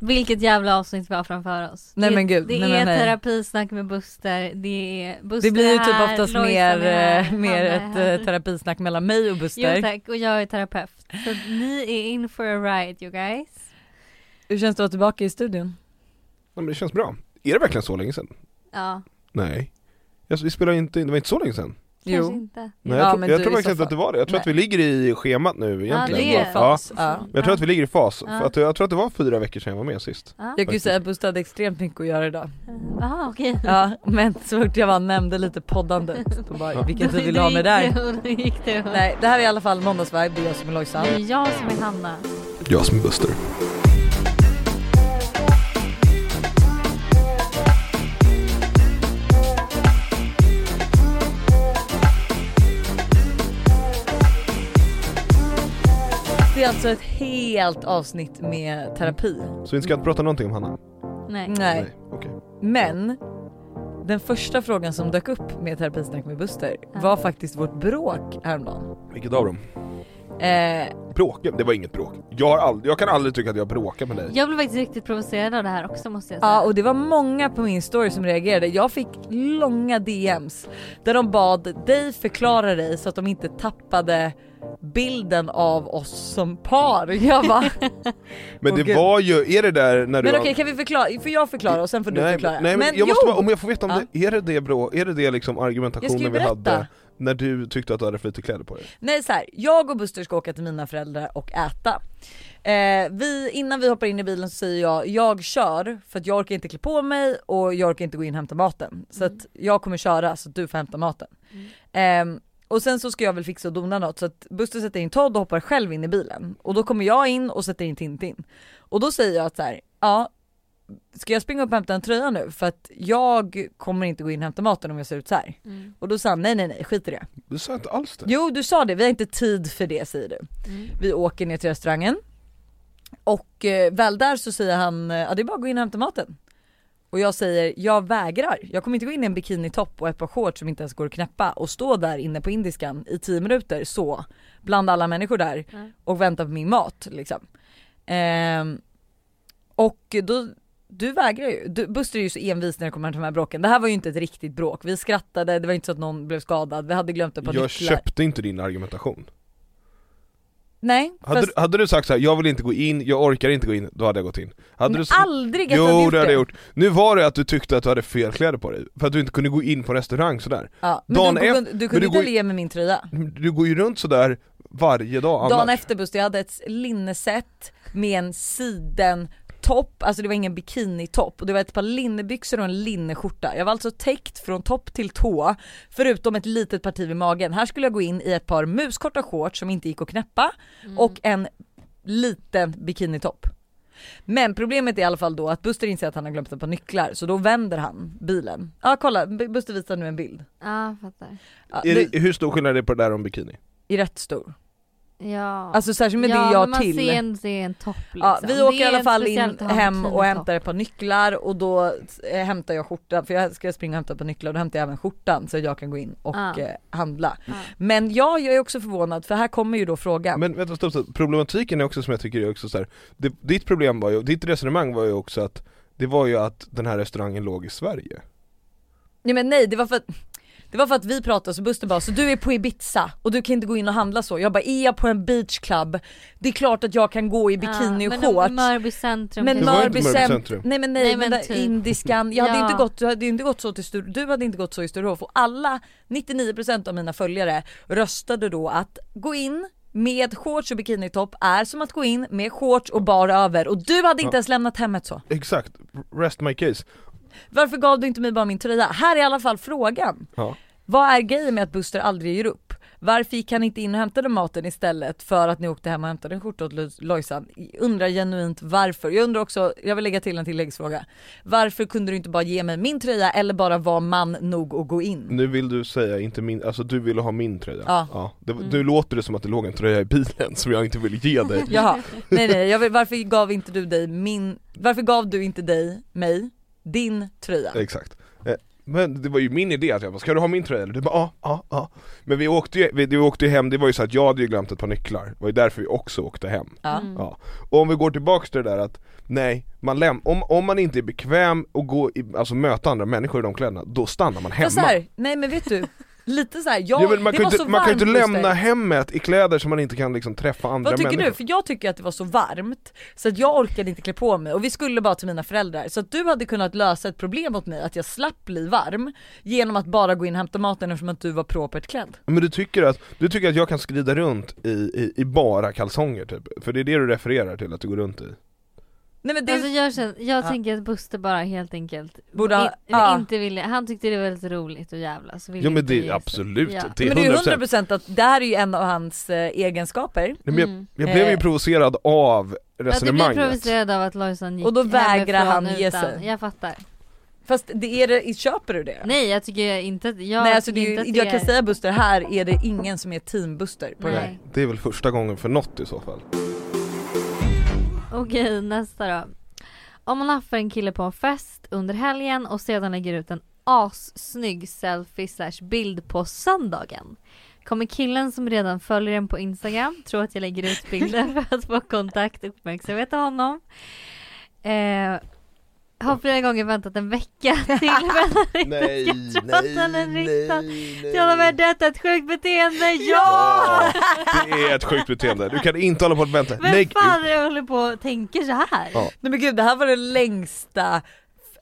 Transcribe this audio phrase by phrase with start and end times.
[0.00, 1.92] Vilket jävla avsnitt vi har framför oss.
[1.96, 2.98] Nej, det, men gud, Det nej, är nej.
[2.98, 7.20] terapisnack med Buster, det är Buster Det blir ju typ här, oftast Lojsan mer, här,
[7.24, 8.18] eh, mer ett här.
[8.18, 9.76] eh, terapisnack mellan mig och Buster.
[9.76, 10.90] Jo tack, och jag är terapeut.
[11.24, 12.56] Så ni är in for a
[12.86, 13.48] ride you guys.
[14.48, 15.76] Hur känns det att vara tillbaka i studion?
[16.54, 17.16] Ja, men det känns bra.
[17.42, 18.28] Är det verkligen så länge sedan?
[18.72, 19.72] Ja, Nej.
[20.26, 21.74] Jag, vi spelade inte in, det var inte så länge sedan.
[22.12, 22.60] Kanske inte.
[22.60, 24.18] Nej, Ja, jag, tror, men jag tror faktiskt så inte att det var det.
[24.18, 24.40] Jag tror Nej.
[24.40, 26.20] att vi ligger i schemat nu egentligen.
[26.20, 26.52] det är ja.
[26.52, 26.92] fas.
[26.96, 27.16] Ja.
[27.32, 28.38] Jag tror att vi ligger i fas, Ja.
[28.38, 30.34] för att jag tror att det var fyra veckor sedan jag var med sist.
[30.38, 30.54] Ja.
[30.56, 32.50] Jag kan ju säga att Buster hade extremt mycket att göra idag.
[33.00, 33.60] Jaha okej.
[33.64, 37.40] Ja, men så fort jag bara nämnde lite poddandet, då bara, vilken tid vill du
[37.40, 37.82] ha med där?
[38.28, 40.72] Gick det Nej, det här är i alla fall måndagsvibe, det är jag som är
[40.72, 41.04] Lojsan.
[41.04, 42.14] Det är jag som är Hanna.
[42.68, 43.30] Jag som är Buster.
[56.56, 59.42] Det är alltså ett helt avsnitt med terapi.
[59.64, 60.78] Så vi ska inte prata någonting om Hanna?
[61.28, 61.48] Nej.
[61.58, 61.86] Nej.
[62.12, 62.30] okej.
[62.62, 63.16] Men
[64.06, 67.00] den första frågan som dök upp med terapisnack med Buster Ja.
[67.02, 68.96] var faktiskt vårt bråk häromdagen.
[69.12, 69.58] Vilket av dem?
[70.40, 71.50] Eh, Bråka?
[71.58, 72.12] Det var inget bråk.
[72.30, 74.30] Jag, har aldrig, jag kan aldrig tycka att jag bråkar med dig.
[74.32, 76.52] Jag blev faktiskt riktigt provocerad av det här också måste jag säga.
[76.52, 78.66] Ja och det var många på min story som reagerade.
[78.66, 80.68] Jag fick långa DMs
[81.04, 84.32] där de bad dig förklara dig så att de inte tappade
[84.80, 87.06] bilden av oss som par.
[87.26, 87.70] Jag bara,
[88.60, 90.32] Men det var ju, är det där när du...
[90.32, 91.06] men okej kan vi förklara?
[91.20, 92.60] Får jag förklara och sen får du nej, förklara?
[92.60, 93.06] nej men, jag jo!
[93.06, 94.02] måste bara, om jag får veta om Ja.
[94.12, 97.94] det, är det det bra, är det det liksom argumentationen vi hade när du tyckte
[97.94, 98.84] att du hade för lite kläder på dig?
[98.98, 102.02] Nej så här, jag och Buster ska åka till mina föräldrar och äta.
[102.62, 106.26] Eh, vi, innan vi hoppar in i bilen så säger jag, jag kör för att
[106.26, 109.06] jag orkar inte klä på mig och jag orkar inte gå in och hämta maten.
[109.10, 111.28] Så att jag kommer köra så att du får hämta maten.
[111.92, 115.00] Ehm, och sen så ska jag väl fixa och dona något så att Buster sätter
[115.00, 116.56] in Todd och hoppar själv in i bilen.
[116.62, 118.44] Och då kommer jag in och sätter in Tintin.
[118.78, 120.30] Och då säger jag att så här, ja
[121.12, 122.50] ska jag springa upp och hämta en tröja nu?
[122.50, 125.34] För att jag kommer inte gå in och hämta maten om jag ser ut så
[125.34, 125.58] här.
[125.64, 125.94] Mm.
[125.98, 127.26] Och då sa han nej nej nej skit i det.
[127.34, 128.24] Du sa inte alls det.
[128.28, 130.38] Jo du sa det, vi har inte tid för det säger du.
[130.70, 130.88] Mm.
[131.00, 132.16] Vi åker ner till restaurangen
[133.24, 135.76] och eh, väl där så säger han, eh, ja det är bara att gå in
[135.76, 136.36] och hämta maten.
[137.16, 138.58] Och jag säger, jag vägrar.
[138.62, 140.94] Jag kommer inte gå in i en bikinitopp och ett par shorts som inte ens
[140.94, 144.24] går att knäppa och stå där inne på indiskan i 10 minuter så,
[144.62, 145.92] bland alla människor där Nej.
[146.04, 147.46] och vänta på min mat liksom.
[148.06, 148.80] Ehm,
[149.74, 150.48] och då,
[150.88, 151.68] du vägrar ju.
[151.68, 153.62] Du, Buster är ju så envis när det kommer till de här bråken.
[153.62, 154.84] Det här var ju inte ett riktigt bråk.
[154.84, 157.54] Vi skrattade, det var inte så att någon blev skadad, vi hade glömt ett par
[157.54, 157.88] Jag nycklar.
[157.88, 159.30] köpte inte din argumentation.
[160.80, 163.22] Nej, Hade, fast du, hade du sagt så här, jag vill inte gå in, jag
[163.22, 164.50] orkar inte gå in, då hade jag gått in.
[164.76, 166.52] Hade men du aldrig att Jo gjort det hade jag gjort.
[166.74, 169.12] Nu var det att du tyckte att du hade fel kläder på dig, för att
[169.12, 170.70] du inte kunde gå in på restaurang sådär.
[170.80, 173.00] Ja, men Dagen du, efter- kunde- du kunde inte le med min tröja.
[173.40, 174.38] Du går ju runt sådär
[174.70, 175.50] varje dag annars.
[175.50, 179.28] Dagen efter Buster, jag hade ett linneset med en siden
[179.60, 183.56] topp, alltså det var ingen bikinitopp och det var ett par linnebyxor och en linneskjorta.
[183.56, 185.54] Jag var alltså täckt från topp till tå
[185.90, 187.52] förutom ett litet parti vid magen.
[187.52, 190.52] Här skulle jag gå in i ett par muskorta shorts som inte gick att knäppa
[190.96, 191.48] och en
[192.04, 193.46] liten bikinitopp.
[194.24, 196.60] Men problemet är i alla fall då att Buster inser att han har glömt ett
[196.60, 198.72] par nycklar så då vänder han bilen.
[198.82, 200.44] Ja kolla, B- Buster visar nu en bild.
[200.62, 201.38] Ja, jag fattar.
[201.84, 203.56] Är det, hur stor skillnad är det på det där om bikini?
[203.88, 204.54] är rätt stor.
[205.18, 205.70] Ja.
[205.74, 206.96] Alltså särskilt med ja, det jag men man till.
[206.96, 208.20] ser ändå det är en topp liksom.
[208.20, 211.84] Ja, vi åker i alla fall in hem och hämtar ett par nycklar och då
[212.32, 214.58] eh, hämtar jag skjortan för jag ska springa och hämta ett par nycklar och då
[214.58, 216.58] hämtar jag även skjortan så jag kan gå in och Ja.
[216.58, 217.36] eh, handla.
[217.46, 217.52] Ja.
[217.76, 220.40] Men ja, jag är också förvånad för här kommer ju då frågan.
[220.40, 221.14] Men vänta stopp, stopp.
[221.14, 222.88] problematiken är också som jag tycker är också så här.
[223.16, 225.62] Det, ditt problem var ju, ditt resonemang var ju också att
[225.96, 228.20] det var ju att den här restaurangen låg i Sverige.
[229.22, 230.06] Nej men nej det var för att
[230.76, 233.30] det var för att vi pratade så Buster bara så du är på Ibiza och
[233.30, 234.38] du kan inte gå in och handla så.
[234.38, 235.98] Jag bara är jag på en beachclub,
[236.38, 238.50] det är klart att jag kan gå i bikini ja, och men shorts.
[238.52, 240.62] Mörby centrum Men Mörby Mörby cent- centrum.
[240.64, 241.56] Nej men nej, Nej, men men typ.
[241.56, 242.64] indiskan, jag hade Ja.
[242.70, 244.88] inte gått, du hade inte gått så till Stur, du hade inte gått så i
[244.88, 250.76] Sturehof och alla 99% av mina följare röstade då att gå in med shorts och
[250.76, 254.34] bikinitopp är som att gå in med shorts och bar över och du hade inte
[254.34, 254.36] Ja.
[254.36, 255.22] ens lämnat hemmet så.
[255.28, 255.72] Exakt,
[256.16, 256.84] rest my case.
[257.50, 258.84] Varför gav du inte mig bara min tröja?
[258.86, 260.26] Här är i alla fall frågan.
[260.36, 260.56] Ja.
[260.86, 262.72] Vad är grejen med att Buster aldrig ger upp?
[262.98, 266.08] Varför gick han inte in och hämtade maten istället för att ni åkte hem och
[266.08, 267.46] hämtade en skjorta åt Lo- Lojsan?
[267.78, 269.10] Undrar genuint varför.
[269.10, 271.06] Jag undrar också, jag vill lägga till en tilläggsfråga.
[271.44, 274.88] Varför kunde du inte bara ge mig min tröja eller bara vara man nog att
[274.88, 275.26] gå in?
[275.30, 277.82] Nu vill du säga inte min, alltså du ville ha min tröja?
[277.86, 278.32] Ja.
[278.40, 280.98] Det, Nu låter det som att det låg en tröja i bilen som jag inte
[280.98, 285.30] ville ge dig Jaha, nej nej, vill, varför gav inte du dig min, varför gav
[285.30, 286.50] du inte dig, mig,
[286.82, 287.70] din tröja?
[287.74, 288.16] Exakt
[288.88, 290.82] Men det var ju min idé att jag bara, ska du ha min tröja?
[290.82, 290.92] eller?
[290.94, 291.90] Du bara ja, ja, ja
[292.24, 294.26] Men vi åkte ju, vi, vi åkte ju hem, det var ju så att jag
[294.26, 297.00] hade ju glömt ett par nycklar Det var ju därför vi också åkte hem Ja.
[297.18, 297.38] Ja,
[297.70, 298.98] och om vi går tillbaks till det där att
[299.28, 303.06] Nej, man läm- om, om man inte är bekväm och gå i, alltså möta andra
[303.06, 305.84] människor i de kläderna, då stannar man hemma så här, nej men vet du,
[306.26, 307.88] lite så här, jag, Ja, men man det kan var ju så inte, man kan
[307.88, 310.98] ju inte varmt lämna hemmet i kläder som man inte kan liksom träffa andra Vad
[310.98, 311.36] tycker människor du?
[311.36, 314.38] För jag tycker att det var så varmt så att jag orkade inte klä på
[314.38, 317.16] mig och vi skulle bara till mina föräldrar så att du hade kunnat lösa ett
[317.16, 319.12] problem åt mig att jag slapp bli varm
[319.42, 322.16] genom att bara gå in och hämta maten eftersom att du var propert klädd.
[322.26, 325.72] Men du tycker att, du tycker att jag kan skrida runt i, i, i bara
[325.72, 326.64] kalsonger typ?
[326.64, 328.24] För det är det du refererar till att du går runt i?
[329.26, 330.48] Nej men det, Alltså jag, känner, jag Ja.
[330.48, 333.16] tänker att Buster bara helt enkelt Borde ha- in, ja.
[333.16, 336.08] inte ville, han tyckte det var väldigt roligt och jävla så ville Ja men det
[336.08, 336.82] är absolut, Ja.
[336.96, 337.56] det är men det är 100%,
[337.86, 340.86] 100% att det här är ju en av hans eh, egenskaper Nej, men jag, Mm.
[340.94, 341.38] jag blev ju Eh.
[341.38, 342.46] provocerad av Ja,
[342.76, 346.20] du blev resonemanget provocerad av att Lojsan gick Och då vägrar han ge sig.
[346.22, 346.74] Jag fattar.
[347.46, 348.98] Fast det är det, köper du det?
[349.04, 351.30] Nej jag tycker inte att, jag Nej alltså det är, ju- inte att jag det
[351.30, 354.20] kan är- säga Buster, här är det ingen som är team Buster på det här.
[354.26, 354.38] Nej.
[354.54, 356.20] Det är väl första gången för något i så fall
[358.16, 359.28] Okej nästa då.
[360.04, 363.40] Om man haffar en kille på en fest under helgen och sedan lägger ut en
[363.64, 367.16] assnygg selfie slash bild på söndagen.
[367.64, 371.56] Kommer killen som redan följer en på Instagram tro att jag lägger ut bilden för
[371.56, 373.60] att få kontakt och uppmärksamhet av honom.
[374.62, 375.20] Eh,
[376.04, 377.90] har flera gånger väntat en vecka till
[378.66, 379.12] Nej,
[379.44, 383.92] nej, nej, till honom är detta ett sjukt beteende, ja!
[384.46, 387.24] Det är ett sjukt beteende, du kan inte hålla på och vänta Vem Lägg fan
[387.24, 388.90] är det håller på och tänker så här?
[388.94, 389.00] Ja.
[389.20, 391.02] Nej men gud det här var det längsta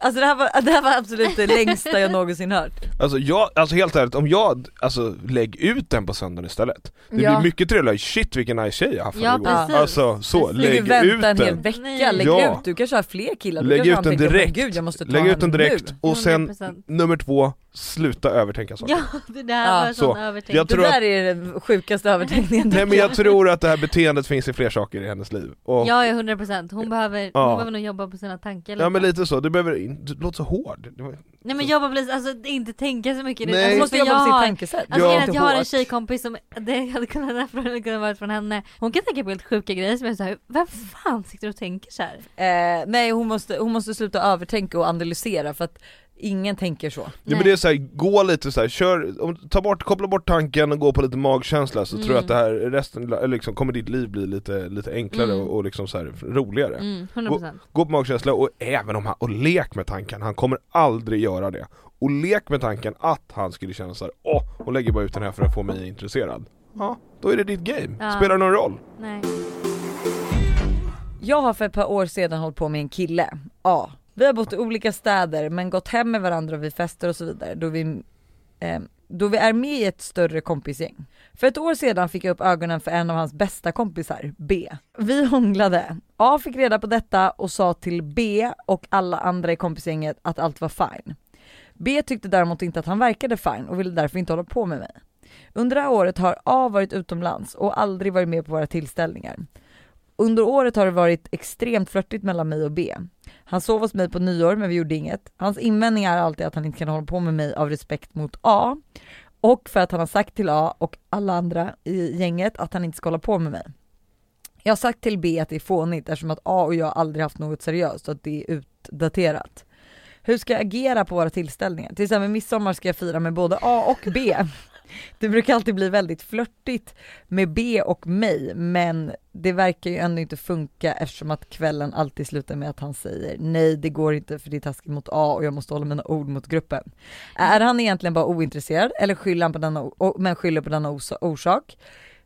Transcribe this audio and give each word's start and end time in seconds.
Alltså 0.00 0.20
det 0.20 0.26
här 0.26 0.34
var, 0.34 0.62
det 0.62 0.70
här 0.70 0.82
var 0.82 0.96
absolut 0.98 1.36
det 1.36 1.46
längsta 1.46 2.00
jag 2.00 2.10
någonsin 2.12 2.52
hört. 2.52 2.72
Alltså 3.00 3.18
jag, 3.18 3.50
alltså 3.54 3.74
helt 3.76 3.96
ärligt, 3.96 4.14
om 4.14 4.28
jag, 4.28 4.66
alltså 4.80 5.14
lägg 5.28 5.56
ut 5.56 5.90
den 5.90 6.06
på 6.06 6.14
söndagen 6.14 6.46
istället 6.46 6.92
Det 7.10 7.22
Ja. 7.22 7.36
blir 7.36 7.44
mycket 7.48 7.68
trevligare, 7.68 7.98
shit 7.98 8.36
vilken 8.36 8.56
nice 8.56 8.70
tjej 8.84 8.94
jag 8.94 9.04
haft 9.04 9.18
Ja, 9.20 9.34
igår 9.34 9.44
precis. 9.44 9.74
Alltså 9.74 10.22
så, 10.22 10.46
Precis. 10.48 10.62
lägg 10.62 10.84
du 11.02 11.10
ut 11.12 11.14
vänta 11.14 11.28
en 11.30 11.36
hel 11.38 11.46
den 11.54 11.62
vecka, 11.62 12.12
lägg 12.12 12.26
Ja. 12.26 12.52
ut, 12.52 12.64
du 12.64 12.74
kanske 12.74 12.96
har 12.96 13.02
fler 13.02 13.34
killar, 13.40 13.62
du 13.62 13.68
Lägg 13.68 13.86
ut 13.86 14.02
den 14.02 14.16
direkt, 14.16 14.56
"Men 14.56 14.64
Gud, 14.66 14.74
jag 14.76 14.84
måste 14.84 15.04
ta 15.06 15.12
lägg 15.12 15.26
ut 15.26 15.40
den 15.40 15.50
direkt 15.50 15.90
nu." 15.90 15.96
och 16.00 16.16
sen 16.16 16.48
100%. 16.48 16.84
nummer 16.88 17.16
två, 17.16 17.52
sluta 17.74 18.30
övertänka 18.30 18.76
saker 18.76 18.94
Ja, 19.12 19.20
det 19.26 19.42
där 19.42 19.64
Ja, 19.66 19.80
var 19.84 19.92
så. 19.92 19.94
sån 20.04 20.16
övertänkt. 20.18 20.54
Jag 20.56 20.66
Det 20.66 20.74
tror 20.74 20.84
att- 20.84 20.92
där 20.92 21.02
är 21.02 21.34
den 21.34 21.60
sjukaste 21.60 22.10
övertänkningen 22.10 22.68
Nej 22.68 22.86
men 22.86 22.98
jag 22.98 23.14
tror 23.14 23.48
att 23.48 23.60
det 23.60 23.68
här 23.68 23.76
beteendet 23.76 24.26
finns 24.26 24.48
i 24.48 24.52
fler 24.52 24.70
saker 24.70 25.00
i 25.02 25.06
hennes 25.08 25.32
liv 25.32 25.50
och, 25.64 25.86
Ja, 25.88 26.06
ja 26.06 26.12
100 26.12 26.36
procent. 26.36 26.72
Hon 26.72 26.88
behöver, 26.90 27.30
Ja. 27.34 27.46
hon 27.46 27.56
behöver 27.56 27.70
nog 27.70 27.80
jobba 27.80 28.06
på 28.08 28.16
sina 28.16 28.38
tankar 28.38 28.72
lite. 28.72 28.82
Ja 28.82 28.88
men 28.88 29.02
lite 29.02 29.26
så, 29.26 29.40
du 29.40 29.50
behöver, 29.50 29.74
in- 29.76 29.93
du 30.02 30.14
låter 30.14 30.36
så 30.36 30.42
hård 30.42 30.88
Nej 31.46 31.56
men 31.56 31.66
jobba 31.66 31.88
på 31.88 31.94
lite, 31.94 32.14
alltså 32.14 32.34
inte 32.44 32.72
tänka 32.72 33.14
så 33.14 33.22
mycket. 33.22 33.48
Nej. 33.48 33.64
Alltså, 33.64 33.78
måste 33.78 33.96
jobba 33.96 34.10
på 34.10 34.16
jag 34.16 34.24
sitt 34.24 34.46
tankesätt. 34.48 34.86
Alltså 34.88 35.00
Ja. 35.00 35.06
grejen 35.06 35.22
är 35.22 35.28
att 35.28 35.34
jag 35.34 35.42
har 35.42 35.54
en 35.54 35.64
tjejkompis 35.64 36.22
som, 36.22 36.36
det 36.60 36.86
hade 36.90 37.06
kunnat, 37.06 37.54
varit 38.00 38.18
från 38.18 38.30
henne. 38.30 38.62
Hon 38.80 38.92
kan 38.92 39.02
tänka 39.04 39.24
på 39.24 39.30
helt 39.30 39.42
sjuka 39.42 39.74
grejer 39.74 39.96
som 39.96 40.06
jag 40.06 40.16
säger, 40.16 40.38
vem 40.46 40.66
fan 40.66 41.24
sitter 41.24 41.48
och 41.48 41.56
tänker 41.56 41.90
så 41.92 42.02
här? 42.02 42.16
Eh, 42.36 42.84
nej 42.86 43.10
hon 43.10 43.28
måste, 43.28 43.58
hon 43.58 43.72
måste 43.72 43.94
sluta 43.94 44.22
övertänka 44.22 44.78
och 44.78 44.86
analysera 44.86 45.54
för 45.54 45.64
att 45.64 45.78
ingen 46.16 46.56
tänker 46.56 46.90
så. 46.90 47.00
Ja 47.24 47.36
men 47.36 47.44
det 47.44 47.50
är 47.52 47.56
såhär, 47.56 47.74
gå 47.96 48.22
lite 48.22 48.52
såhär, 48.52 48.68
kör, 48.68 49.22
om, 49.22 49.36
ta 49.36 49.60
bort, 49.60 49.82
koppla 49.82 50.06
bort 50.06 50.28
tanken 50.28 50.72
och 50.72 50.78
gå 50.78 50.92
på 50.92 51.02
lite 51.02 51.16
magkänsla 51.16 51.86
så 51.86 51.96
tror 51.98 52.14
jag 52.14 52.18
att 52.22 52.28
det 52.28 52.34
här 52.34 52.50
resten, 52.50 53.14
liksom 53.26 53.54
kommer 53.54 53.72
ditt 53.72 53.88
liv 53.88 54.08
bli 54.08 54.26
lite, 54.26 54.68
lite 54.68 54.92
enklare 54.92 55.32
Mm. 55.32 55.40
och, 55.40 55.56
och 55.56 55.64
liksom 55.64 55.88
så 55.88 55.98
här 55.98 56.12
roligare 56.22 56.76
Mm, 56.76 57.06
100 57.14 57.30
procent. 57.32 57.62
Gå 57.72 57.84
på 57.84 57.90
magkänsla 57.92 58.32
och 58.34 58.48
även 58.58 58.96
om 58.96 59.06
han, 59.06 59.14
och 59.18 59.30
lek 59.30 59.74
med 59.74 59.86
tanken, 59.86 60.22
han 60.22 60.34
kommer 60.34 60.58
aldrig 60.70 61.20
göra 61.20 61.50
det 61.50 61.66
Och 61.98 62.10
lek 62.10 62.48
med 62.48 62.60
tanken 62.60 62.94
att 62.98 63.22
han 63.32 63.52
skulle 63.52 63.74
känna 63.74 63.94
såhär, 63.94 64.12
åh, 64.22 64.42
hon 64.58 64.74
lägger 64.74 64.92
bara 64.92 65.04
ut 65.04 65.14
den 65.14 65.22
här 65.22 65.32
för 65.32 65.44
att 65.44 65.54
få 65.54 65.62
mig 65.62 65.88
intresserad 65.88 66.44
Ja, 66.78 66.96
då 67.20 67.28
är 67.28 67.36
det 67.36 67.44
ditt 67.44 67.60
game, 67.60 67.96
Ja. 68.00 68.10
spelar 68.10 68.38
någon 68.38 68.52
roll? 68.52 68.72
Nej. 69.00 69.20
Jag 71.20 71.40
har 71.42 71.54
för 71.54 71.64
ett 71.64 71.72
par 71.72 71.90
år 71.90 72.06
sedan 72.06 72.40
hållit 72.40 72.56
på 72.56 72.68
med 72.68 72.80
en 72.80 72.88
kille, 72.88 73.30
A. 73.62 73.90
Vi 74.14 74.26
har 74.26 74.32
bott 74.32 74.52
i 74.52 74.56
olika 74.56 74.92
städer 74.92 75.50
men 75.50 75.70
gått 75.70 75.88
hem 75.88 76.10
med 76.10 76.20
varandra 76.20 76.56
vid 76.56 76.74
fester 76.74 77.08
och 77.08 77.16
så 77.16 77.24
vidare 77.24 77.54
då 77.54 77.68
vi, 77.68 78.02
eh, 78.60 78.80
då 79.08 79.28
vi 79.28 79.36
är 79.36 79.52
med 79.52 79.78
i 79.78 79.84
ett 79.84 80.00
större 80.00 80.40
kompisgäng. 80.40 81.06
För 81.34 81.46
ett 81.46 81.58
år 81.58 81.74
sedan 81.74 82.08
fick 82.08 82.24
jag 82.24 82.32
upp 82.32 82.40
ögonen 82.40 82.80
för 82.80 82.90
en 82.90 83.10
av 83.10 83.16
hans 83.16 83.32
bästa 83.32 83.72
kompisar, 83.72 84.34
B. 84.38 84.68
Vi 84.98 85.24
hånglade. 85.24 85.96
A 86.16 86.38
fick 86.38 86.56
reda 86.56 86.78
på 86.78 86.86
detta 86.86 87.30
och 87.30 87.50
sa 87.50 87.74
till 87.74 88.02
B 88.02 88.50
och 88.66 88.86
alla 88.88 89.18
andra 89.18 89.52
i 89.52 89.56
kompisgänget 89.56 90.18
att 90.22 90.38
allt 90.38 90.60
var 90.60 90.68
fine. 90.68 91.14
B 91.74 92.02
tyckte 92.02 92.28
däremot 92.28 92.62
inte 92.62 92.80
att 92.80 92.86
han 92.86 92.98
verkade 92.98 93.36
fine 93.36 93.68
och 93.68 93.80
ville 93.80 93.90
därför 93.90 94.18
inte 94.18 94.32
hålla 94.32 94.44
på 94.44 94.66
med 94.66 94.78
mig. 94.78 94.92
Under 95.52 95.76
det 95.76 95.82
här 95.82 95.90
året 95.90 96.18
har 96.18 96.36
A 96.44 96.68
varit 96.68 96.92
utomlands 96.92 97.54
och 97.54 97.80
aldrig 97.80 98.12
varit 98.12 98.28
med 98.28 98.46
på 98.46 98.52
våra 98.52 98.66
tillställningar. 98.66 99.36
Under 100.16 100.42
året 100.42 100.76
har 100.76 100.84
det 100.84 100.90
varit 100.90 101.28
extremt 101.32 101.90
flörtigt 101.90 102.24
mellan 102.24 102.48
mig 102.48 102.64
och 102.64 102.72
B. 102.72 102.94
Han 103.44 103.60
sov 103.60 103.80
hos 103.80 103.94
mig 103.94 104.10
på 104.10 104.18
nyår 104.18 104.56
men 104.56 104.68
vi 104.68 104.74
gjorde 104.74 104.94
inget. 104.94 105.32
Hans 105.36 105.58
invändning 105.58 106.04
är 106.04 106.18
alltid 106.18 106.46
att 106.46 106.54
han 106.54 106.64
inte 106.64 106.78
kan 106.78 106.88
hålla 106.88 107.06
på 107.06 107.20
med 107.20 107.34
mig 107.34 107.54
av 107.54 107.70
respekt 107.70 108.14
mot 108.14 108.36
A 108.40 108.76
och 109.40 109.68
för 109.68 109.80
att 109.80 109.90
han 109.90 110.00
har 110.00 110.06
sagt 110.06 110.34
till 110.34 110.48
A 110.48 110.74
och 110.78 110.98
alla 111.10 111.32
andra 111.32 111.74
i 111.84 112.16
gänget 112.16 112.56
att 112.56 112.72
han 112.72 112.84
inte 112.84 112.96
ska 112.96 113.08
hålla 113.08 113.18
på 113.18 113.38
med 113.38 113.52
mig. 113.52 113.64
Jag 114.62 114.70
har 114.70 114.76
sagt 114.76 115.00
till 115.00 115.18
B 115.18 115.40
att 115.40 115.48
det 115.48 115.56
är 115.56 115.60
fånigt 115.60 116.08
eftersom 116.08 116.30
att 116.30 116.40
A 116.42 116.64
och 116.64 116.74
jag 116.74 116.92
aldrig 116.96 117.22
haft 117.22 117.38
något 117.38 117.62
seriöst 117.62 118.08
och 118.08 118.14
att 118.14 118.22
det 118.22 118.44
är 118.48 118.50
utdaterat. 118.50 119.64
Hur 120.22 120.38
ska 120.38 120.52
jag 120.52 120.62
agera 120.62 121.04
på 121.04 121.14
våra 121.14 121.30
tillställningar? 121.30 121.94
Till 121.94 122.04
exempel 122.04 122.30
midsommar 122.30 122.72
ska 122.72 122.88
jag 122.88 122.96
fira 122.96 123.20
med 123.20 123.32
både 123.32 123.58
A 123.62 123.84
och 123.86 124.12
B. 124.14 124.36
Det 125.18 125.28
brukar 125.28 125.54
alltid 125.54 125.74
bli 125.74 125.88
väldigt 125.88 126.22
flörtigt 126.22 126.94
med 127.28 127.52
B 127.52 127.82
och 127.82 128.06
mig 128.06 128.54
men 128.54 129.12
det 129.32 129.52
verkar 129.52 129.90
ju 129.90 129.96
ändå 129.96 130.20
inte 130.20 130.36
funka 130.36 130.92
eftersom 130.92 131.30
att 131.30 131.48
kvällen 131.50 131.94
alltid 131.94 132.26
slutar 132.26 132.56
med 132.56 132.70
att 132.70 132.80
han 132.80 132.94
säger 132.94 133.36
nej 133.38 133.76
det 133.76 133.90
går 133.90 134.14
inte 134.14 134.38
för 134.38 134.50
det 134.50 134.56
är 134.56 134.60
taskigt 134.60 134.92
mot 134.92 135.08
A 135.08 135.32
och 135.34 135.44
jag 135.44 135.52
måste 135.52 135.74
hålla 135.74 135.84
mina 135.84 136.04
ord 136.04 136.28
mot 136.28 136.46
gruppen. 136.46 136.92
Är 137.36 137.60
han 137.60 137.80
egentligen 137.80 138.14
bara 138.14 138.26
ointresserad 138.26 138.92
eller 139.00 139.14
skyller 139.14 139.44
han 139.44 139.52
på 139.52 139.58
denna, 139.58 139.90
men 140.18 140.34
skyller 140.34 140.60
på 140.60 140.68
denna 140.68 140.90
os- 140.90 141.12
orsak? 141.20 141.78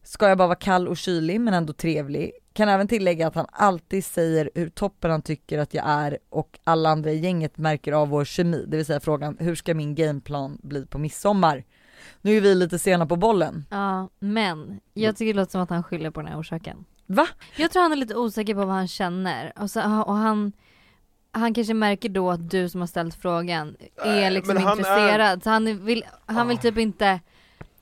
Ska 0.03 0.29
jag 0.29 0.39
bara 0.39 0.49
vara 0.49 0.59
kall 0.59 0.89
och 0.89 0.97
kylig 0.97 1.41
men 1.41 1.55
ändå 1.55 1.73
trevlig? 1.73 2.33
Kan 2.53 2.69
även 2.69 2.89
tillägga 2.89 3.27
att 3.27 3.35
han 3.35 3.47
alltid 3.53 4.05
säger 4.05 4.51
hur 4.55 4.69
toppen 4.69 5.11
han 5.11 5.23
tycker 5.23 5.59
att 5.59 5.75
jag 5.75 5.85
är 5.89 6.19
och 6.29 6.59
alla 6.65 6.91
andra 6.91 7.11
i 7.11 7.19
gänget 7.19 7.59
märker 7.59 7.93
av 7.93 8.09
vår 8.09 8.25
kemi, 8.25 8.65
det 8.69 8.77
vill 8.77 8.87
säga 8.87 9.01
frågan 9.01 9.37
hur 9.41 9.55
ska 9.55 9.75
min 9.75 9.95
gameplan 9.95 10.59
bli 10.63 10.87
på 10.87 10.99
midsommar? 10.99 11.65
Nu 12.21 12.37
är 12.37 12.41
vi 12.41 12.55
lite 12.55 12.79
sena 12.79 13.07
på 13.07 13.17
bollen. 13.17 13.65
Ja, 13.71 14.09
men 14.19 14.81
jag 14.95 15.17
tycker 15.17 15.35
det 15.35 15.41
låter 15.41 15.53
som 15.53 15.61
att 15.61 15.71
han 15.71 15.83
skyller 15.83 16.11
på 16.11 16.21
den 16.23 16.31
här 16.33 16.41
orsaken. 16.41 16.85
Va? 17.07 17.29
Jag 17.57 17.71
tror 17.71 17.83
han 17.83 17.93
är 17.93 17.97
lite 17.97 18.15
osäker 18.17 18.55
på 18.55 18.65
vad 18.65 18.75
han 18.75 18.89
känner 18.89 19.53
och, 19.57 19.71
så, 19.71 19.81
och 20.03 20.15
han 20.15 20.53
han 21.33 21.55
kanske 21.55 21.75
märker 21.75 22.09
då 22.09 22.31
att 22.31 22.51
du 22.51 22.69
som 22.69 22.81
har 22.81 22.87
ställt 22.89 23.15
frågan 23.15 23.77
är 24.05 24.31
liksom 24.31 24.55
men 24.55 24.63
han 24.63 24.73
är- 24.73 24.79
intresserad 24.79 25.43
så 25.43 25.51
han 25.51 25.85
vill, 25.85 26.05
han 26.27 26.49
vill 26.49 26.59
Ah. 26.59 26.61
typ 26.61 26.79
inte 26.79 27.21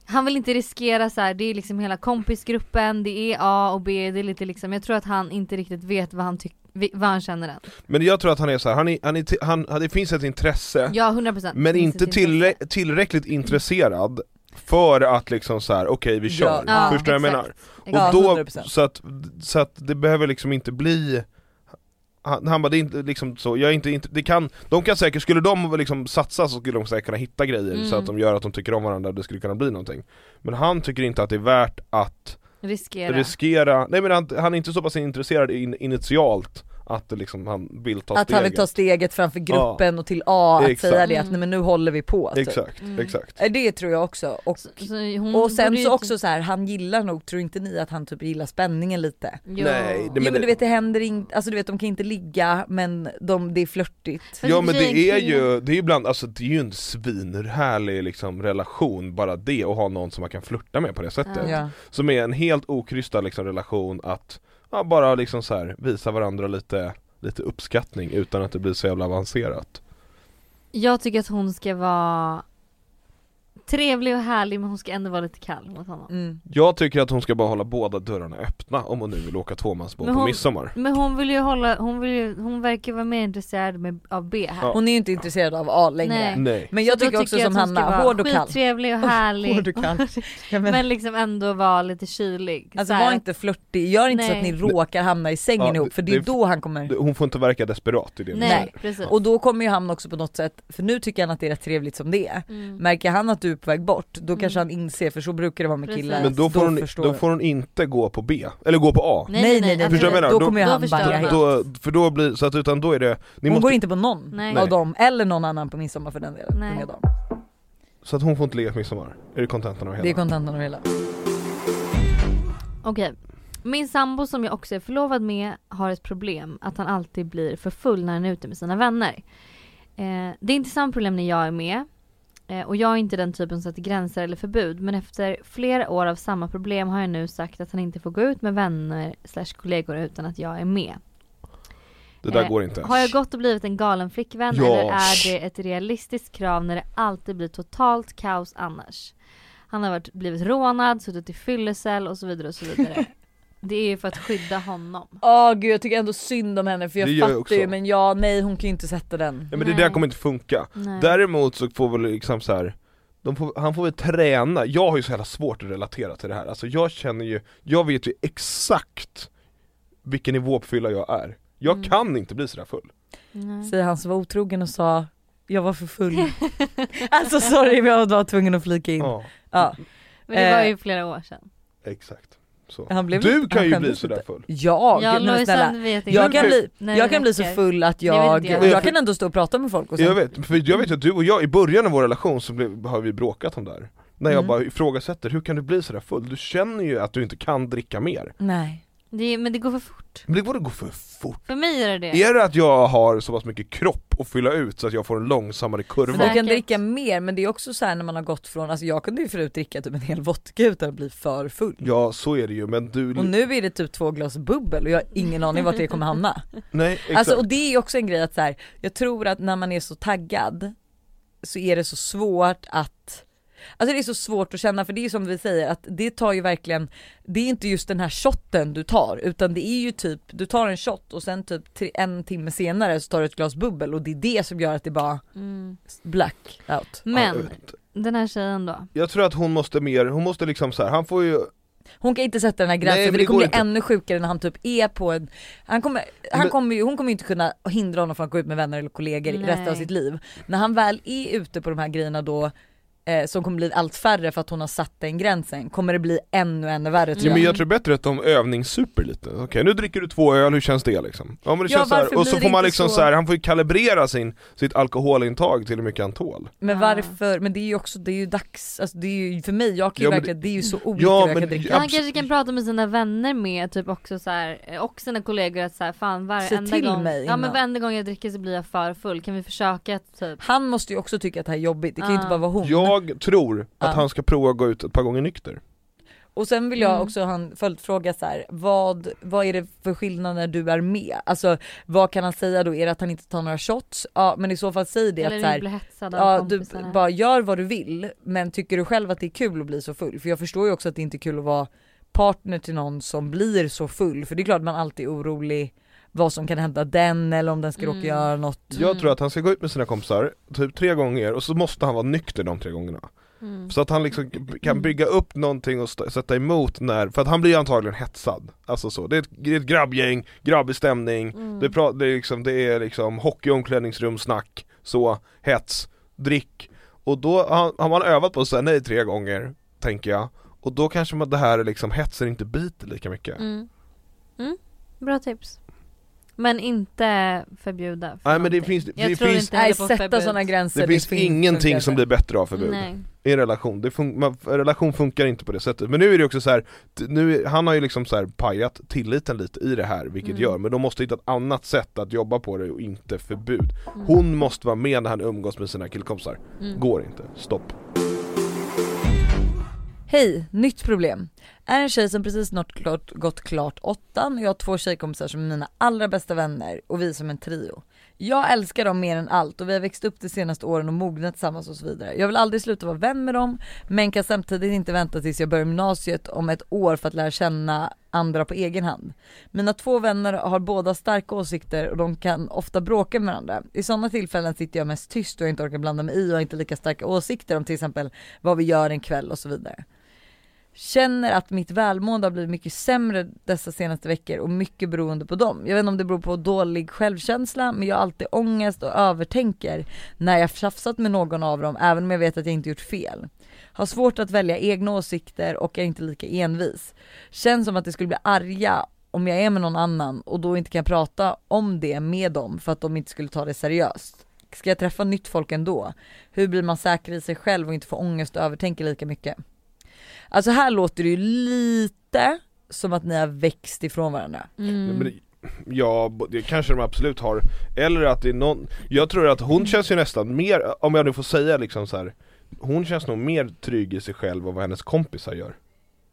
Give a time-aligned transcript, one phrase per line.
[0.09, 3.81] Han vill inte riskera så här, det är liksom hela kompisgruppen, det är A och
[3.81, 6.57] B, det är lite liksom, jag tror att han inte riktigt vet vad han, tyck,
[6.76, 7.61] vi- vad han känner än.
[7.87, 10.12] Men jag tror att han är så här, han är, han är, han, det finns
[10.12, 14.21] ett intresse Ja 100% Men inte tillrä tillräckligt intresserad
[14.54, 17.54] för att liksom så här: okej vi kör, Ja, förstår vad jag menar?
[17.85, 18.62] Ja, Och då, 100%.
[18.68, 19.02] så att,
[19.42, 21.23] så att det behöver liksom inte bli
[22.23, 24.83] han, han bara, det är inte liksom så, jag är inte, inte det kan, de
[24.83, 27.99] kan säkert, skulle de liksom satsa så skulle de säkert kunna hitta grejer så Mm.
[27.99, 30.02] att de gör att de tycker om varandra, det skulle kunna bli någonting
[30.42, 33.17] Men han tycker inte att det är värt att Riskera.
[33.17, 37.69] riskera, nej men han, han är inte så pass intresserad in, initialt att liksom, han
[37.85, 40.93] vill ta Att steget han vill ta steget framför gruppen och till A att Exakt.
[40.95, 41.31] säga det att Mm.
[41.33, 42.49] nej men nu håller vi på typ.
[42.49, 42.99] Exakt, Mm.
[42.99, 44.38] exakt Eh, Det tror jag också.
[44.45, 47.40] Och, Så, så hon och sen så inte- också så här, han gillar nog, tror
[47.43, 49.38] inte ni att han typ gillar spänningen lite?
[49.45, 49.64] Jo.
[49.64, 52.02] Nej, det- jo men du vet det händer inte, alltså du vet de kan inte
[52.05, 54.40] ligga men de, det är flörtigt.
[54.43, 56.73] Ja och men det är ju, det är ju ibland, alltså det är ju en
[56.73, 61.11] svinhärlig liksom relation bara det att ha någon som man kan flirta med på det
[61.11, 61.50] sättet Ja.
[61.50, 61.69] Ja.
[61.90, 64.40] Som är en helt okrystad liksom relation att,
[64.71, 68.87] ja bara liksom så här visa varandra lite, lite uppskattning utan att det blir så
[68.87, 69.83] jävla avancerat.
[70.73, 72.43] Jag tycker att hon ska vara
[73.71, 76.07] trevlig och härlig men hon ska ändå vara lite kall mot honom.
[76.11, 76.41] Mm.
[76.53, 79.55] Jag tycker att hon ska bara hålla båda dörrarna öppna om hon nu vill åka
[79.55, 83.23] tvåmansbåt på midsommar Men hon vill ju hålla, hon vill ju, hon verkar vara mer
[83.25, 84.67] intresserad med, av B här.
[84.67, 84.73] Ja.
[84.73, 86.15] Hon är ju inte intresserad av A längre.
[86.15, 86.37] Nej.
[86.39, 88.27] Nej Men jag Så tycker också jag som att hon ska Hanna, vara hård och
[88.27, 88.47] kall.
[88.47, 89.55] Skittrevlig och härlig.
[89.55, 89.97] Hård och kall.
[90.51, 92.73] Ja, men, men liksom ändå vara lite kylig.
[92.77, 94.53] alltså var inte flörtig, gör inte så att Nej.
[94.53, 97.15] ni råkar hamna i sängen Ja, ihop för det är det- då han kommer Hon
[97.15, 99.07] får inte verka desperat i det Nej, precis.
[99.07, 101.47] och då kommer ju han också på något sätt, för nu tycker han att det
[101.47, 102.43] är rätt trevligt som det är.
[102.49, 102.77] Mm.
[102.77, 105.65] Märker han att du är på väg bort, då kanske han inser, för så brukar
[105.65, 106.23] det vara med killar.
[106.23, 109.01] Men då får, hon, förstår då får hon inte gå på B, eller gå på
[109.05, 110.31] A Nej nej nej, Förstår du vad jag menar?
[110.33, 111.13] då Då- kommer ju då han han.
[111.13, 111.31] helt.
[111.31, 113.89] då, För då blir, så att utan då är det, ni Hon måste, går inte
[113.89, 114.57] på någon Nej.
[114.57, 116.57] av dem, eller någon annan på midsommar för den delen.
[116.61, 116.77] Nej.
[116.77, 117.01] Med dem.
[118.03, 120.03] så att hon får inte ligga på midsommar, är det kontentan av hela?
[120.03, 120.79] Det är kontentan av hela.
[122.85, 123.13] Okej.
[123.63, 127.57] Min sambo som jag också är förlovad med har ett problem att han alltid blir
[127.57, 129.23] för full när han är ute med sina vänner.
[129.97, 131.85] Eh, det är inte samma problem när jag är med.
[132.49, 134.81] Eh, och jag är inte den typen som sätter gränser eller förbud.
[134.81, 138.11] Men efter flera år av samma problem har jag nu sagt att han inte får
[138.11, 140.95] gå ut med vänner slash kollegor utan att jag är med.
[142.23, 144.65] Det där Eh, går inte Har jag gått och blivit en galen flickvän Ja.
[144.65, 149.15] eller är det ett realistiskt krav när det alltid blir totalt kaos annars?
[149.69, 153.05] Han har varit, blivit rånad, suttit i fyllecell och så vidare och så vidare.
[153.69, 155.09] Det är ju för att skydda honom.
[155.23, 157.61] Åh gud jag tycker ändå synd om henne för jag Det gör jag fattar ju
[157.63, 157.71] också.
[157.71, 159.49] men ja nej hon kan ju inte sätta den.
[159.51, 159.83] Ja men det Nej.
[159.83, 160.99] där kommer inte funka Nej.
[161.03, 162.77] Däremot så får väl liksom så här.
[163.23, 166.29] De får, han får väl träna, jag har ju så jävla svårt att relatera till
[166.29, 169.31] det här, alltså jag känner ju, jag vet ju exakt
[170.03, 171.91] vilken nivå på fylla jag är Jag Mm.
[171.91, 172.91] kan inte bli sådär full
[173.33, 173.65] Nej.
[173.65, 175.07] Säger han som var otrogen och sa
[175.47, 176.17] jag var för full.
[177.11, 178.99] alltså sorry men jag var tvungen att flika in.
[179.01, 179.77] Ja, Ja.
[180.27, 181.51] Men det var Eh, ju flera år sedan.
[181.85, 182.39] exakt.
[182.91, 185.73] Han blev Du kan han ju bli sådär full Ja, Ja, men snälla.
[185.73, 186.11] Vet inte.
[186.11, 188.67] Jag kan bli, Nej, jag kan bli så full att jag, jag.
[188.67, 190.91] jag kan ändå stå och prata med folk och sen, Jag vet, för jag vet
[190.91, 193.65] att du och jag i början av vår relation så blev, har vi bråkat om
[193.65, 194.49] det här När jag Mm.
[194.49, 196.29] bara ifrågasätter, hur kan du bli sådär full?
[196.29, 198.83] Du känner ju att du inte kan dricka mer Nej.
[199.11, 200.25] Det, men det går för fort.
[200.27, 200.89] Men det borde gå för
[201.21, 202.23] fort För mig är det det.
[202.23, 205.07] Är det att jag har så pass mycket kropp att fylla ut så att jag
[205.07, 206.19] får en långsammare kurva?
[206.19, 208.49] Men du kan dricka mer men det är också så här när man har gått
[208.49, 211.49] från, alltså jag kunde ju förut dricka typ en hel vodka utan att bli för
[211.49, 211.77] full.
[211.79, 214.85] Ja så är det ju men du, Och nu är det typ två glas bubbel
[214.85, 216.43] och jag har ingen aning vart det kommer hamna.
[216.71, 219.39] nej exakt Alltså och det är också en grej att så här, jag tror att
[219.39, 220.75] när man är så taggad
[221.43, 223.23] så är det så svårt att
[223.77, 226.11] Alltså det är så svårt att känna för det är som vi säger att det
[226.11, 226.89] tar ju verkligen
[227.25, 230.47] Det är inte just den här shotten du tar utan det är ju typ Du
[230.47, 233.57] tar en shot och sen typ tre, en timme senare så tar du ett glas
[233.57, 235.77] bubbel och det är det som gör att det bara Mm.
[236.03, 237.01] black out.
[237.05, 237.49] Men,
[237.93, 238.87] den här tjejen då?
[238.93, 241.39] Jag tror att hon måste mer, hon måste liksom så här, han får ju
[241.99, 243.59] Hon kan inte sätta den här gränsen Nej, för det det kommer bli inte.
[243.59, 245.29] ännu sjukare när han typ är på en
[245.65, 248.31] han kommer, han Men- kommer ju, Hon kommer ju inte kunna hindra honom från att
[248.31, 249.43] gå ut med vänner eller kollegor Nej.
[249.43, 250.19] resten av sitt liv.
[250.47, 252.51] När han väl är ute på de här grejerna då
[253.07, 255.99] eh, som kommer bli allt färre för att hon har satt den gränsen kommer det
[255.99, 257.49] bli ännu ännu värre tror Ja, men jag.
[257.49, 260.83] jag tror bättre att de övningssuper lite, okej nu dricker du två öl, hur känns
[260.83, 261.39] det liksom?
[261.45, 262.19] Ja men det Ja, känns så här.
[262.19, 264.75] och så får det man liksom så- så här, han får ju kalibrera sin, sitt
[264.77, 266.81] alkoholintag till hur mycket han tål Men Ah.
[266.81, 269.53] varför, men det är ju också, det är ju dags, alltså det är ju för
[269.53, 271.49] mig, jag kan ju Ja, verkligen, det är ju så olika Ja, jag men kan
[271.49, 271.69] dricka.
[271.69, 275.01] Ja, han kanske kan prata med sina vänner med typ också så här, eh, och
[275.01, 277.41] sina kollegor att så här, fan varenda gång mig Ja innan.
[277.41, 280.39] men varenda gång jag dricker så blir jag för full, kan vi försöka att typ
[280.43, 282.31] Han måste ju också tycka att det här är jobbigt, det kan ju inte Ah.
[282.31, 282.67] bara vara hon.
[283.09, 283.87] Jag tror att Ja.
[283.87, 285.61] han ska prova att gå ut ett par gånger nykter
[286.35, 287.03] Och sen vill jag Mm.
[287.03, 290.81] också ha en följdfråga så här, vad, vad är det för skillnad när du är
[290.81, 291.17] med?
[291.26, 292.75] Alltså vad kan han säga då?
[292.75, 294.07] Är det att han inte tar några shots?
[294.15, 296.41] Ja men i så fall säg det Eller att så här, bli hetsad av Ja
[296.49, 296.93] du kompisarna.
[296.93, 299.83] bara gör vad du vill men tycker du själv att det är kul att bli
[299.83, 300.21] så full?
[300.21, 301.67] För jag förstår ju också att det inte är kul att vara
[302.12, 305.75] partner till någon som blir så full för det är klart man alltid är orolig
[306.17, 308.09] vad som kan hända den eller om den ska råka Mm.
[308.09, 308.61] göra något.
[308.69, 311.55] Jag tror att han ska gå ut med sina kompisar, typ tre gånger, och så
[311.55, 313.01] måste han vara nykter de tre gångerna.
[313.43, 313.71] Mm.
[313.71, 314.31] Så att han liksom
[314.63, 318.53] kan bygga upp någonting och sätta emot när, för att han blir ju antagligen hetsad.
[318.67, 321.61] Alltså så, det är ett, det är ett grabbgäng, grabbig stämning, Mm.
[321.61, 326.71] det, pra, det, är liksom, det är liksom hockey, omklädningsrum, snack, så, hets, drick.
[327.05, 330.29] Och då har, har man övat på att säga nej tre gånger, tänker jag.
[330.61, 333.39] Och då kanske man det här liksom, hetsen inte biter lika mycket.
[333.39, 333.69] Mm.
[334.39, 334.57] Mm.
[334.99, 335.61] Bra tips.
[336.37, 338.19] Men inte förbjuda.
[338.23, 338.62] för Nej men det någonting.
[338.62, 340.23] finns, Jag det tror finns, inte Nej heller på sätta förbud.
[340.23, 340.81] sådana gränser.
[340.81, 342.71] det finns fin- ingenting som blir bättre av förbud.
[342.71, 342.95] Nej.
[343.25, 345.90] i en relation, det fun- man, en relation funkar inte på det sättet.
[345.90, 346.61] Men nu är det också så här,
[346.99, 350.31] t- nu, han har ju liksom så här pajat tilliten lite i det här, vilket
[350.31, 350.43] Mm.
[350.43, 353.73] gör, men de måste hitta ett annat sätt att jobba på det och inte förbud.
[353.95, 354.07] Mm.
[354.07, 356.38] Hon måste vara med när han umgås med sina killkompisar.
[356.61, 356.81] Mm.
[356.81, 357.73] Går inte, stopp.
[360.09, 361.29] Hej, nytt problem.
[361.65, 365.29] Är en tjej som precis snart klart, gått klart åttan och jag har två tjejkompisar
[365.29, 367.83] som är mina allra bästa vänner och vi är som en trio.
[368.17, 370.95] Jag älskar dem mer än allt och vi har växt upp de senaste åren och
[370.95, 372.15] mognat tillsammans och så vidare.
[372.15, 373.59] Jag vill aldrig sluta vara vän med dem
[373.89, 377.31] men kan samtidigt inte vänta tills jag börjar gymnasiet om ett år för att lära
[377.31, 379.13] känna andra på egen hand.
[379.51, 383.63] Mina två vänner har båda starka åsikter och de kan ofta bråka med varandra.
[383.73, 386.35] I sådana tillfällen sitter jag mest tyst och jag inte orkar blanda mig i och
[386.35, 388.11] har inte lika starka åsikter om till exempel
[388.41, 389.85] vad vi gör en kväll och så vidare.
[390.78, 395.35] Känner att mitt välmående har blivit mycket sämre dessa senaste veckor och mycket beroende på
[395.35, 395.66] dem.
[395.66, 398.92] Jag vet inte om det beror på dålig självkänsla men jag har alltid ångest och
[398.95, 402.68] övertänker när jag tjafsat med någon av dem även om jag vet att jag inte
[402.68, 403.28] gjort fel.
[403.73, 406.95] Har svårt att välja egna åsikter och är inte lika envis.
[407.30, 410.56] Känns som att det skulle bli arga om jag är med någon annan och då
[410.56, 414.26] inte kan prata om det med dem för att de inte skulle ta det seriöst.
[414.52, 415.92] Ska jag träffa nytt folk ändå?
[416.30, 419.37] Hur blir man säker i sig själv och inte få ångest och övertänka lika mycket?
[420.37, 422.38] Alltså här låter det ju lite
[422.71, 424.47] som att ni har växt ifrån varandra.
[424.59, 425.12] Mm.
[425.66, 427.43] Ja, det kanske de absolut har.
[427.76, 431.07] Eller att det är någon, jag tror att hon känns ju nästan mer, om jag
[431.07, 432.14] nu får säga liksom så här.
[432.59, 435.57] Hon känns nog mer trygg i sig själv än vad hennes kompisar gör.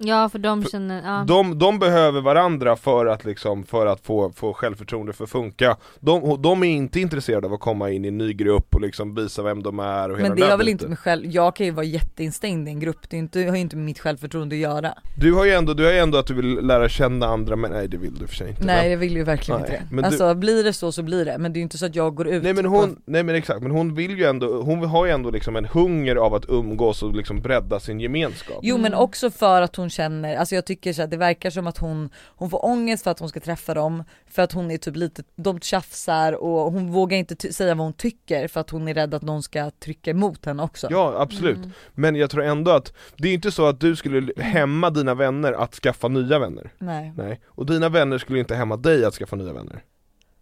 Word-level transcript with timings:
Ja 0.05 0.29
för 0.29 0.39
de 0.39 0.61
För 0.63 0.69
känner, 0.69 1.01
ja. 1.05 1.23
De, 1.27 1.59
de 1.59 1.79
behöver 1.79 2.21
varandra 2.21 2.75
för 2.75 3.05
att 3.05 3.25
liksom, 3.25 3.63
för 3.63 3.85
att 3.85 4.01
få, 4.05 4.31
få 4.35 4.53
självförtroende 4.53 5.13
för 5.13 5.23
att 5.23 5.29
funka 5.29 5.77
de, 5.99 6.41
de 6.41 6.63
är 6.63 6.67
inte 6.67 6.99
intresserade 6.99 7.47
av 7.47 7.53
att 7.53 7.59
komma 7.59 7.89
in 7.89 8.05
i 8.05 8.07
en 8.07 8.17
ny 8.17 8.33
grupp 8.33 8.75
och 8.75 8.81
liksom 8.81 9.15
visa 9.15 9.43
vem 9.43 9.63
de 9.63 9.79
är 9.79 10.09
och 10.09 10.17
hela 10.17 10.29
Men 10.29 10.37
det 10.37 10.45
har 10.45 10.57
väl 10.57 10.69
inte 10.69 10.87
med 10.87 10.99
själv, 10.99 11.25
jag 11.25 11.55
kan 11.55 11.65
ju 11.65 11.71
vara 11.71 11.85
jätteinstängd 11.85 12.67
i 12.67 12.71
en 12.71 12.79
grupp, 12.79 13.09
det, 13.09 13.15
är 13.17 13.19
inte, 13.19 13.39
det 13.39 13.49
har 13.49 13.55
ju 13.55 13.61
inte 13.61 13.75
med 13.75 13.85
mitt 13.85 13.99
självförtroende 13.99 14.55
att 14.55 14.59
göra. 14.59 14.93
Du 15.17 15.33
har 15.33 15.45
ju 15.45 15.51
ändå, 15.51 15.73
du 15.73 15.85
har 15.85 15.91
ju 15.91 15.97
ändå 15.97 16.17
att 16.17 16.27
du 16.27 16.33
vill 16.33 16.59
lära 16.67 16.89
känna 16.89 17.25
andra 17.25 17.55
men 17.55 17.71
nej 17.71 17.87
det 17.87 17.97
vill 17.97 18.13
du 18.13 18.27
för 18.27 18.35
sig 18.35 18.49
inte 18.49 18.65
Nej 18.65 18.81
men, 18.81 18.91
jag 18.91 18.97
vill 18.97 19.15
ju 19.15 19.23
verkligen 19.23 19.61
Nej, 19.61 19.69
inte 19.71 19.83
det. 19.83 19.95
men 19.95 20.01
du- 20.03 20.07
Alltså 20.07 20.33
blir 20.35 20.63
det 20.63 20.73
så 20.73 20.91
så 20.91 21.03
blir 21.03 21.25
det, 21.25 21.37
men 21.37 21.53
det 21.53 21.57
är 21.57 21.59
ju 21.59 21.63
inte 21.63 21.77
så 21.77 21.85
att 21.85 21.95
jag 21.95 22.15
går 22.15 22.27
ut 22.27 22.43
Nej 22.43 22.53
men 22.53 22.63
på- 22.63 22.69
hon, 22.69 23.01
nej 23.05 23.23
men 23.23 23.35
exakt, 23.35 23.61
men 23.61 23.71
hon 23.71 23.95
vill 23.95 24.17
ju 24.17 24.25
ändå, 24.25 24.61
hon 24.61 24.83
har 24.85 25.05
ju 25.05 25.11
ändå 25.11 25.29
liksom 25.29 25.55
en 25.55 25.65
hunger 25.65 26.15
av 26.15 26.33
att 26.33 26.45
umgås 26.49 27.03
och 27.03 27.15
liksom 27.15 27.41
bredda 27.41 27.79
sin 27.79 27.99
gemenskap 27.99 28.59
Jo 28.61 28.77
men 28.77 28.85
Mm. 28.93 28.99
också 28.99 29.29
för 29.31 29.61
att 29.61 29.75
hon 29.75 29.89
känner, 29.93 30.35
alltså 30.37 30.55
jag 30.55 30.65
tycker 30.65 30.93
så 30.93 31.01
att 31.01 31.11
det 31.11 31.17
verkar 31.17 31.49
som 31.49 31.67
att 31.67 31.77
hon, 31.77 32.09
hon 32.35 32.49
får 32.49 32.65
ångest 32.65 33.03
för 33.03 33.11
att 33.11 33.19
hon 33.19 33.29
ska 33.29 33.39
träffa 33.39 33.73
dem, 33.73 34.03
för 34.27 34.41
att 34.41 34.51
hon 34.51 34.71
är 34.71 34.77
typ 34.77 34.95
lite, 34.95 35.23
de 35.35 35.59
tjafsar 35.59 36.33
och 36.33 36.71
hon 36.71 36.91
vågar 36.91 37.17
inte 37.17 37.53
säga 37.53 37.75
vad 37.75 37.85
hon 37.85 37.93
tycker 37.93 38.47
för 38.47 38.61
att 38.61 38.69
hon 38.69 38.87
är 38.87 38.93
rädd 38.93 39.13
att 39.13 39.21
någon 39.21 39.43
ska 39.43 39.71
trycka 39.71 40.11
emot 40.11 40.45
henne 40.45 40.63
också. 40.63 40.87
Ja 40.91 41.13
absolut, 41.17 41.57
Mm. 41.57 41.71
men 41.93 42.15
jag 42.15 42.29
tror 42.29 42.43
ändå 42.43 42.71
att 42.71 42.93
det 43.17 43.27
är 43.29 43.33
inte 43.33 43.51
så 43.51 43.65
att 43.65 43.79
du 43.79 43.95
skulle 43.95 44.33
hämma 44.37 44.89
dina 44.89 45.13
vänner 45.15 45.53
att 45.53 45.75
skaffa 45.75 46.07
nya 46.07 46.39
vänner 46.39 46.71
Nej. 46.79 47.13
Nej, 47.17 47.41
och 47.45 47.65
dina 47.65 47.89
vänner 47.89 48.17
skulle 48.17 48.39
inte 48.39 48.55
hämma 48.55 48.77
dig 48.77 49.05
att 49.05 49.13
skaffa 49.13 49.35
nya 49.35 49.53
vänner 49.53 49.83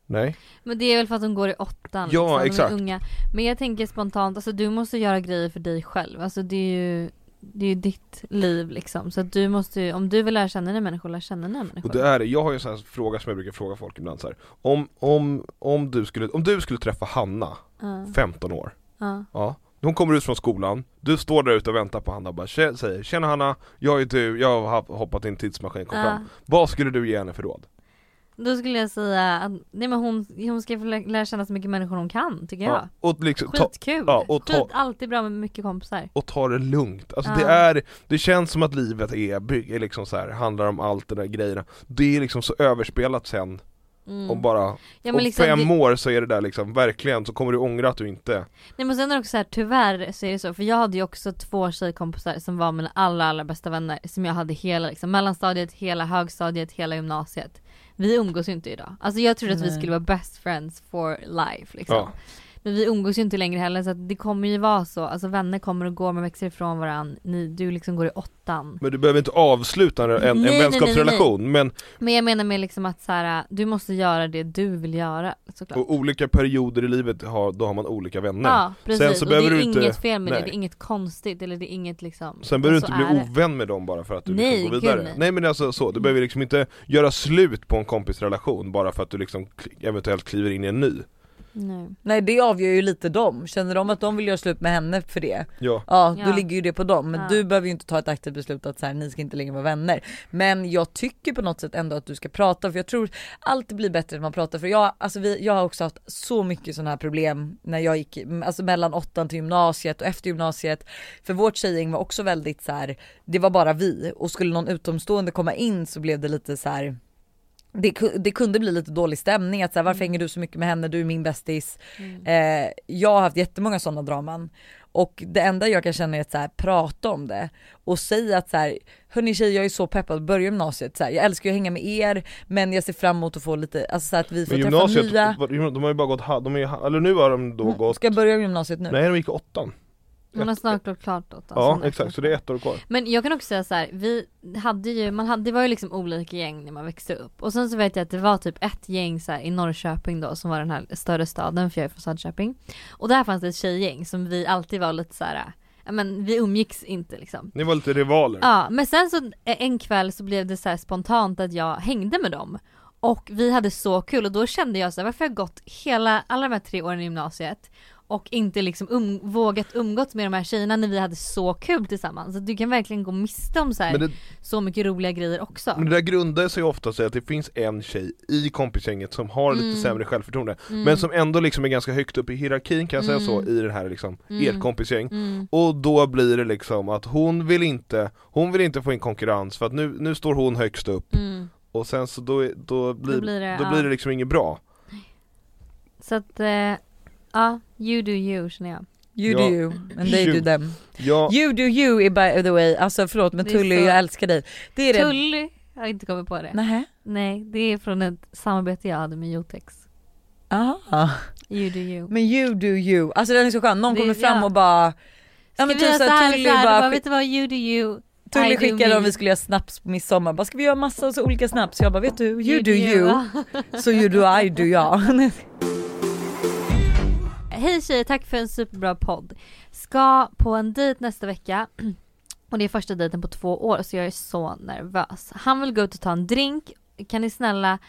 Nej 0.05 0.35
Men 0.63 0.77
det 0.77 0.85
är 0.85 0.97
väl 0.97 1.07
för 1.07 1.15
att 1.15 1.21
de 1.21 1.35
går 1.35 1.49
i 1.49 1.53
åttan 1.53 2.09
Ja, 2.11 2.43
liksom, 2.43 2.45
exakt. 2.45 2.69
de 2.69 2.75
är 2.75 2.81
unga 2.81 2.99
Men 3.33 3.45
jag 3.45 3.57
tänker 3.57 3.85
spontant, 3.85 4.37
alltså 4.37 4.51
du 4.51 4.69
måste 4.69 4.97
göra 4.97 5.19
grejer 5.19 5.49
för 5.49 5.59
dig 5.59 5.83
själv, 5.83 6.21
alltså 6.21 6.41
det 6.43 6.55
är 6.55 6.75
ju 6.77 7.09
det 7.41 7.65
är 7.65 7.69
ju 7.69 7.75
ditt 7.75 8.23
liv 8.30 8.69
liksom, 8.69 9.12
så 9.12 9.21
att 9.21 9.32
du 9.34 9.47
måste 9.49 9.82
ju, 9.82 9.93
om 9.93 10.10
du 10.10 10.23
vill 10.23 10.34
lära 10.34 10.47
känna 10.47 10.71
nya 10.71 10.82
människor, 10.82 11.10
lär 11.10 11.19
känna 11.19 11.47
nya 11.47 11.63
människor 11.63 11.89
Och 11.89 11.95
det 11.95 12.08
är 12.08 12.19
det, 12.19 12.25
jag 12.25 12.43
har 12.43 12.51
ju 12.51 12.54
en 12.54 12.60
sån 12.60 12.71
här 12.71 12.77
fråga 12.77 13.19
som 13.19 13.30
jag 13.30 13.38
brukar 13.38 13.51
fråga 13.51 13.75
folk 13.75 13.97
ibland 13.99 14.19
så 14.19 14.27
här. 14.27 14.38
Om, 14.62 14.89
om, 14.99 15.45
om, 15.60 15.91
du 15.91 16.06
skulle, 16.06 16.27
om 16.27 16.43
du 16.43 16.62
skulle 16.62 16.80
träffa 16.80 17.06
Hanna, 17.06 17.58
Ja, 17.82 18.06
15 18.15 18.51
år 18.51 18.73
ja. 18.97 19.25
Ja, 19.34 19.56
hon 19.82 19.93
kommer 19.93 20.13
ut 20.15 20.23
från 20.23 20.36
skolan, 20.36 20.84
du 20.99 21.17
står 21.17 21.43
där 21.43 21.51
ute 21.51 21.69
och 21.69 21.75
väntar 21.75 22.01
på 22.01 22.12
Hanna 22.12 22.30
och 22.30 22.36
bara 22.36 22.45
"Tje- 22.47 22.75
säger 22.75 23.04
Tjena 23.04 23.27
Hanna, 23.27 23.56
jag 23.80 24.01
är 24.01 24.06
du, 24.06 24.39
jag 24.39 24.62
har 24.62 24.97
hoppat 24.97 25.25
i 25.25 25.27
en 25.27 25.36
tidsmaskin, 25.36 25.86
kom 25.86 25.97
Ja. 25.97 26.04
fram 26.06 26.25
Vad 26.45 26.69
skulle 26.69 26.89
du 26.91 27.10
ge 27.10 27.17
henne 27.17 27.34
för 27.34 27.43
råd? 27.43 27.65
Då 28.36 28.56
skulle 28.56 28.80
jag 28.80 28.91
säga 28.91 29.38
att, 29.38 29.52
nej 29.72 29.88
men 29.88 30.00
hon, 30.00 30.26
hon 30.38 30.62
ska 30.62 30.80
få 30.80 30.86
lä- 30.86 31.08
lära 31.08 31.26
känna 31.26 31.46
så 31.46 31.54
mycket 31.54 31.70
människor 31.70 31.96
hon 31.96 32.10
kan 32.10 32.48
tycker 32.48 32.63
jag 32.65 32.88
och, 33.00 33.24
liksom, 33.24 33.52
ta, 33.52 33.63
Skitkul! 33.63 34.04
ja, 34.08 34.26
och 34.28 34.46
ta- 34.46 34.54
Skit, 34.54 34.72
alltid 34.74 35.10
bra 35.10 35.22
med 35.22 35.32
mycket 35.32 35.63
kompisar 35.63 36.10
och 36.13 36.26
ta 36.26 36.48
det 36.48 36.60
lugnt, 36.60 37.13
alltså 37.13 37.32
Ja. 37.32 37.38
det 37.38 37.46
är, 37.46 37.82
det 38.08 38.17
känns 38.17 38.52
som 38.52 38.63
att 38.63 38.76
livet 38.76 39.13
är, 39.13 39.80
liksom 39.80 40.06
så 40.06 40.17
här, 40.17 40.30
handlar 40.30 40.65
om 40.65 40.80
allt 40.80 41.08
det 41.08 41.15
där 41.15 41.26
grejerna 41.26 41.65
Det 41.88 42.15
är 42.17 42.22
liksom 42.22 42.41
så 42.41 42.56
överspelat 42.60 43.28
sen, 43.28 43.62
mm. 44.08 44.32
om 44.32 44.41
bara, 44.41 44.60
ja, 44.62 44.78
om 45.10 45.15
men 45.15 45.24
liksom, 45.24 45.46
fem 45.46 45.67
det, 45.67 45.74
år 45.76 45.96
så 45.96 46.10
är 46.10 46.22
det 46.22 46.28
där 46.28 46.41
liksom, 46.41 46.74
verkligen, 46.74 47.26
så 47.26 47.34
kommer 47.34 47.52
du 47.52 47.58
ångra 47.58 47.89
att 47.89 47.98
du 47.98 48.08
inte 48.08 48.46
Nej 48.78 48.86
men 48.88 48.96
sen 48.96 49.12
är 49.12 49.15
det 49.15 49.20
också 49.20 49.30
så 49.30 49.38
här, 49.38 49.46
tyvärr 49.50 50.12
så 50.12 50.26
är 50.26 50.32
det 50.32 50.39
så, 50.39 50.54
för 50.54 50.63
jag 50.63 50.76
hade 50.76 50.98
ju 50.98 51.04
också 51.04 51.32
två 51.34 51.72
tjejkompisar 51.72 52.39
som 52.39 52.58
var 52.58 52.72
mina 52.72 52.91
allra 52.96 53.26
allra 53.26 53.44
bästa 53.44 53.70
vänner 53.70 54.00
som 54.06 54.26
jag 54.26 54.34
hade 54.34 54.54
hela 54.54 54.88
liksom, 54.88 55.12
mellanstadiet, 55.12 55.72
hela 55.74 56.06
högstadiet, 56.06 56.72
hela 56.72 56.96
gymnasiet 56.96 57.62
Vi 58.01 58.15
umgås 58.15 58.49
ju 58.49 58.53
inte 58.53 58.69
idag, 58.69 58.95
alltså 58.99 59.21
jag 59.21 59.37
trodde 59.37 59.53
att 59.53 59.61
vi 59.61 59.71
skulle 59.71 59.91
vara 59.91 59.99
best 59.99 60.37
friends 60.37 60.83
for 60.91 61.17
life 61.17 61.77
liksom. 61.77 61.95
Ja. 61.95 62.11
Men 62.63 62.74
vi 62.76 62.86
umgås 62.86 63.17
ju 63.17 63.21
inte 63.21 63.38
längre 63.38 63.60
heller 63.60 63.84
så 63.84 63.89
att 63.89 64.10
det 64.10 64.15
kommer 64.15 64.47
ju 64.47 64.58
vara 64.58 64.86
så, 64.86 65.04
alltså 65.04 65.28
vänner 65.28 65.60
kommer 65.60 65.86
och 65.86 65.95
går, 65.95 66.13
man 66.13 66.24
växer 66.24 66.47
ifrån 66.47 66.80
varandra, 66.80 67.15
Ni, 67.24 67.47
du 67.47 67.71
liksom 67.71 67.95
går 67.95 68.06
i 68.08 68.10
åttan. 68.10 68.78
Men 68.82 68.91
du 68.91 68.97
behöver 68.97 69.17
inte 69.17 69.32
avsluta 69.32 70.04
en, 70.04 70.10
en, 70.12 70.17
Nej, 70.19 70.30
en 70.30 70.41
nej, 70.41 70.52
nej, 70.52 70.62
vänskapsrelation, 70.62 71.52
men 71.52 71.71
Men 72.00 72.13
jag 72.13 72.24
menar 72.24 72.43
med 72.43 72.60
liksom 72.60 72.86
att 72.86 73.02
så 73.02 73.12
här, 73.12 73.43
du 73.50 73.65
måste 73.65 73.93
göra 73.93 74.28
det 74.28 74.43
du 74.43 74.78
vill 74.78 74.93
göra 74.93 75.36
såklart. 75.54 75.78
Och 75.80 75.93
olika 75.93 76.28
perioder 76.28 76.84
i 76.84 76.88
livet 76.88 77.24
har, 77.24 77.52
då 77.52 77.65
har 77.65 77.74
man 77.74 77.86
olika 77.88 78.21
vänner. 78.21 78.50
Ja 78.50 78.74
precis, 78.86 79.08
Sen 79.08 79.15
så 79.15 79.26
och 79.26 79.30
behöver 79.30 79.50
det 79.50 79.56
är 79.56 79.58
du 79.58 79.63
inte- 79.63 79.80
inget 79.80 80.02
fel 80.02 80.21
med 80.21 80.32
nej. 80.32 80.41
det, 80.41 80.45
det 80.47 80.52
är 80.52 80.54
inget 80.54 80.80
konstigt 80.80 81.41
eller 81.41 81.58
det 81.58 81.71
är 81.71 81.74
inget 81.76 82.02
liksom 82.02 82.39
Sen 82.43 82.62
behöver 82.62 82.82
du 82.82 82.88
inte 82.88 82.97
bli 83.12 83.21
ovän 83.21 83.58
med 83.58 83.67
dem 83.67 83.86
bara 83.86 84.04
för 84.04 84.15
att 84.15 84.26
du 84.26 84.34
Nej, 84.34 84.52
liksom 84.52 84.71
går 84.71 84.80
vidare. 84.82 85.04
nej. 85.04 85.13
nej. 85.17 85.32
men 85.32 85.45
alltså 85.45 85.71
så, 85.71 85.91
du 85.91 86.00
behöver 86.00 86.21
liksom 86.21 86.41
inte 86.41 86.65
göra 86.88 87.12
slut 87.12 87.67
på 87.67 87.78
en 87.78 87.86
kompisrelation 87.86 88.71
bara 88.71 88.91
för 88.91 89.04
att 89.04 89.10
du 89.10 89.17
liksom 89.17 89.47
eventuellt 89.80 90.24
kliver 90.24 90.50
in 90.52 90.63
i 90.63 90.67
en 90.67 90.80
ny 90.80 90.91
Nej. 91.53 91.87
Nej 92.01 92.21
det 92.21 92.39
avgör 92.39 92.69
ju 92.69 92.81
lite 92.81 93.09
dem, 93.09 93.47
känner 93.47 93.75
de 93.75 93.89
att 93.89 93.99
de 93.99 94.17
vill 94.17 94.27
göra 94.27 94.37
slut 94.37 94.61
med 94.61 94.71
henne 94.71 95.01
för 95.01 95.19
det 95.19 95.45
Ja. 95.59 95.83
Ja, 95.87 96.15
då 96.23 96.29
Ja. 96.29 96.35
ligger 96.35 96.55
ju 96.55 96.61
det 96.61 96.73
på 96.73 96.83
dem. 96.83 97.11
Men 97.11 97.21
Ja. 97.21 97.27
du 97.29 97.43
behöver 97.43 97.65
ju 97.67 97.71
inte 97.71 97.85
ta 97.85 97.99
ett 97.99 98.07
aktivt 98.07 98.33
beslut 98.33 98.65
att 98.65 98.79
så 98.79 98.85
här, 98.85 98.93
ni 98.93 99.09
ska 99.11 99.21
inte 99.21 99.37
längre 99.37 99.51
vara 99.53 99.63
vänner. 99.63 100.03
Men 100.29 100.71
jag 100.71 100.93
tycker 100.93 101.33
på 101.33 101.41
något 101.41 101.61
sätt 101.61 101.75
ändå 101.75 101.95
att 101.95 102.05
du 102.05 102.15
ska 102.15 102.29
prata 102.29 102.71
för 102.71 102.79
jag 102.79 102.87
tror 102.87 103.09
allt 103.39 103.71
blir 103.71 103.89
bättre 103.89 104.17
när 104.17 104.21
man 104.21 104.31
pratar. 104.31 104.59
För 104.59 104.67
jag, 104.67 104.93
alltså 104.97 105.19
vi, 105.19 105.45
jag 105.45 105.53
har 105.53 105.63
också 105.63 105.83
haft 105.83 105.97
så 106.05 106.43
mycket 106.43 106.75
sådana 106.75 106.89
här 106.89 106.97
problem 106.97 107.57
när 107.61 107.79
jag 107.79 107.97
gick, 107.97 108.17
alltså 108.45 108.63
mellan 108.63 108.93
åttan 108.93 109.27
till 109.29 109.35
gymnasiet 109.35 110.01
och 110.01 110.07
efter 110.07 110.27
gymnasiet. 110.29 110.83
För 111.23 111.33
vårt 111.33 111.57
tjejgäng 111.57 111.91
var 111.91 111.99
också 111.99 112.23
väldigt 112.23 112.61
så 112.63 112.71
här, 112.71 112.97
det 113.25 113.39
var 113.39 113.49
bara 113.49 113.73
vi 113.73 114.11
och 114.15 114.31
skulle 114.31 114.53
någon 114.53 114.67
utomstående 114.67 115.31
komma 115.31 115.53
in 115.53 115.85
så 115.85 115.99
blev 115.99 116.19
det 116.19 116.27
lite 116.27 116.57
så 116.57 116.69
här. 116.69 116.97
Det, 117.73 117.93
det 118.19 118.31
kunde 118.31 118.60
bli 118.60 118.71
lite 118.71 118.91
dålig 118.91 119.19
stämning, 119.19 119.63
att 119.63 119.73
så 119.73 119.79
här, 119.79 119.84
varför 119.84 119.99
hänger 119.99 120.19
du 120.19 120.27
så 120.27 120.39
mycket 120.39 120.55
med 120.57 120.67
henne, 120.67 120.88
du 120.88 120.99
är 121.01 121.05
min 121.05 121.23
bästis. 121.23 121.79
Eh, 122.25 122.71
jag 122.88 123.10
har 123.10 123.21
haft 123.21 123.38
jättemånga 123.38 123.79
sådana 123.79 124.01
draman. 124.01 124.49
Och 124.93 125.23
det 125.27 125.39
enda 125.41 125.67
jag 125.67 125.84
kan 125.84 125.93
känna 125.93 126.17
är 126.17 126.21
att 126.21 126.31
så 126.31 126.38
här, 126.38 126.47
prata 126.57 127.10
om 127.10 127.27
det 127.27 127.49
och 127.84 127.99
säga 127.99 128.38
att 128.38 128.49
så 128.49 128.57
här, 128.57 128.77
hörni 129.10 129.34
tjejer 129.34 129.55
jag 129.55 129.65
är 129.65 129.69
så 129.69 129.88
peppad 129.88 130.17
att 130.17 130.23
börja 130.23 130.43
gymnasiet, 130.43 130.97
så 130.97 131.03
här, 131.03 131.12
jag 131.12 131.25
älskar 131.25 131.49
ju 131.49 131.53
att 131.53 131.57
hänga 131.60 131.71
med 131.71 131.86
er 131.86 132.23
men 132.47 132.73
jag 132.73 132.84
ser 132.84 132.93
fram 132.93 133.17
emot 133.17 133.38
att 133.38 133.43
få 133.43 133.55
lite, 133.55 133.86
alltså 133.86 134.10
så 134.10 134.15
här, 134.15 134.23
att 134.23 134.31
vi 134.31 134.45
får 134.45 134.53
Men 134.53 134.62
träffa 134.62 134.77
gymnasiet, 134.88 135.13
nya. 135.13 135.36
vad- 135.39 135.73
de 135.73 135.81
har 135.84 135.89
ju 135.89 135.93
bara 135.95 136.07
gått, 136.07 136.21
ha- 136.21 136.39
de 136.39 136.55
är, 136.55 136.88
eller 136.88 136.99
nu 136.99 137.13
har 137.13 137.29
de 137.29 137.57
då 137.57 137.71
gått, 137.71 137.95
Ska 137.95 138.07
jag 138.07 138.13
börja 138.15 138.38
gymnasiet 138.38 138.79
nu? 138.79 138.89
nej 138.91 139.03
de 139.10 139.15
gick 139.17 139.29
åttan. 139.29 139.73
Hon 140.34 140.48
har 140.48 140.56
snart 140.56 140.86
gått 140.86 141.02
klart 141.02 141.34
åt 141.34 141.46
Ja 141.50 141.72
alltså, 141.72 141.88
exakt, 141.88 142.15
så 142.15 142.22
det 142.22 142.30
är 142.30 142.34
ett 142.34 142.50
år 142.50 142.58
kvar. 142.58 142.76
Men 142.88 143.12
jag 143.12 143.24
kan 143.24 143.34
också 143.34 143.48
säga 143.48 143.63
så 143.63 143.76
här, 143.76 143.89
vi 143.94 144.26
hade 144.58 144.89
ju, 144.89 145.12
man 145.12 145.26
hade, 145.26 145.44
det 145.44 145.52
var 145.52 145.62
ju 145.62 145.67
liksom 145.67 145.91
olika 145.91 146.38
gäng 146.38 146.65
när 146.65 146.72
man 146.72 146.86
växte 146.86 147.15
upp 147.15 147.44
och 147.44 147.54
sen 147.54 147.70
så 147.70 147.78
vet 147.78 147.96
jag 147.96 148.04
att 148.04 148.10
det 148.10 148.17
var 148.17 148.38
typ 148.38 148.63
ett 148.63 148.89
gäng 148.89 149.20
så 149.20 149.32
här, 149.32 149.39
i 149.39 149.52
Norrköping 149.52 150.22
då 150.22 150.36
som 150.36 150.50
var 150.50 150.60
den 150.60 150.72
här 150.72 150.86
större 150.91 151.26
staden 151.26 151.72
för 151.72 151.82
jag 151.82 151.86
är 151.86 151.89
från 151.89 152.02
Söderköping 152.02 152.56
och 152.91 153.08
där 153.08 153.24
fanns 153.24 153.41
det 153.41 153.48
ett 153.48 153.56
tjejgäng 153.56 154.06
som 154.06 154.30
vi 154.30 154.48
alltid 154.48 154.80
var 154.80 154.94
lite 154.94 155.15
så 155.15 155.24
här, 155.24 155.54
ja 155.86 155.91
men 155.91 156.26
vi 156.26 156.38
umgicks 156.38 156.84
inte 156.84 157.17
liksom. 157.17 157.52
Ni 157.54 157.63
var 157.63 157.76
lite 157.76 157.94
rivaler. 157.94 158.39
Ja 158.44 158.67
men 158.70 158.86
sen 158.86 159.10
så 159.10 159.32
en 159.44 159.80
kväll 159.80 160.12
så 160.12 160.24
blev 160.24 160.46
det 160.46 160.58
så 160.58 160.78
spontant 160.78 161.39
att 161.39 161.54
jag 161.54 161.76
hängde 161.76 162.20
med 162.20 162.32
dem 162.32 162.58
och 163.03 163.29
vi 163.31 163.51
hade 163.51 163.71
så 163.71 164.01
kul 164.01 164.25
och 164.25 164.31
då 164.31 164.45
kände 164.45 164.79
jag 164.79 164.93
så 164.93 165.01
här, 165.01 165.05
varför 165.05 165.19
har 165.19 165.29
jag 165.29 165.35
gått 165.35 165.61
hela, 165.65 166.23
alla 166.27 166.47
de 166.47 166.53
här 166.53 166.59
tre 166.59 166.81
åren 166.81 166.99
i 166.99 167.03
gymnasiet 167.03 167.71
och 168.07 168.27
inte 168.31 168.61
liksom 168.61 168.87
um, 168.89 169.19
vågat 169.23 169.67
umgås 169.73 170.15
med 170.15 170.25
de 170.25 170.33
här 170.33 170.43
tjejerna 170.43 170.75
när 170.75 170.87
vi 170.87 170.99
hade 170.99 171.15
så 171.15 171.53
kul 171.53 171.85
tillsammans. 171.85 172.33
Så 172.33 172.39
du 172.39 172.55
kan 172.57 172.69
verkligen 172.69 173.03
gå 173.03 173.11
miste 173.11 173.59
om 173.59 173.73
så, 173.73 173.83
här, 173.83 173.97
det, 173.97 174.09
så 174.41 174.61
mycket 174.61 174.85
roliga 174.85 175.11
grejer 175.11 175.41
också. 175.41 175.73
men 175.77 175.85
det 175.85 175.95
där 175.95 176.01
grundar 176.01 176.47
sig 176.47 176.63
ofta 176.63 177.03
i 177.03 177.05
att 177.05 177.13
det 177.13 177.21
finns 177.27 177.51
en 177.55 177.81
tjej 177.81 178.11
i 178.29 178.49
kompisgänget 178.49 179.13
som 179.13 179.29
har 179.29 179.53
lite 179.53 179.65
Mm. 179.65 179.81
sämre 179.81 180.05
självförtroende 180.05 180.55
Men 180.69 180.97
som 180.97 181.11
ändå 181.11 181.39
liksom 181.39 181.65
är 181.65 181.69
ganska 181.69 181.93
högt 181.93 182.17
upp 182.17 182.29
i 182.29 182.35
hierarkin 182.35 182.87
kan 182.87 182.97
jag 182.97 183.05
säga 183.05 183.19
så, 183.19 183.41
i 183.43 183.61
det 183.61 183.71
här 183.71 183.89
liksom, 183.89 184.17
ert 184.29 184.59
kompisgäng 184.59 185.07
Mm. 185.07 185.47
Och 185.51 185.75
då 185.75 186.07
blir 186.07 186.37
det 186.37 186.45
liksom 186.45 186.89
att 186.89 187.05
hon 187.05 187.47
vill 187.47 187.63
inte, 187.63 188.11
hon 188.17 188.51
vill 188.51 188.61
inte 188.61 188.81
få 188.81 188.93
in 188.93 188.99
konkurrens 188.99 189.57
för 189.57 189.65
att 189.65 189.73
nu, 189.73 189.95
nu 189.99 190.15
står 190.15 190.33
hon 190.35 190.55
högst 190.55 190.87
upp 190.87 191.15
Mm. 191.15 191.49
Och 191.71 191.88
sen 191.88 192.07
så 192.07 192.21
då, 192.21 192.41
då, 192.55 192.93
blir, 192.93 193.13
då 193.15 193.21
blir 193.21 193.21
blir 193.21 193.39
det, 193.39 193.57
det, 193.57 193.63
ja. 193.63 193.81
liksom 193.81 194.12
inget 194.12 194.27
bra 194.27 194.60
Så 195.99 196.15
att, 196.15 196.39
eh, 196.39 196.73
ja, 197.34 197.60
you 197.77 198.01
do 198.01 198.12
you 198.12 198.49
känner 198.49 198.69
jag. 198.71 198.86
You 199.15 199.31
Ja. 199.31 199.38
do 199.47 199.53
you 199.55 199.71
and 199.99 200.12
they 200.12 200.25
do 200.25 200.31
Shoot. 200.34 200.43
them. 200.43 200.71
Ja, 200.97 201.29
You 201.34 201.53
do 201.53 201.63
you 201.63 202.01
är 202.03 202.10
by 202.10 202.43
the 202.43 202.49
way, 202.51 202.75
alltså 202.75 203.07
förlåt 203.07 203.34
men 203.34 203.45
Det 203.45 203.51
Tully 203.51 203.77
så- 203.77 203.84
jag 203.84 203.97
älskar 203.97 204.27
dig. 204.27 204.43
Det 204.75 204.84
är 204.89 204.93
det. 204.93 204.99
Tully, 204.99 205.49
jag 205.73 205.81
har 205.81 205.88
inte 205.88 206.05
kommit 206.05 206.27
på 206.27 206.41
det. 206.41 206.53
Nähä? 206.53 206.84
Nej, 207.03 207.43
det 207.45 207.60
är 207.60 207.77
från 207.77 208.01
ett 208.01 208.19
samarbete 208.31 208.88
jag 208.88 208.97
hade 208.97 209.15
med 209.15 209.31
Jotex. 209.31 209.73
Aha. 210.49 211.10
You 211.49 211.69
do 211.69 211.79
you. 211.79 212.07
Men 212.10 212.21
you 212.23 212.53
do 212.53 212.67
you, 212.67 213.12
alltså 213.15 213.34
den 213.34 213.47
är 213.47 213.51
så 213.51 213.62
skön, 213.62 213.81
någon 213.81 213.93
Det- 213.93 213.99
kommer 214.01 214.13
fram 214.13 214.38
ja. 214.38 214.45
och 214.45 214.51
bara 214.51 214.93
Ja 215.57 215.65
men 215.65 215.67
vi 215.67 215.73
göra 215.84 215.91
typ 215.91 216.01
så 216.01 216.07
såhär 216.07 216.21
här, 216.23 216.31
Tully 216.31 216.49
bara, 216.49 216.89
vet 216.89 217.03
du 217.03 217.10
vad, 217.10 217.23
you 217.23 217.47
do 217.47 217.55
you. 217.55 218.01
Tully 218.32 218.58
skickade 218.58 218.98
om 218.98 219.04
vi 219.04 219.12
skulle 219.12 219.30
göra 219.30 219.36
snaps 219.36 219.80
på 219.80 219.89
midsommar, 219.89 220.34
bara 220.34 220.46
ska 220.46 220.58
vi 220.58 220.63
göra 220.63 220.76
massa 220.76 221.13
så 221.13 221.24
olika 221.24 221.48
snaps? 221.48 221.82
Jag 221.82 221.91
bara 221.91 222.00
vet 222.00 222.17
du, 222.17 222.26
you, 222.26 222.62
do 222.62 222.72
you, 222.72 223.24
så 223.80 223.91
you 223.91 224.10
do 224.10 224.39
I 224.39 224.50
do 224.50 224.63
jag. 224.63 224.98
Hej 227.50 227.82
tjejer, 227.82 228.04
tack 228.04 228.26
för 228.26 228.38
en 228.38 228.48
superbra 228.48 228.96
podd. 228.96 229.34
Ska 229.72 230.30
på 230.38 230.56
en 230.56 230.74
dejt 230.74 231.00
nästa 231.00 231.28
vecka 231.28 231.67
och 232.50 232.58
det 232.58 232.63
är 232.63 232.70
första 232.70 232.96
dejten 232.96 233.22
på 233.22 233.28
två 233.28 233.67
år 233.67 233.82
så 233.84 233.96
jag 233.96 234.06
är 234.06 234.12
så 234.12 234.56
nervös. 234.56 235.32
Han 235.36 235.62
vill 235.62 235.74
gå 235.74 235.82
ut 235.82 235.94
och 235.94 236.02
ta 236.02 236.12
en 236.12 236.28
drink. 236.28 236.72
Kan 237.08 237.22
ni 237.22 237.30
snälla 237.30 237.80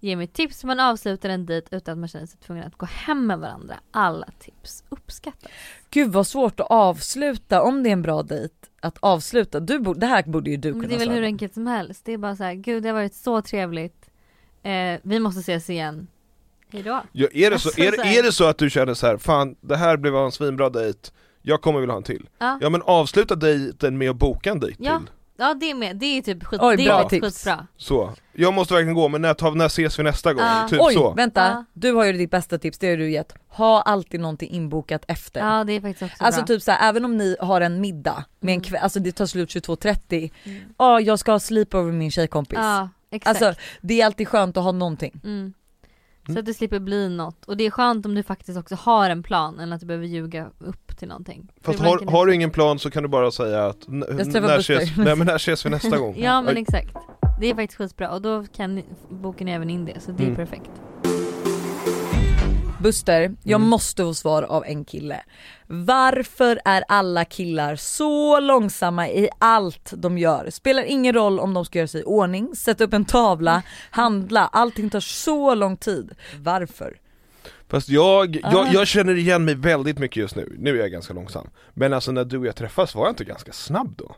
ge 0.00 0.16
mig 0.16 0.26
tips 0.26 0.64
man 0.64 0.80
avslutar 0.80 1.28
en 1.28 1.46
dejt 1.46 1.76
utan 1.76 1.92
att 1.92 1.98
man 1.98 2.08
känner 2.08 2.26
sig 2.26 2.38
tvungen 2.40 2.64
att 2.66 2.74
gå 2.74 2.86
hem 2.86 3.26
med 3.26 3.38
varandra? 3.38 3.74
Alla 3.90 4.28
tips 4.38 4.84
uppskattas. 4.88 5.50
Gud 5.90 6.12
vad 6.12 6.26
svårt 6.26 6.60
att 6.60 6.66
avsluta 6.70 7.62
om 7.62 7.82
det 7.82 7.88
är 7.88 7.92
en 7.92 8.02
bra 8.02 8.22
dejt. 8.22 8.54
Att 8.80 8.98
avsluta, 9.00 9.60
du 9.60 9.78
borde, 9.78 10.00
det 10.00 10.06
här 10.06 10.22
borde 10.22 10.50
ju 10.50 10.56
du 10.56 10.72
Men 10.72 10.80
kunna 10.80 10.88
det 10.88 10.94
är 10.94 10.98
väl 10.98 11.06
svara 11.06 11.16
hur 11.16 11.24
enkelt 11.24 11.54
som 11.54 11.66
helst. 11.66 12.04
Det 12.04 12.12
är 12.12 12.18
bara 12.18 12.36
så 12.36 12.44
här, 12.44 12.54
gud 12.54 12.82
det 12.82 12.88
har 12.88 12.94
varit 12.94 13.14
så 13.14 13.42
trevligt. 13.42 14.10
Eh, 14.62 15.00
vi 15.02 15.20
måste 15.20 15.40
ses 15.40 15.70
igen. 15.70 16.06
Hejdå. 16.72 17.02
ja 17.12 17.28
är, 17.32 17.50
det 17.50 17.58
så, 17.58 17.68
Alltså, 17.68 17.80
är, 17.82 17.90
så 17.90 17.96
det- 17.96 18.02
här- 18.02 18.18
är 18.18 18.22
det 18.22 18.32
så 18.32 18.44
att 18.44 18.58
du 18.58 18.70
känner 18.70 18.94
så 18.94 19.06
här, 19.06 19.16
fan 19.16 19.56
det 19.60 19.76
här 19.76 19.96
blev 19.96 20.16
en 20.16 20.32
svinbra 20.32 20.70
dejt 20.70 20.98
jag 21.42 21.62
kommer 21.62 21.80
vilja 21.80 21.92
ha 21.92 21.96
en 21.96 22.02
till. 22.02 22.28
Ja. 22.38 22.58
Ja 22.60 22.70
men 22.70 22.82
avsluta 22.82 23.34
dejten 23.34 23.98
med 23.98 24.10
att 24.10 24.16
boka 24.16 24.50
en 24.50 24.60
dejt 24.60 24.76
Ja. 24.84 24.98
till. 24.98 25.08
Ja 25.40 25.54
det 25.54 25.70
är 25.70 25.74
med, 25.74 25.96
det 25.96 26.06
är 26.06 26.22
typ 26.22 26.44
skit, 26.44 26.60
Oj, 26.62 26.76
det 26.76 26.84
bra 26.84 27.00
är 27.04 27.08
tips. 27.08 27.26
skitbra. 27.26 27.66
Så, 27.76 28.12
jag 28.32 28.54
måste 28.54 28.74
verkligen 28.74 28.94
gå 28.94 29.08
men 29.08 29.22
när, 29.22 29.34
tar, 29.34 29.50
när 29.50 29.66
ses 29.66 29.98
vi 29.98 30.02
nästa 30.02 30.32
gång? 30.34 30.44
Ja. 30.44 30.66
Typ 30.70 30.80
Oj 30.82 30.94
så. 30.94 31.14
vänta, 31.14 31.40
Ja. 31.40 31.64
du 31.72 31.92
har 31.92 32.04
ju 32.04 32.12
ditt 32.12 32.30
bästa 32.30 32.58
tips, 32.58 32.78
det 32.78 32.90
har 32.90 32.96
du 32.96 33.10
gett. 33.10 33.34
Ha 33.48 33.82
alltid 33.82 34.20
någonting 34.20 34.50
inbokat 34.50 35.04
efter. 35.08 35.40
Ja 35.40 35.64
det 35.64 35.72
är 35.72 35.80
faktiskt 35.80 36.02
också 36.12 36.24
Alltså 36.24 36.40
bra. 36.40 36.46
typ 36.46 36.62
såhär, 36.62 36.88
även 36.88 37.04
om 37.04 37.16
ni 37.16 37.36
har 37.40 37.60
en 37.60 37.80
middag 37.80 38.24
med 38.40 38.52
en 38.52 38.58
Mm. 38.58 38.64
kväll, 38.64 38.80
alltså 38.82 39.00
det 39.00 39.12
tar 39.12 39.26
slut 39.26 39.48
22.30, 39.48 40.30
ja 40.78 41.00
jag 41.00 41.18
ska 41.18 41.32
ha 41.32 41.38
sleepover 41.40 41.84
med 41.86 41.94
min 41.94 42.10
tjejkompis. 42.10 42.58
Ja 42.58 42.88
exakt. 43.10 43.42
Alltså 43.42 43.60
det 43.80 44.00
är 44.00 44.06
alltid 44.06 44.28
skönt 44.28 44.56
att 44.56 44.64
ha 44.64 44.72
någonting. 44.72 45.20
Mm. 45.24 45.52
Så 46.32 46.38
att 46.38 46.46
det 46.46 46.54
slipper 46.54 46.78
bli 46.78 47.08
något. 47.08 47.44
Och 47.44 47.56
det 47.56 47.66
är 47.66 47.70
skönt 47.70 48.06
om 48.06 48.14
du 48.14 48.22
faktiskt 48.22 48.58
också 48.58 48.74
har 48.74 49.10
en 49.10 49.22
plan 49.22 49.60
än 49.60 49.72
att 49.72 49.80
du 49.80 49.86
behöver 49.86 50.06
ljuga 50.06 50.50
upp 50.58 50.96
till 50.98 51.08
någonting. 51.08 51.48
Fast 51.62 51.78
har, 51.78 52.10
har 52.10 52.26
du 52.26 52.34
ingen 52.34 52.50
plan 52.50 52.78
så 52.78 52.90
kan 52.90 53.02
du 53.02 53.08
bara 53.08 53.30
säga 53.30 53.66
att 53.66 53.78
när, 53.88 54.58
ses, 54.58 54.96
nej, 54.96 55.16
men 55.16 55.26
när 55.26 55.36
ses 55.36 55.66
vi 55.66 55.70
nästa 55.70 55.98
gång? 55.98 56.14
Ja 56.18 56.42
men 56.42 56.56
exakt. 56.56 56.96
Det 57.40 57.50
är 57.50 57.54
faktiskt 57.54 57.78
skitbra 57.78 58.10
och 58.10 58.22
då 58.22 58.44
kan 58.56 58.74
ni 58.74 58.84
även 59.52 59.70
in 59.70 59.84
det 59.84 60.00
så 60.00 60.10
det 60.12 60.22
är 60.22 60.26
Mm. 60.26 60.36
perfekt. 60.36 60.70
Buster, 62.82 63.22
jag 63.42 63.58
Mm. 63.58 63.68
måste 63.68 64.02
få 64.02 64.14
svar 64.14 64.42
av 64.42 64.64
en 64.66 64.84
kille. 64.84 65.20
Varför 65.66 66.60
är 66.64 66.84
alla 66.88 67.24
killar 67.24 67.76
så 67.76 68.40
långsamma 68.40 69.08
i 69.08 69.28
allt 69.38 69.92
de 69.96 70.18
gör? 70.18 70.50
Spelar 70.50 70.82
ingen 70.82 71.14
roll 71.14 71.40
om 71.40 71.54
de 71.54 71.64
ska 71.64 71.78
göra 71.78 71.88
sig 71.88 72.00
i 72.00 72.04
ordning, 72.04 72.56
sätta 72.56 72.84
upp 72.84 72.92
en 72.92 73.04
tavla, 73.04 73.62
handla, 73.90 74.46
allting 74.52 74.90
tar 74.90 75.00
så 75.00 75.54
lång 75.54 75.76
tid. 75.76 76.10
Varför? 76.38 76.96
Fast 77.68 77.88
jag, 77.88 78.40
Ah. 78.42 78.50
jag, 78.52 78.72
jag 78.74 78.86
känner 78.86 79.14
igen 79.14 79.44
mig 79.44 79.54
väldigt 79.54 79.98
mycket 79.98 80.16
just 80.16 80.36
nu, 80.36 80.56
nu 80.58 80.76
är 80.76 80.80
jag 80.80 80.90
ganska 80.92 81.14
långsam 81.14 81.48
Men 81.74 81.92
alltså 81.92 82.12
när 82.12 82.24
du 82.24 82.38
och 82.38 82.46
jag 82.46 82.56
träffas 82.56 82.94
var 82.94 83.04
jag 83.04 83.12
inte 83.12 83.24
ganska 83.24 83.52
snabb 83.52 83.94
då? 83.96 84.16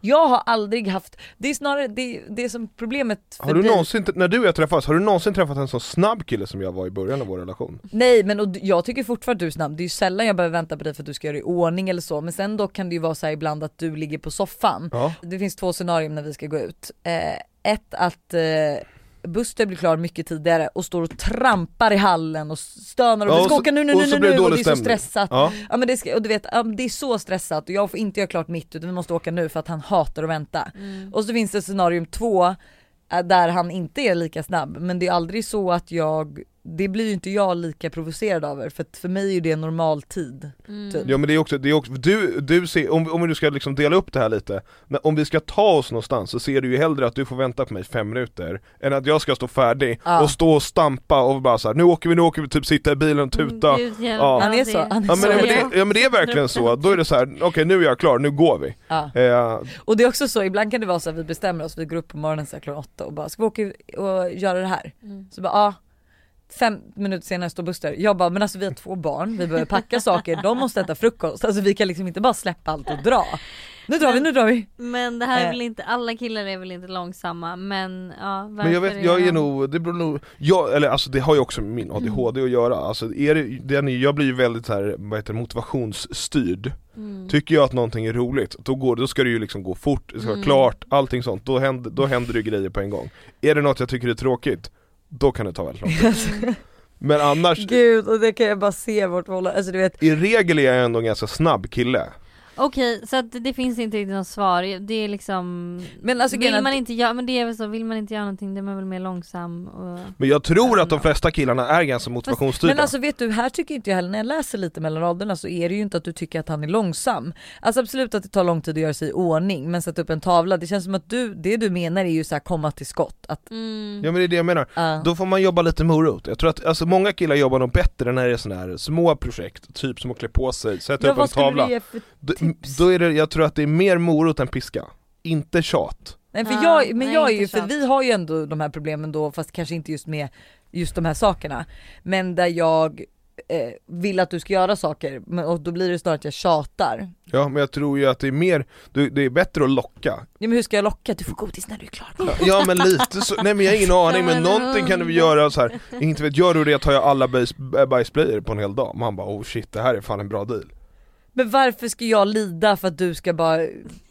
Jag 0.00 0.26
har 0.28 0.42
aldrig 0.46 0.88
haft, 0.88 1.16
det 1.38 1.48
är 1.50 1.54
snarare 1.54 1.86
det, 1.88 2.22
det 2.28 2.44
är 2.44 2.48
som 2.48 2.68
problemet 2.68 3.20
för 3.36 3.44
Har 3.44 3.54
du 3.54 3.62
dig. 3.62 3.70
någonsin, 3.70 4.04
när 4.14 4.28
du 4.28 4.38
och 4.38 4.46
jag 4.46 4.54
träffas, 4.54 4.86
har 4.86 4.94
du 4.94 5.00
någonsin 5.00 5.34
träffat 5.34 5.56
en 5.56 5.68
så 5.68 5.80
snabb 5.80 6.26
kille 6.26 6.46
som 6.46 6.60
jag 6.62 6.72
var 6.72 6.86
i 6.86 6.90
början 6.90 7.20
av 7.20 7.26
vår 7.26 7.38
relation? 7.38 7.80
Nej 7.82 8.24
men 8.24 8.40
och 8.40 8.56
jag 8.62 8.84
tycker 8.84 9.04
fortfarande 9.04 9.36
att 9.36 9.40
du 9.40 9.46
är 9.46 9.50
snabb, 9.50 9.76
det 9.76 9.80
är 9.80 9.84
ju 9.84 9.88
sällan 9.88 10.26
jag 10.26 10.36
behöver 10.36 10.52
vänta 10.52 10.76
på 10.76 10.84
dig 10.84 10.94
för 10.94 11.02
att 11.02 11.06
du 11.06 11.14
ska 11.14 11.26
göra 11.26 11.38
i 11.38 11.42
ordning 11.42 11.88
eller 11.88 12.00
så 12.02 12.20
men 12.20 12.32
sen 12.32 12.56
då 12.56 12.68
kan 12.68 12.88
det 12.88 12.94
ju 12.94 12.98
vara 13.00 13.14
så 13.14 13.26
ibland 13.28 13.64
att 13.64 13.78
du 13.78 13.96
ligger 13.96 14.18
på 14.18 14.30
soffan. 14.30 14.88
Ja, 14.92 15.14
Det 15.22 15.38
finns 15.38 15.56
två 15.56 15.72
scenarier 15.72 16.08
när 16.08 16.22
vi 16.22 16.32
ska 16.34 16.46
gå 16.46 16.58
ut. 16.58 16.90
Eh, 17.02 17.72
ett 17.72 17.94
att 17.94 18.34
eh, 18.34 18.40
Buster 19.28 19.66
blir 19.66 19.76
klar 19.76 19.96
mycket 19.96 20.26
tidigare 20.26 20.68
och 20.74 20.84
står 20.84 21.02
och 21.02 21.18
trampar 21.18 21.90
i 21.90 21.96
hallen 21.96 22.50
och 22.50 22.58
stönar 22.58 23.26
och 23.26 23.32
Ja, 23.32 23.38
och 23.40 23.44
ska 23.46 23.54
åka 23.54 23.70
nu 23.70 23.84
nu 23.84 23.92
och 23.92 23.98
nu 24.00 24.06
så 24.06 24.18
nu 24.18 24.30
nu 24.30 24.38
och 24.38 24.50
det 24.50 24.54
är 24.54 24.56
så 24.56 24.62
stämning. 24.62 24.84
stressat. 24.84 25.28
ja. 25.30 25.52
Ja 25.70 25.76
men 25.76 25.88
det, 25.88 25.96
ska, 25.96 26.14
och 26.14 26.22
du 26.22 26.28
vet, 26.28 26.42
det 26.76 26.82
är 26.82 26.88
så 26.88 27.18
stressat 27.18 27.64
och 27.64 27.70
jag 27.74 27.90
får 27.90 27.98
inte 28.00 28.20
göra 28.20 28.28
klart 28.28 28.48
mitt 28.48 28.74
utan 28.74 28.88
vi 28.88 28.94
måste 28.94 29.14
åka 29.14 29.30
nu 29.30 29.48
för 29.48 29.60
att 29.60 29.68
han 29.68 29.80
hatar 29.80 30.22
att 30.22 30.28
vänta. 30.28 30.72
Och 31.12 31.24
så 31.24 31.32
finns 31.32 31.50
det 31.50 31.62
scenarium 31.62 32.06
två 32.06 32.46
eh, 33.12 33.22
där 33.24 33.48
han 33.48 33.70
inte 33.70 34.00
är 34.00 34.14
lika 34.14 34.42
snabb 34.42 34.76
men 34.80 34.98
det 34.98 35.06
är 35.06 35.12
aldrig 35.12 35.44
så 35.44 35.72
att 35.72 35.90
jag, 35.90 36.38
det 36.66 36.88
blir 36.88 37.04
ju 37.06 37.12
inte 37.12 37.30
jag 37.30 37.56
lika 37.56 37.90
provocerad 37.90 38.44
över 38.44 38.68
för 38.68 38.84
för 38.96 39.08
mig 39.08 39.28
är 39.28 39.32
ju 39.32 39.40
det 39.40 39.56
normal 39.56 40.02
tid. 40.02 40.50
Typ. 40.92 41.02
Ja 41.06 41.18
men 41.18 41.28
det 41.28 41.34
är 41.34 41.38
också, 41.38 41.58
det 41.58 41.68
är 41.68 41.72
också 41.72 41.92
du, 41.92 42.40
du 42.40 42.66
ser, 42.66 42.92
om, 42.92 43.12
om 43.12 43.28
du 43.28 43.34
ska 43.34 43.50
liksom 43.50 43.74
dela 43.74 43.96
upp 43.96 44.12
det 44.12 44.18
här 44.18 44.28
lite, 44.28 44.62
när, 44.86 45.06
om 45.06 45.14
vi 45.14 45.24
ska 45.24 45.40
ta 45.40 45.62
oss 45.72 45.90
någonstans 45.92 46.30
så 46.30 46.40
ser 46.40 46.60
du 46.60 46.70
ju 46.70 46.76
hellre 46.76 47.06
att 47.06 47.14
du 47.14 47.24
får 47.24 47.36
vänta 47.36 47.64
på 47.66 47.74
mig 47.74 47.84
fem 47.84 48.08
minuter, 48.08 48.60
än 48.80 48.92
att 48.92 49.06
jag 49.06 49.20
ska 49.20 49.34
stå 49.34 49.48
färdig 49.48 50.00
Ja. 50.04 50.22
och 50.22 50.30
stå 50.30 50.50
och 50.50 50.62
stampa 50.62 51.22
och 51.22 51.42
bara 51.42 51.58
så 51.58 51.68
här, 51.68 51.74
nu 51.74 51.82
åker 51.82 52.08
vi, 52.08 52.14
nu 52.14 52.22
åker 52.22 52.42
vi, 52.42 52.48
typ 52.48 52.66
sitta 52.66 52.92
i 52.92 52.96
bilen 52.96 53.20
och 53.20 53.32
tuta 53.32 53.68
Mm, 53.74 53.80
Gud, 53.80 54.00
hjälp. 54.00 54.20
Ja. 54.22 54.40
Han 54.42 54.54
är 54.54 54.64
så, 54.64 54.78
han 54.90 55.04
är 55.04 55.08
Ja 55.08 55.16
så. 55.16 55.28
men, 55.28 55.36
men, 55.36 55.46
det, 55.70 55.78
ja 55.78 55.84
men 55.84 55.94
det 55.94 56.02
är 56.04 56.10
verkligen 56.10 56.48
så, 56.48 56.76
då 56.76 56.90
är 56.90 56.96
det 56.96 57.04
så 57.04 57.14
här: 57.14 57.36
okej 57.40 57.64
nu 57.64 57.78
är 57.80 57.82
jag 57.84 57.98
klar, 57.98 58.18
nu 58.18 58.30
går 58.30 58.58
vi 58.58 58.76
Ja. 58.88 59.10
eh, 59.14 59.60
Och 59.78 59.96
det 59.96 60.04
är 60.04 60.08
också 60.08 60.28
så, 60.28 60.42
ibland 60.42 60.70
kan 60.70 60.80
det 60.80 60.86
vara 60.86 61.00
så 61.00 61.10
att 61.10 61.16
vi 61.16 61.24
bestämmer 61.24 61.64
oss, 61.64 61.78
vi 61.78 61.84
går 61.84 61.96
upp 61.96 62.08
på 62.08 62.16
morgonen 62.16 62.46
så 62.46 62.56
här 62.56 62.60
klockan 62.60 62.78
åtta 62.80 63.04
och 63.06 63.12
bara 63.12 63.28
ska 63.28 63.42
vi 63.42 63.46
åka 63.46 63.62
och 64.02 64.32
göra 64.32 64.60
det 64.60 64.66
här? 64.66 64.92
Mm. 65.02 65.26
Så 65.30 65.40
bara 65.40 65.52
ja, 65.52 65.74
fem 66.58 66.78
minuter 66.96 67.26
senare 67.26 67.50
står 67.50 67.62
Buster, 67.62 67.94
jag 67.98 68.16
bara 68.16 68.30
men 68.30 68.42
alltså 68.42 68.58
vi 68.58 68.64
har 68.64 68.72
två 68.72 68.94
barn, 68.96 69.30
vi 69.30 69.46
behöver 69.46 69.64
packa 69.64 70.00
saker, 70.00 70.40
de 70.42 70.58
måste 70.58 70.80
äta 70.80 70.94
frukost, 70.94 71.44
alltså 71.44 71.62
vi 71.62 71.74
kan 71.74 71.88
liksom 71.88 72.06
inte 72.06 72.20
bara 72.20 72.34
släppa 72.34 72.70
allt 72.70 72.90
och 72.90 73.02
dra. 73.04 73.24
Nu 73.88 73.98
drar 73.98 74.12
vi, 74.12 74.20
nu 74.20 74.32
drar 74.32 74.46
vi! 74.46 74.66
Men 74.76 75.18
det 75.18 75.26
här 75.26 75.40
är 75.40 75.44
Eh. 75.44 75.50
väl 75.50 75.62
inte, 75.62 75.82
alla 75.82 76.14
killar 76.16 76.44
är 76.46 76.58
väl 76.58 76.72
inte 76.72 76.88
långsamma 76.88 77.56
men 77.56 78.12
ja 78.20 78.48
Men 78.48 78.72
jag 78.72 78.80
vet, 78.80 79.04
jag 79.04 79.22
är 79.26 79.32
nog, 79.32 79.70
det 79.70 79.80
beror 79.80 79.94
nog, 79.94 80.18
jag, 80.38 80.74
eller 80.76 80.88
alltså 80.88 81.10
det 81.10 81.20
har 81.20 81.34
ju 81.34 81.40
också 81.40 81.60
med 81.60 81.70
min 81.70 81.90
ADHD 81.90 82.42
att 82.42 82.50
göra, 82.50 82.76
alltså 82.76 83.14
är 83.14 83.34
det, 83.34 83.42
den 83.62 83.88
är, 83.88 83.96
jag 83.96 84.14
blir 84.14 84.26
ju 84.26 84.34
väldigt 84.34 84.68
här, 84.68 84.94
vad 84.98 85.18
heter 85.18 85.32
det, 85.32 85.38
motivationsstyrd 85.40 86.72
Mm. 86.96 87.28
Tycker 87.28 87.54
jag 87.54 87.64
att 87.64 87.72
någonting 87.72 88.06
är 88.06 88.12
roligt, 88.12 88.56
då, 88.58 88.74
går, 88.74 88.96
då 88.96 89.06
ska 89.06 89.22
det 89.24 89.30
ju 89.30 89.38
liksom 89.38 89.62
gå 89.62 89.74
fort, 89.74 90.10
det 90.12 90.18
ska 90.18 90.26
vara 90.28 90.34
Mm. 90.36 90.44
klart, 90.44 90.84
allting 90.88 91.22
sånt, 91.22 91.44
då 91.46 91.58
händer, 91.58 91.90
då 91.90 92.06
händer 92.06 92.32
det 92.32 92.42
grejer 92.42 92.68
på 92.70 92.80
en 92.80 92.90
gång 92.90 93.10
Är 93.40 93.54
det 93.54 93.60
något 93.62 93.80
jag 93.80 93.88
tycker 93.88 94.08
är 94.08 94.14
tråkigt, 94.14 94.70
då 95.18 95.32
kan 95.32 95.46
det 95.46 95.52
ta 95.52 95.64
väldigt 95.64 95.82
lång 95.82 96.12
tid. 96.12 96.54
Men 96.98 97.20
annars, 97.20 97.66
Gud 97.66 98.08
och 98.08 98.20
det 98.20 98.32
kan 98.32 98.46
jag 98.46 98.58
bara 98.58 98.72
se 98.72 99.06
vårt 99.06 99.26
förhållande, 99.26 99.56
alltså 99.56 99.72
du 99.72 99.78
vet 99.78 100.02
i 100.02 100.16
regel 100.16 100.58
är 100.58 100.62
jag 100.62 100.84
ändå 100.84 100.98
en 100.98 101.04
ganska 101.04 101.26
snabb 101.26 101.70
kille 101.70 102.06
Okej, 102.56 103.06
så 103.06 103.16
att 103.16 103.32
det 103.32 103.54
finns 103.54 103.78
inte 103.78 103.96
riktigt 103.96 104.14
något 104.14 104.26
svar, 104.26 104.78
det 104.80 104.94
är 104.94 105.08
liksom 105.08 105.34
Men 106.02 106.20
alltså 106.20 106.38
Vill 106.38 106.62
man 106.62 106.72
inte 106.72 106.94
göra, 106.94 107.14
men 107.14 107.26
det 107.26 107.38
är 107.38 107.44
väl 107.44 107.56
så, 107.56 107.66
vill 107.66 107.84
man 107.84 107.96
inte 107.96 108.14
göra 108.14 108.24
någonting 108.24 108.54
då 108.54 108.58
är 108.58 108.62
man 108.62 108.76
väl 108.76 108.84
mer 108.84 109.00
långsam 109.00 109.68
och 109.68 109.98
Men 110.16 110.28
jag 110.28 110.42
tror 110.42 110.80
att 110.80 110.90
de 110.90 111.00
flesta 111.00 111.30
killarna 111.30 111.68
är 111.68 111.82
ganska 111.82 112.10
motivationsstyrda 112.10 112.74
Men 112.74 112.82
alltså 112.82 112.98
vet 112.98 113.18
du, 113.18 113.30
här 113.30 113.48
tycker 113.48 113.74
inte 113.74 113.90
jag 113.90 113.96
heller, 113.96 114.10
när 114.10 114.18
jag 114.18 114.26
läser 114.26 114.58
lite 114.58 114.80
mellan 114.80 115.02
raderna 115.02 115.36
så 115.36 115.48
är 115.48 115.68
det 115.68 115.74
ju 115.74 115.80
inte 115.80 115.96
att 115.96 116.04
du 116.04 116.12
tycker 116.12 116.40
att 116.40 116.48
han 116.48 116.64
är 116.64 116.68
långsam. 116.68 117.32
Alltså 117.60 117.80
absolut 117.80 118.14
att 118.14 118.22
det 118.22 118.28
tar 118.28 118.44
lång 118.44 118.62
tid 118.62 118.74
att 118.74 118.80
göra 118.80 118.94
sig 118.94 119.08
i 119.08 119.12
ordning 119.12 119.70
men 119.70 119.82
sätta 119.82 120.02
upp 120.02 120.10
en 120.10 120.20
tavla, 120.20 120.56
det 120.56 120.66
känns 120.66 120.84
som 120.84 120.94
att 120.94 121.10
du, 121.10 121.34
det 121.34 121.56
du 121.56 121.70
menar 121.70 122.04
är 122.04 122.10
ju 122.10 122.24
så 122.24 122.34
här 122.34 122.40
komma 122.40 122.70
till 122.70 122.86
skott. 122.86 123.26
Att, 123.28 123.50
mm. 123.50 124.00
Ja 124.04 124.12
men 124.12 124.14
det 124.14 124.24
är 124.24 124.28
det 124.28 124.36
jag 124.36 124.46
menar, 124.46 124.66
ja. 124.74 125.02
då 125.04 125.16
får 125.16 125.26
man 125.26 125.42
jobba 125.42 125.62
lite 125.62 125.84
morot. 125.84 126.26
Jag 126.26 126.38
tror 126.38 126.50
att 126.50 126.64
alltså, 126.64 126.86
många 126.86 127.12
killar 127.12 127.34
jobbar 127.34 127.58
nog 127.58 127.72
bättre 127.72 128.12
när 128.12 128.26
det 128.26 128.32
är 128.32 128.36
såna 128.36 128.54
här 128.54 128.76
små 128.76 129.16
projekt, 129.16 129.74
typ 129.74 130.00
som 130.00 130.10
att 130.10 130.18
klä 130.18 130.28
på 130.28 130.52
sig, 130.52 130.80
sätta 130.80 131.06
ja, 131.06 131.12
upp 131.12 131.18
en 131.18 131.28
tavla. 131.28 131.80
Du 132.46 132.52
tips? 132.54 132.76
då 132.76 132.88
är 132.92 132.98
det, 132.98 133.12
jag 133.12 133.30
tror 133.30 133.44
att 133.44 133.54
det 133.54 133.62
är 133.62 133.66
mer 133.66 133.98
morot 133.98 134.40
än 134.40 134.48
piska, 134.48 134.84
inte 135.22 135.62
tjat. 135.62 136.16
Nej 136.32 136.44
för 136.44 136.52
Ja, 136.52 136.82
jag, 136.84 136.96
men 136.96 137.06
nej, 137.06 137.14
jag 137.14 137.30
är 137.30 137.40
ju, 137.40 137.48
för 137.48 137.62
vi 137.66 137.86
har 137.86 138.02
ju 138.02 138.10
ändå 138.10 138.46
de 138.46 138.60
här 138.60 138.68
problemen 138.68 139.12
då 139.12 139.32
fast 139.32 139.52
kanske 139.52 139.74
inte 139.74 139.92
just 139.92 140.06
med 140.06 140.28
just 140.70 140.94
de 140.94 141.04
här 141.04 141.14
sakerna. 141.14 141.64
Men 142.02 142.34
där 142.34 142.46
jag 142.46 143.02
eh, 143.48 143.68
vill 143.86 144.20
att 144.20 144.30
du 144.30 144.40
ska 144.40 144.52
göra 144.52 144.76
saker 144.76 145.22
men, 145.26 145.44
och 145.44 145.60
då 145.60 145.72
blir 145.72 145.90
det 145.90 145.98
snarare 145.98 146.14
att 146.16 146.24
jag 146.24 146.32
tjatar. 146.32 147.10
Ja 147.24 147.48
men 147.48 147.60
jag 147.60 147.70
tror 147.70 147.98
ju 147.98 148.06
att 148.06 148.18
det 148.18 148.26
är 148.28 148.32
mer, 148.32 148.66
det 148.92 149.08
det 149.08 149.22
är 149.22 149.30
bättre 149.30 149.64
att 149.64 149.70
locka. 149.70 150.14
Ja 150.38 150.48
men 150.48 150.52
hur 150.52 150.62
ska 150.62 150.76
jag 150.76 150.82
locka? 150.84 151.14
Du 151.14 151.24
får 151.24 151.34
godis 151.34 151.68
när 151.68 151.78
du 151.78 151.84
är 151.84 151.90
klar. 151.90 152.08
Ja 152.40 152.64
men 152.66 152.76
lite 152.78 153.20
så, 153.20 153.42
nej 153.42 153.54
men 153.54 153.64
jag 153.66 153.72
har 153.72 153.76
ingen 153.76 153.90
aning 153.96 154.24
men 154.24 154.34
Ja, 154.34 154.40
men 154.40 154.60
någonting 154.60 154.86
kan 154.86 155.00
du 155.00 155.12
göra 155.12 155.50
så 155.50 155.60
här. 155.60 155.78
inte 156.00 156.22
vet 156.22 156.36
jag 156.36 156.54
hur 156.54 156.64
det 156.64 156.78
tar 156.78 156.92
jag 156.92 157.02
alla 157.04 157.26
bajs- 157.26 157.78
äh, 157.80 157.86
bajsblöjor 157.86 158.40
på 158.40 158.52
en 158.52 158.58
hel 158.58 158.74
dag. 158.74 158.96
Man 158.96 159.16
bara 159.16 159.26
oh 159.26 159.42
shit 159.42 159.72
det 159.72 159.82
här 159.82 159.94
är 159.94 160.00
fan 160.00 160.20
en 160.20 160.28
bra 160.28 160.44
deal. 160.44 160.64
Men 161.34 161.50
varför 161.50 161.88
ska 161.88 162.04
jag 162.04 162.28
lida 162.28 162.76
för 162.76 162.88
att 162.88 162.98
du 162.98 163.14
ska 163.14 163.32
bara 163.32 163.58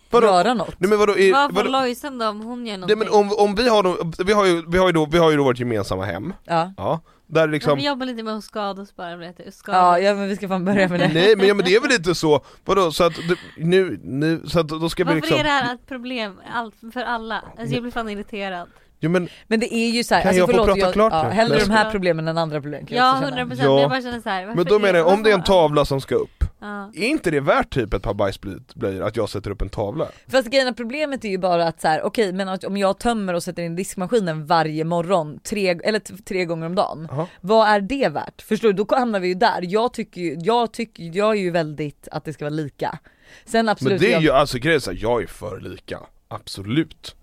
Vadå? 0.09 0.27
göra 0.27 0.53
något? 0.53 0.75
Nej 0.79 0.89
men 0.89 0.99
vadå, 0.99 1.17
är, 1.17 1.31
Vad 1.31 1.49
får 1.49 1.55
vadå? 1.55 1.69
Lojsan 1.69 2.17
då 2.17 2.27
om 2.27 2.41
hon 2.41 2.65
gör 2.67 2.77
Nej 2.77 2.77
någonting? 2.77 2.99
men 2.99 3.09
om, 3.09 3.31
om 3.37 3.55
vi 3.55 3.69
har 3.69 4.23
vi 4.25 4.33
har 4.33 4.45
ju, 4.45 4.63
vi 4.71 4.77
har 4.77 4.87
ju 4.87 4.91
då, 4.93 5.05
vi 5.05 5.17
har 5.17 5.31
ju 5.31 5.37
då 5.37 5.43
vårt 5.43 5.59
gemensamma 5.59 6.05
hem, 6.05 6.33
Ja. 6.45 6.73
ja, 6.77 7.01
där 7.27 7.47
Liksom... 7.47 7.51
liksom 7.53 7.77
Vi 7.77 7.85
jobbar 7.87 8.05
lite 8.05 8.23
med 8.23 8.33
att 8.35 8.43
skada 8.43 8.81
och 8.81 8.87
spara, 8.87 9.15
vad 9.17 9.25
heter 9.25 9.43
det? 9.45 9.51
Skada. 9.51 9.77
Ja, 9.77 9.99
ja 9.99 10.13
men 10.15 10.27
vi 10.29 10.35
ska 10.35 10.47
fan 10.47 10.65
börja 10.65 10.89
med 10.89 10.99
det. 10.99 11.07
Nej 11.13 11.35
men, 11.35 11.47
ja, 11.47 11.53
men 11.53 11.65
det 11.65 11.75
är 11.75 11.81
väl 11.81 11.91
inte 11.91 12.15
så, 12.15 12.45
vadå 12.65 12.91
så 12.91 13.03
att 13.03 13.15
det, 13.15 13.37
nu, 13.57 13.99
nu, 14.03 14.41
så 14.45 14.59
att 14.59 14.67
då 14.67 14.89
ska 14.89 15.03
vi 15.03 15.07
Varför 15.07 15.15
liksom 15.21 15.39
är 15.39 15.43
det 15.43 15.49
här 15.49 15.73
ett 15.75 15.87
problem 15.87 16.39
allt, 16.53 16.75
för 16.93 17.01
alla? 17.01 17.43
Alltså 17.57 17.73
jag 17.73 17.81
blir 17.83 17.91
fan 17.91 18.09
irriterad. 18.09 18.67
Jo 19.03 19.09
men, 19.09 19.27
Men 19.47 19.59
det 19.59 19.75
är 19.75 19.89
ju 19.89 20.03
så 20.03 20.15
här, 20.15 20.21
Kan 20.21 20.29
alltså 20.29 20.39
jag 20.39 20.47
få 20.47 20.51
förlåt, 20.51 20.67
prata 20.67 20.79
jag, 20.79 20.93
klart 20.93 21.13
ja, 21.13 21.23
nu? 21.23 21.29
hellre 21.29 21.59
de 21.59 21.69
här 21.69 21.91
problemen 21.91 22.27
än 22.27 22.37
andra 22.37 22.61
problem 22.61 22.85
kan 22.85 22.97
Ja 22.97 23.11
också 23.17 23.29
känna. 23.29 23.41
100% 23.43 23.55
Ja. 23.63 23.69
men 23.73 23.81
jag 23.81 23.89
bara 23.89 24.01
känner 24.01 24.21
så 24.21 24.29
här, 24.29 24.45
men 24.55 24.65
då 24.65 24.79
menar 24.79 24.99
jag, 24.99 25.07
om 25.07 25.23
det 25.23 25.29
är 25.29 25.33
en 25.33 25.43
tavla 25.43 25.85
som 25.85 26.01
ska 26.01 26.15
upp, 26.15 26.43
Ja. 26.59 26.91
är 26.95 27.07
inte 27.07 27.31
det 27.31 27.39
värt 27.39 27.73
typ 27.73 27.93
ett 27.93 28.03
par 28.03 28.13
bajsblöjor 28.13 29.03
att 29.03 29.15
jag 29.17 29.29
sätter 29.29 29.51
upp 29.51 29.61
en 29.61 29.69
tavla? 29.69 30.07
Fast 30.27 30.47
grejen 30.49 30.67
är, 30.67 30.71
problemet 30.71 31.25
är 31.25 31.29
ju 31.29 31.37
bara 31.37 31.67
att 31.67 31.81
så 31.81 31.87
här, 31.87 32.01
okej 32.03 32.33
men 32.33 32.49
att 32.49 32.63
om 32.63 32.77
jag 32.77 32.99
tömmer 32.99 33.33
och 33.33 33.43
sätter 33.43 33.63
in 33.63 33.75
diskmaskinen 33.75 34.45
varje 34.45 34.83
morgon, 34.83 35.39
tre, 35.43 35.69
eller 35.69 36.23
tre 36.23 36.45
gånger 36.45 36.65
om 36.65 36.75
dagen. 36.75 37.07
Jaha. 37.11 37.27
Vad 37.41 37.67
är 37.67 37.81
det 37.81 38.09
värt? 38.09 38.41
Förstår 38.41 38.67
du? 38.73 38.83
Då 38.83 38.95
hamnar 38.95 39.19
vi 39.19 39.27
ju 39.27 39.33
där. 39.33 39.59
Jag 39.61 39.93
tycker 39.93 40.21
ju, 40.21 40.37
jag 40.39 40.71
tycker, 40.73 41.03
jag 41.13 41.29
är 41.29 41.41
ju 41.41 41.51
väldigt 41.51 42.07
att 42.11 42.25
det 42.25 42.33
ska 42.33 42.45
vara 42.45 42.53
lika. 42.55 42.99
Sen 43.45 43.69
absolut, 43.69 43.91
Men 43.91 43.99
det 44.01 44.07
är 44.07 44.11
jag, 44.13 44.21
ju 44.23 44.31
alltså 44.31 44.57
grejen 44.57 44.75
är 44.75 44.79
så 44.79 44.91
här, 44.91 44.97
jag 45.01 45.23
är 45.23 45.27
för 45.27 45.59
lika, 45.59 45.99
absolut. 46.27 47.15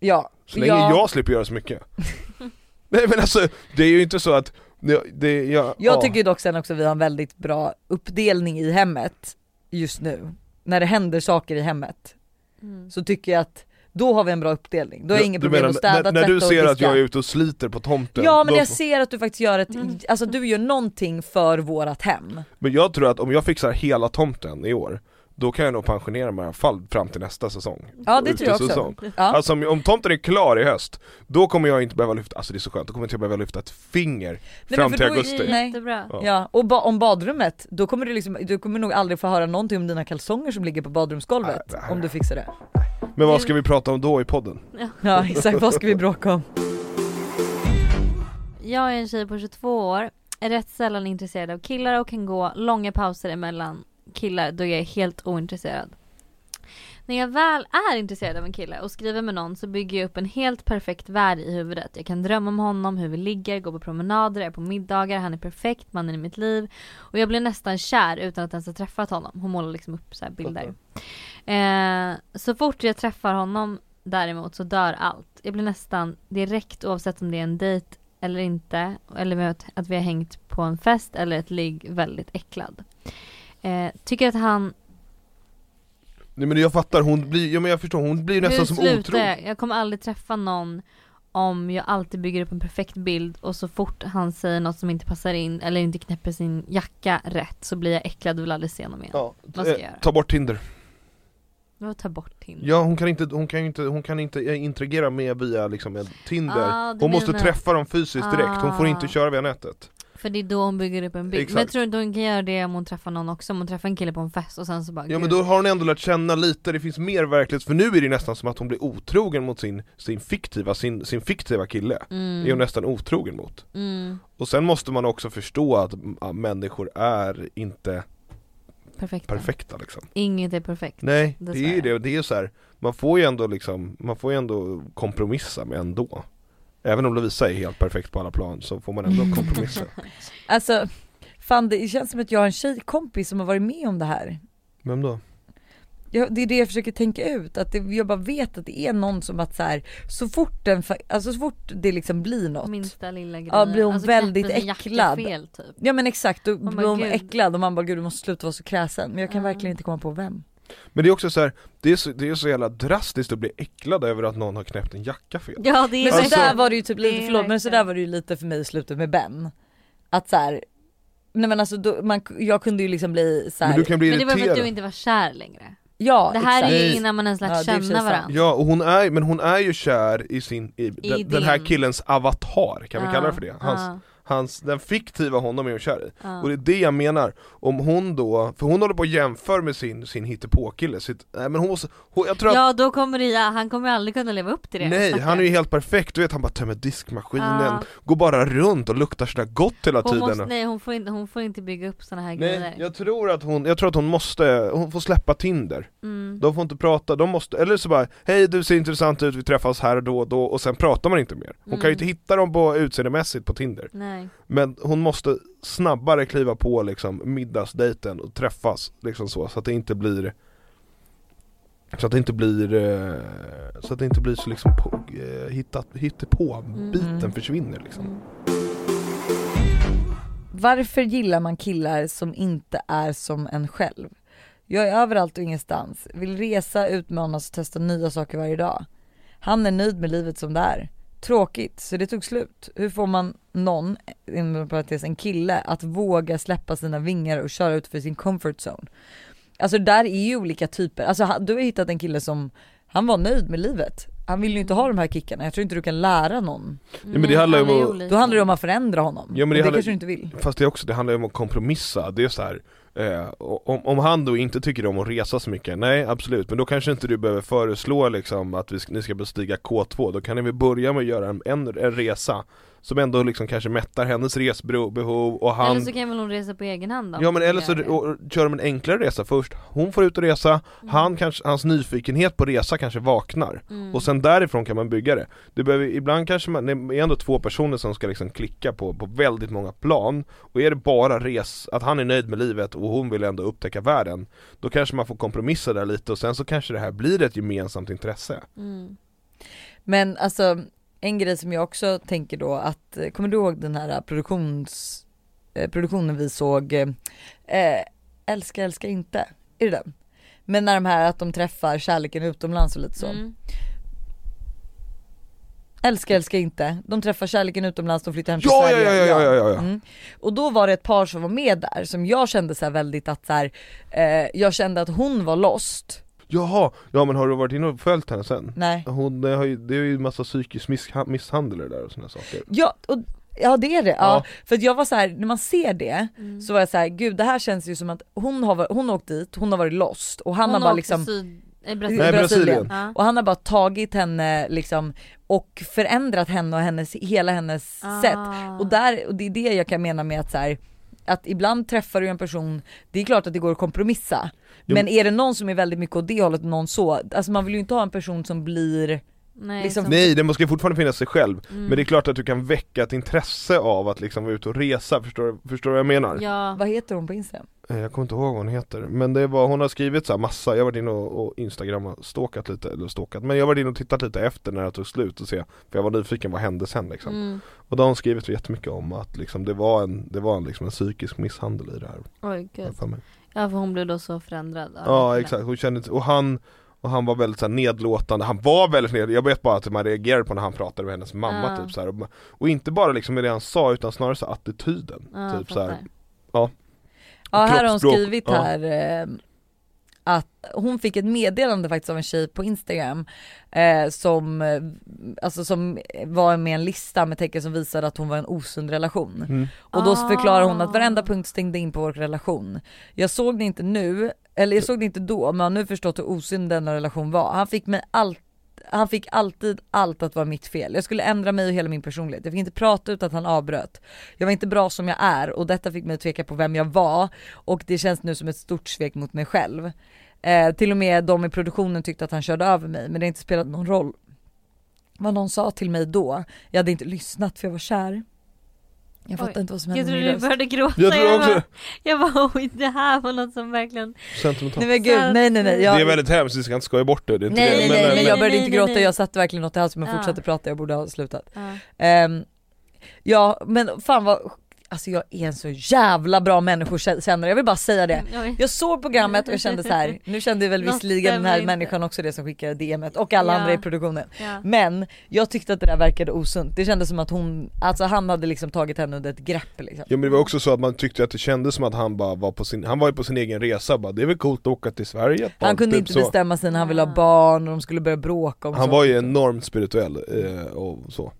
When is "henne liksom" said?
343.94-344.92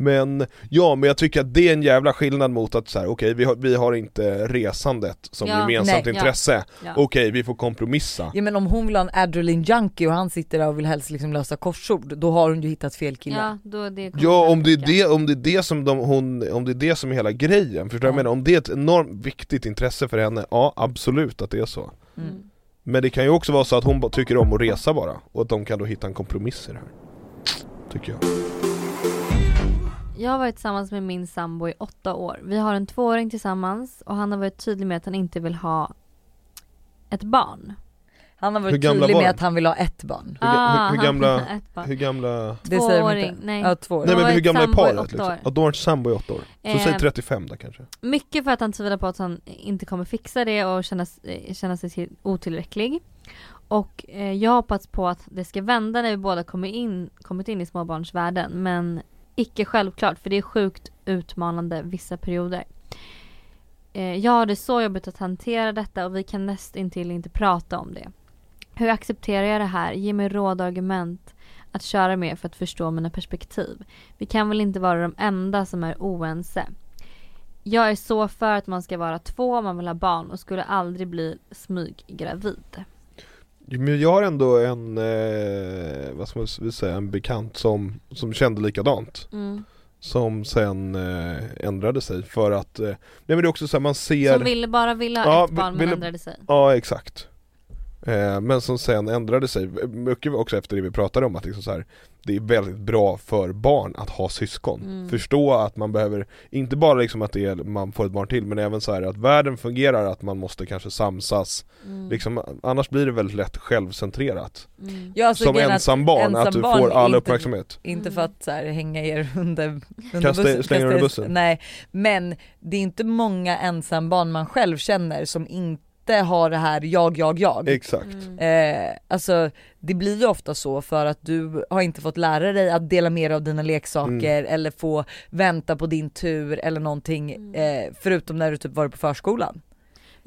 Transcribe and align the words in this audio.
Men, 0.00 0.46
ja 0.70 0.94
men 0.94 1.06
jag 1.06 1.16
tycker 1.16 1.40
att 1.40 1.54
det 1.54 1.68
är 1.68 1.72
en 1.72 1.82
jävla 1.82 2.12
skillnad 2.12 2.50
mot 2.50 2.74
att 2.74 2.88
så 2.88 2.98
här, 2.98 3.06
okej 3.06 3.34
vi, 3.34 3.44
har, 3.44 3.56
vi 3.56 3.74
har 3.74 3.92
inte 3.92 4.46
resandet 4.48 5.18
som 5.32 5.48
Ja, 5.48 5.60
gemensamt 5.60 6.04
nej, 6.04 6.14
ja. 6.14 6.20
intresse, 6.20 6.64
Ja. 6.84 6.92
okej 6.96 7.30
vi 7.30 7.44
får 7.44 7.54
kompromissa 7.54 8.30
Ja 8.34 8.42
men 8.42 8.56
om 8.56 8.66
hon 8.66 8.86
vill 8.86 8.96
ha 8.96 9.02
en 9.02 9.10
adrenaline 9.12 9.62
junkie 9.62 10.06
och 10.06 10.12
han 10.12 10.30
sitter 10.30 10.58
där 10.58 10.68
och 10.68 10.78
vill 10.78 10.86
helst 10.86 11.10
liksom 11.10 11.32
lösa 11.32 11.56
korsord, 11.56 12.18
då 12.18 12.30
har 12.30 12.50
hon 12.50 12.62
ju 12.62 12.68
hittat 12.68 12.94
fel 12.94 13.16
kille. 13.16 13.36
Ja, 13.36 13.58
då 13.62 13.90
det 13.90 14.12
Ja 14.18 14.48
om 14.48 14.62
det, 14.62 14.72
är 14.72 14.76
det, 14.76 15.04
om 15.06 15.26
det 15.26 15.32
är 15.32 15.56
det 15.56 15.62
som 15.62 15.84
de, 15.84 15.98
hon, 15.98 16.52
om 16.52 16.64
det 16.64 16.72
är 16.72 16.74
det 16.74 16.96
som 16.96 17.10
är 17.10 17.14
hela 17.14 17.32
grejen, 17.32 17.90
förstår 17.90 18.08
du 18.08 18.12
vad 18.12 18.12
jag 18.12 18.12
Ja. 18.12 18.16
menar? 18.16 18.30
Om 18.30 18.44
det 18.44 18.54
är 18.54 18.58
ett 18.58 18.68
enormt 18.70 19.26
viktigt 19.26 19.66
intresse 19.66 20.08
för 20.08 20.18
henne, 20.18 20.44
ja 20.50 20.72
absolut 20.76 21.42
att 21.42 21.50
det 21.50 21.58
är 21.58 21.66
så 21.66 21.90
Mm. 22.16 22.30
Men 22.82 23.02
det 23.02 23.10
kan 23.10 23.24
ju 23.24 23.30
också 23.30 23.52
vara 23.52 23.64
så 23.64 23.76
att 23.76 23.84
hon 23.84 24.10
tycker 24.10 24.36
om 24.36 24.52
att 24.52 24.60
resa 24.60 24.94
bara, 24.94 25.12
och 25.32 25.42
att 25.42 25.48
de 25.48 25.64
kan 25.64 25.78
då 25.78 25.84
hitta 25.84 26.06
en 26.06 26.14
kompromiss 26.14 26.68
i 26.68 26.72
det 26.72 26.78
här 26.78 26.88
Tycker 27.92 28.12
jag 28.12 28.20
Jag 30.18 30.30
har 30.30 30.38
varit 30.38 30.54
tillsammans 30.54 30.92
med 30.92 31.02
min 31.02 31.26
sambo 31.26 31.68
i 31.68 31.74
åtta 31.78 32.14
år. 32.14 32.40
Vi 32.42 32.58
har 32.58 32.74
en 32.74 32.86
tvååring 32.86 33.30
tillsammans 33.30 34.02
och 34.06 34.16
han 34.16 34.32
har 34.32 34.38
varit 34.38 34.56
tydlig 34.64 34.86
med 34.86 34.96
att 34.96 35.04
han 35.04 35.14
inte 35.14 35.40
vill 35.40 35.54
ha 35.54 35.90
ett 37.10 37.22
barn. 37.22 37.72
Han 38.40 38.54
har 38.54 38.62
varit 38.62 38.82
tydlig 38.82 39.16
med 39.16 39.30
att 39.30 39.40
han 39.40 39.54
vill 39.54 39.66
ha 39.66 39.74
ett 39.74 40.02
barn. 40.04 40.38
Hur 40.40 40.46
ga- 40.48 40.90
hur- 40.90 40.90
hur 40.90 40.96
han 40.96 41.06
gamla- 41.06 41.60
barn. 41.74 41.84
Hur 41.86 41.94
gamla... 41.94 42.28
Det 42.62 42.80
säger 42.80 42.80
de 42.80 42.98
Tvååring, 43.00 43.28
inte. 43.28 43.46
nej. 43.46 43.60
Ja, 43.62 43.76
två 43.76 43.96
år. 43.96 44.06
Nej 44.06 44.16
men 44.16 44.26
hur 44.32 44.40
gamla 44.40 44.62
är 44.62 44.66
paret 44.72 44.92
åtta 44.94 45.02
liksom? 45.02 45.26
år. 45.26 45.32
Att 45.32 45.54
de 45.54 45.60
har 45.60 45.62
varit 45.66 45.76
sambo 45.76 46.10
i 46.10 46.12
åtta 46.12 46.32
år? 46.34 46.40
Så 46.62 46.68
Eh, 46.68 46.78
säg 46.84 46.98
35 46.98 47.46
då 47.46 47.56
kanske 47.56 47.82
Mycket 48.00 48.44
för 48.44 48.50
att 48.50 48.60
han 48.60 48.72
tvivlar 48.72 48.96
på 48.96 49.06
att 49.06 49.18
han 49.18 49.40
inte 49.44 49.86
kommer 49.86 50.04
fixa 50.04 50.44
det 50.44 50.64
och 50.64 50.84
känna, 50.84 51.06
eh, 51.22 51.54
känna 51.54 51.76
sig 51.76 51.90
till- 51.90 52.10
otillräcklig. 52.22 53.02
Och 53.68 54.04
eh, 54.08 54.32
jag 54.32 54.50
hoppas 54.52 54.86
på 54.86 55.08
att 55.08 55.20
det 55.26 55.44
ska 55.44 55.62
vända 55.62 56.02
när 56.02 56.10
vi 56.10 56.16
båda 56.16 56.42
kommer 56.44 56.68
in, 56.68 57.10
kommit 57.22 57.48
in 57.48 57.60
i 57.60 57.66
småbarnsvärlden. 57.66 58.52
Men 58.52 59.00
icke 59.38 59.64
självklart 59.64 60.18
för 60.18 60.30
det 60.30 60.36
är 60.36 60.42
sjukt 60.42 60.92
utmanande 61.04 61.82
vissa 61.82 62.16
perioder. 62.16 62.64
Eh, 63.92 64.16
jag 64.16 64.32
har 64.32 64.46
det 64.46 64.56
så 64.56 64.82
jobbigt 64.82 65.08
att 65.08 65.18
hantera 65.18 65.72
detta 65.72 66.06
och 66.06 66.16
vi 66.16 66.22
kan 66.22 66.46
nästintill 66.46 67.10
inte 67.10 67.28
prata 67.28 67.78
om 67.78 67.94
det. 67.94 68.08
Hur 68.74 68.88
accepterar 68.88 69.46
jag 69.46 69.60
det 69.60 69.64
här? 69.64 69.92
Ge 69.92 70.12
mig 70.12 70.28
råd 70.28 70.60
och 70.60 70.66
argument 70.66 71.34
att 71.72 71.82
köra 71.82 72.16
med 72.16 72.38
för 72.38 72.48
att 72.48 72.56
förstå 72.56 72.90
mina 72.90 73.10
perspektiv. 73.10 73.84
Vi 74.18 74.26
kan 74.26 74.48
väl 74.48 74.60
inte 74.60 74.80
vara 74.80 75.02
de 75.02 75.14
enda 75.18 75.66
som 75.66 75.84
är 75.84 75.96
oense. 75.98 76.66
Jag 77.62 77.90
är 77.90 77.96
så 77.96 78.28
för 78.28 78.52
att 78.52 78.66
man 78.66 78.82
ska 78.82 78.98
vara 78.98 79.18
två 79.18 79.56
om 79.56 79.64
man 79.64 79.76
vill 79.76 79.86
ha 79.86 79.94
barn 79.94 80.30
och 80.30 80.40
skulle 80.40 80.62
aldrig 80.62 81.08
bli 81.08 81.38
smyggravid. 81.50 82.84
Men 83.70 84.00
jag 84.00 84.12
har 84.12 84.22
ändå 84.22 84.58
en, 84.58 84.98
eh, 84.98 86.12
vad 86.12 86.28
ska 86.28 86.38
man 86.38 86.72
säga, 86.72 86.94
en 86.94 87.10
bekant 87.10 87.56
som, 87.56 88.00
som 88.10 88.32
kände 88.32 88.60
likadant 88.60 89.28
Mm. 89.32 89.64
Som 90.00 90.44
sen 90.44 90.94
eh, 90.94 91.36
ändrade 91.56 92.00
sig 92.00 92.22
för 92.22 92.50
att, 92.50 92.78
eh, 92.78 92.84
nej 92.86 92.96
men 93.26 93.38
det 93.38 93.44
är 93.44 93.48
också 93.48 93.68
så 93.68 93.76
här, 93.76 93.80
man 93.82 93.94
ser 93.94 94.32
Som 94.34 94.44
ville 94.44 94.66
bara 94.68 94.94
ville 94.94 95.20
ha 95.20 95.26
Ja, 95.32 95.44
ett 95.44 95.50
barn 95.50 95.72
men 95.72 95.80
ville- 95.80 95.92
ändrade 95.92 96.18
sig. 96.18 96.36
Ja 96.48 96.76
exakt 96.76 97.28
Men 98.42 98.60
som 98.60 98.78
sen 98.78 99.08
ändrade 99.08 99.48
sig, 99.48 99.66
mycket 99.88 100.32
också 100.32 100.58
efter 100.58 100.76
det 100.76 100.82
vi 100.82 100.90
pratade 100.90 101.26
om 101.26 101.36
att 101.36 101.44
liksom 101.44 101.62
så 101.62 101.70
här, 101.72 101.86
Det 102.24 102.36
är 102.36 102.40
väldigt 102.40 102.76
bra 102.78 103.16
för 103.16 103.52
barn 103.52 103.94
att 103.98 104.10
ha 104.10 104.28
syskon 104.28 104.80
Mm. 104.82 105.08
Förstå 105.08 105.52
att 105.54 105.76
man 105.76 105.92
behöver, 105.92 106.26
inte 106.50 106.76
bara 106.76 106.94
liksom 106.94 107.22
att 107.22 107.32
det 107.32 107.44
är, 107.44 107.54
man 107.56 107.92
får 107.92 108.06
ett 108.06 108.12
barn 108.12 108.28
till 108.28 108.44
men 108.46 108.58
även 108.58 108.80
så 108.80 108.92
här 108.92 109.02
att 109.02 109.16
världen 109.16 109.56
fungerar, 109.56 110.04
att 110.06 110.22
man 110.22 110.38
måste 110.38 110.66
kanske 110.66 110.90
samsas 110.90 111.64
Mm. 111.86 112.08
liksom, 112.08 112.58
Annars 112.62 112.90
blir 112.90 113.06
det 113.06 113.12
väldigt 113.12 113.36
lätt 113.36 113.56
självcentrerat 113.56 114.68
Mm. 114.82 115.12
Ja, 115.14 115.28
alltså, 115.28 115.44
Som 115.44 115.56
är 115.56 115.64
att 115.64 115.70
ensambarn, 115.70 116.36
att 116.36 116.52
du 116.52 116.60
får 116.60 116.90
all 116.90 117.06
inte- 117.06 117.18
uppmärksamhet 117.18 117.78
Inte 117.82 118.10
för 118.10 118.20
att 118.20 118.42
så 118.42 118.50
här, 118.50 118.64
hänga 118.66 119.04
er 119.04 119.28
under, 119.36 119.66
under 119.68 120.20
Kasta- 120.20 120.42
bussen, 120.42 120.62
slänga 120.62 120.84
under 120.84 120.96
er- 120.96 121.00
bussen. 121.02 121.32
Nej, 121.34 121.60
men 121.90 122.34
det 122.60 122.76
är 122.76 122.80
inte 122.80 123.04
många 123.04 123.58
ensambarn 123.58 124.32
man 124.32 124.46
själv 124.46 124.76
känner 124.76 125.24
som 125.24 125.46
inte 125.48 125.82
har 126.16 126.50
det 126.50 126.56
här 126.56 126.80
jag, 126.84 127.18
jag, 127.18 127.38
jag. 127.38 127.68
Exakt 127.68 128.06
Mm. 128.38 128.38
Eh, 128.38 128.92
alltså 129.08 129.50
det 129.78 129.94
blir 129.94 130.16
ju 130.20 130.26
ofta 130.26 130.54
så 130.54 130.82
för 130.82 131.06
att 131.06 131.18
du 131.20 131.64
har 131.70 131.80
inte 131.80 132.00
fått 132.00 132.16
lära 132.16 132.52
dig 132.52 132.70
att 132.70 132.90
dela 132.90 133.10
med 133.10 133.30
dig 133.30 133.34
av 133.34 133.42
dina 133.42 133.62
leksaker 133.62 134.44
eller 134.44 134.70
få 134.70 135.04
vänta 135.30 135.76
på 135.76 135.86
din 135.86 136.10
tur 136.10 136.60
eller 136.62 136.80
någonting 136.80 137.34
Mm. 137.34 137.54
eh, 137.54 137.92
förutom 138.00 138.36
när 138.38 138.50
du 138.50 138.56
typ 138.56 138.74
varit 138.74 138.92
på 138.92 138.98
förskolan. 138.98 139.60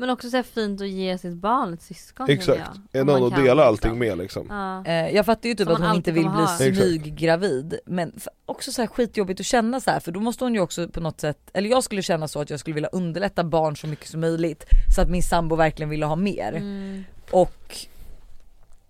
Men 0.02 0.10
också 0.10 0.30
så 0.30 0.36
här 0.36 0.44
fint 0.44 0.82
att 0.82 0.88
ge 0.88 1.18
sitt 1.18 1.34
barn 1.34 1.74
ett 1.74 1.82
syskon 1.82 2.30
Exakt, 2.30 2.72
någon 2.94 3.06
man 3.06 3.24
att 3.24 3.36
dela 3.36 3.42
liksom. 3.54 3.60
allting 3.90 4.00
med 4.00 4.18
liksom 4.18 4.48
Ja. 4.50 4.86
Eh, 4.86 5.16
jag 5.16 5.26
fattar 5.26 5.50
ju 5.50 5.56
typ 5.56 5.66
Som 5.68 5.74
att 5.74 5.80
man 5.80 5.88
hon 5.90 5.98
inte 5.98 6.12
vill 6.12 6.30
bli 6.30 6.74
smyggravid 6.74 7.80
men 7.86 8.14
också 8.46 8.72
så 8.72 8.82
här 8.82 8.88
skitjobbigt 8.88 9.40
att 9.40 9.46
känna 9.46 9.80
så 9.80 9.92
här 9.92 10.00
för 10.00 10.12
då 10.12 10.20
måste 10.20 10.44
hon 10.44 10.54
ju 10.54 10.60
också 10.60 10.88
på 10.88 11.00
något 11.00 11.22
sätt, 11.22 11.38
eller 11.54 11.70
jag 11.70 11.84
skulle 11.84 12.02
känna 12.02 12.28
så 12.28 12.42
att 12.42 12.50
jag 12.50 12.60
skulle 12.60 12.74
vilja 12.74 12.90
underlätta 12.90 13.44
barn 13.44 13.78
så 13.78 13.88
mycket 13.88 14.08
som 14.08 14.20
möjligt 14.22 14.66
så 14.96 15.02
att 15.02 15.10
min 15.10 15.24
sambo 15.24 15.56
verkligen 15.56 15.90
ville 15.90 16.06
ha 16.06 16.16
mer 16.16 16.54
Mm. 16.54 17.04
och 17.32 17.76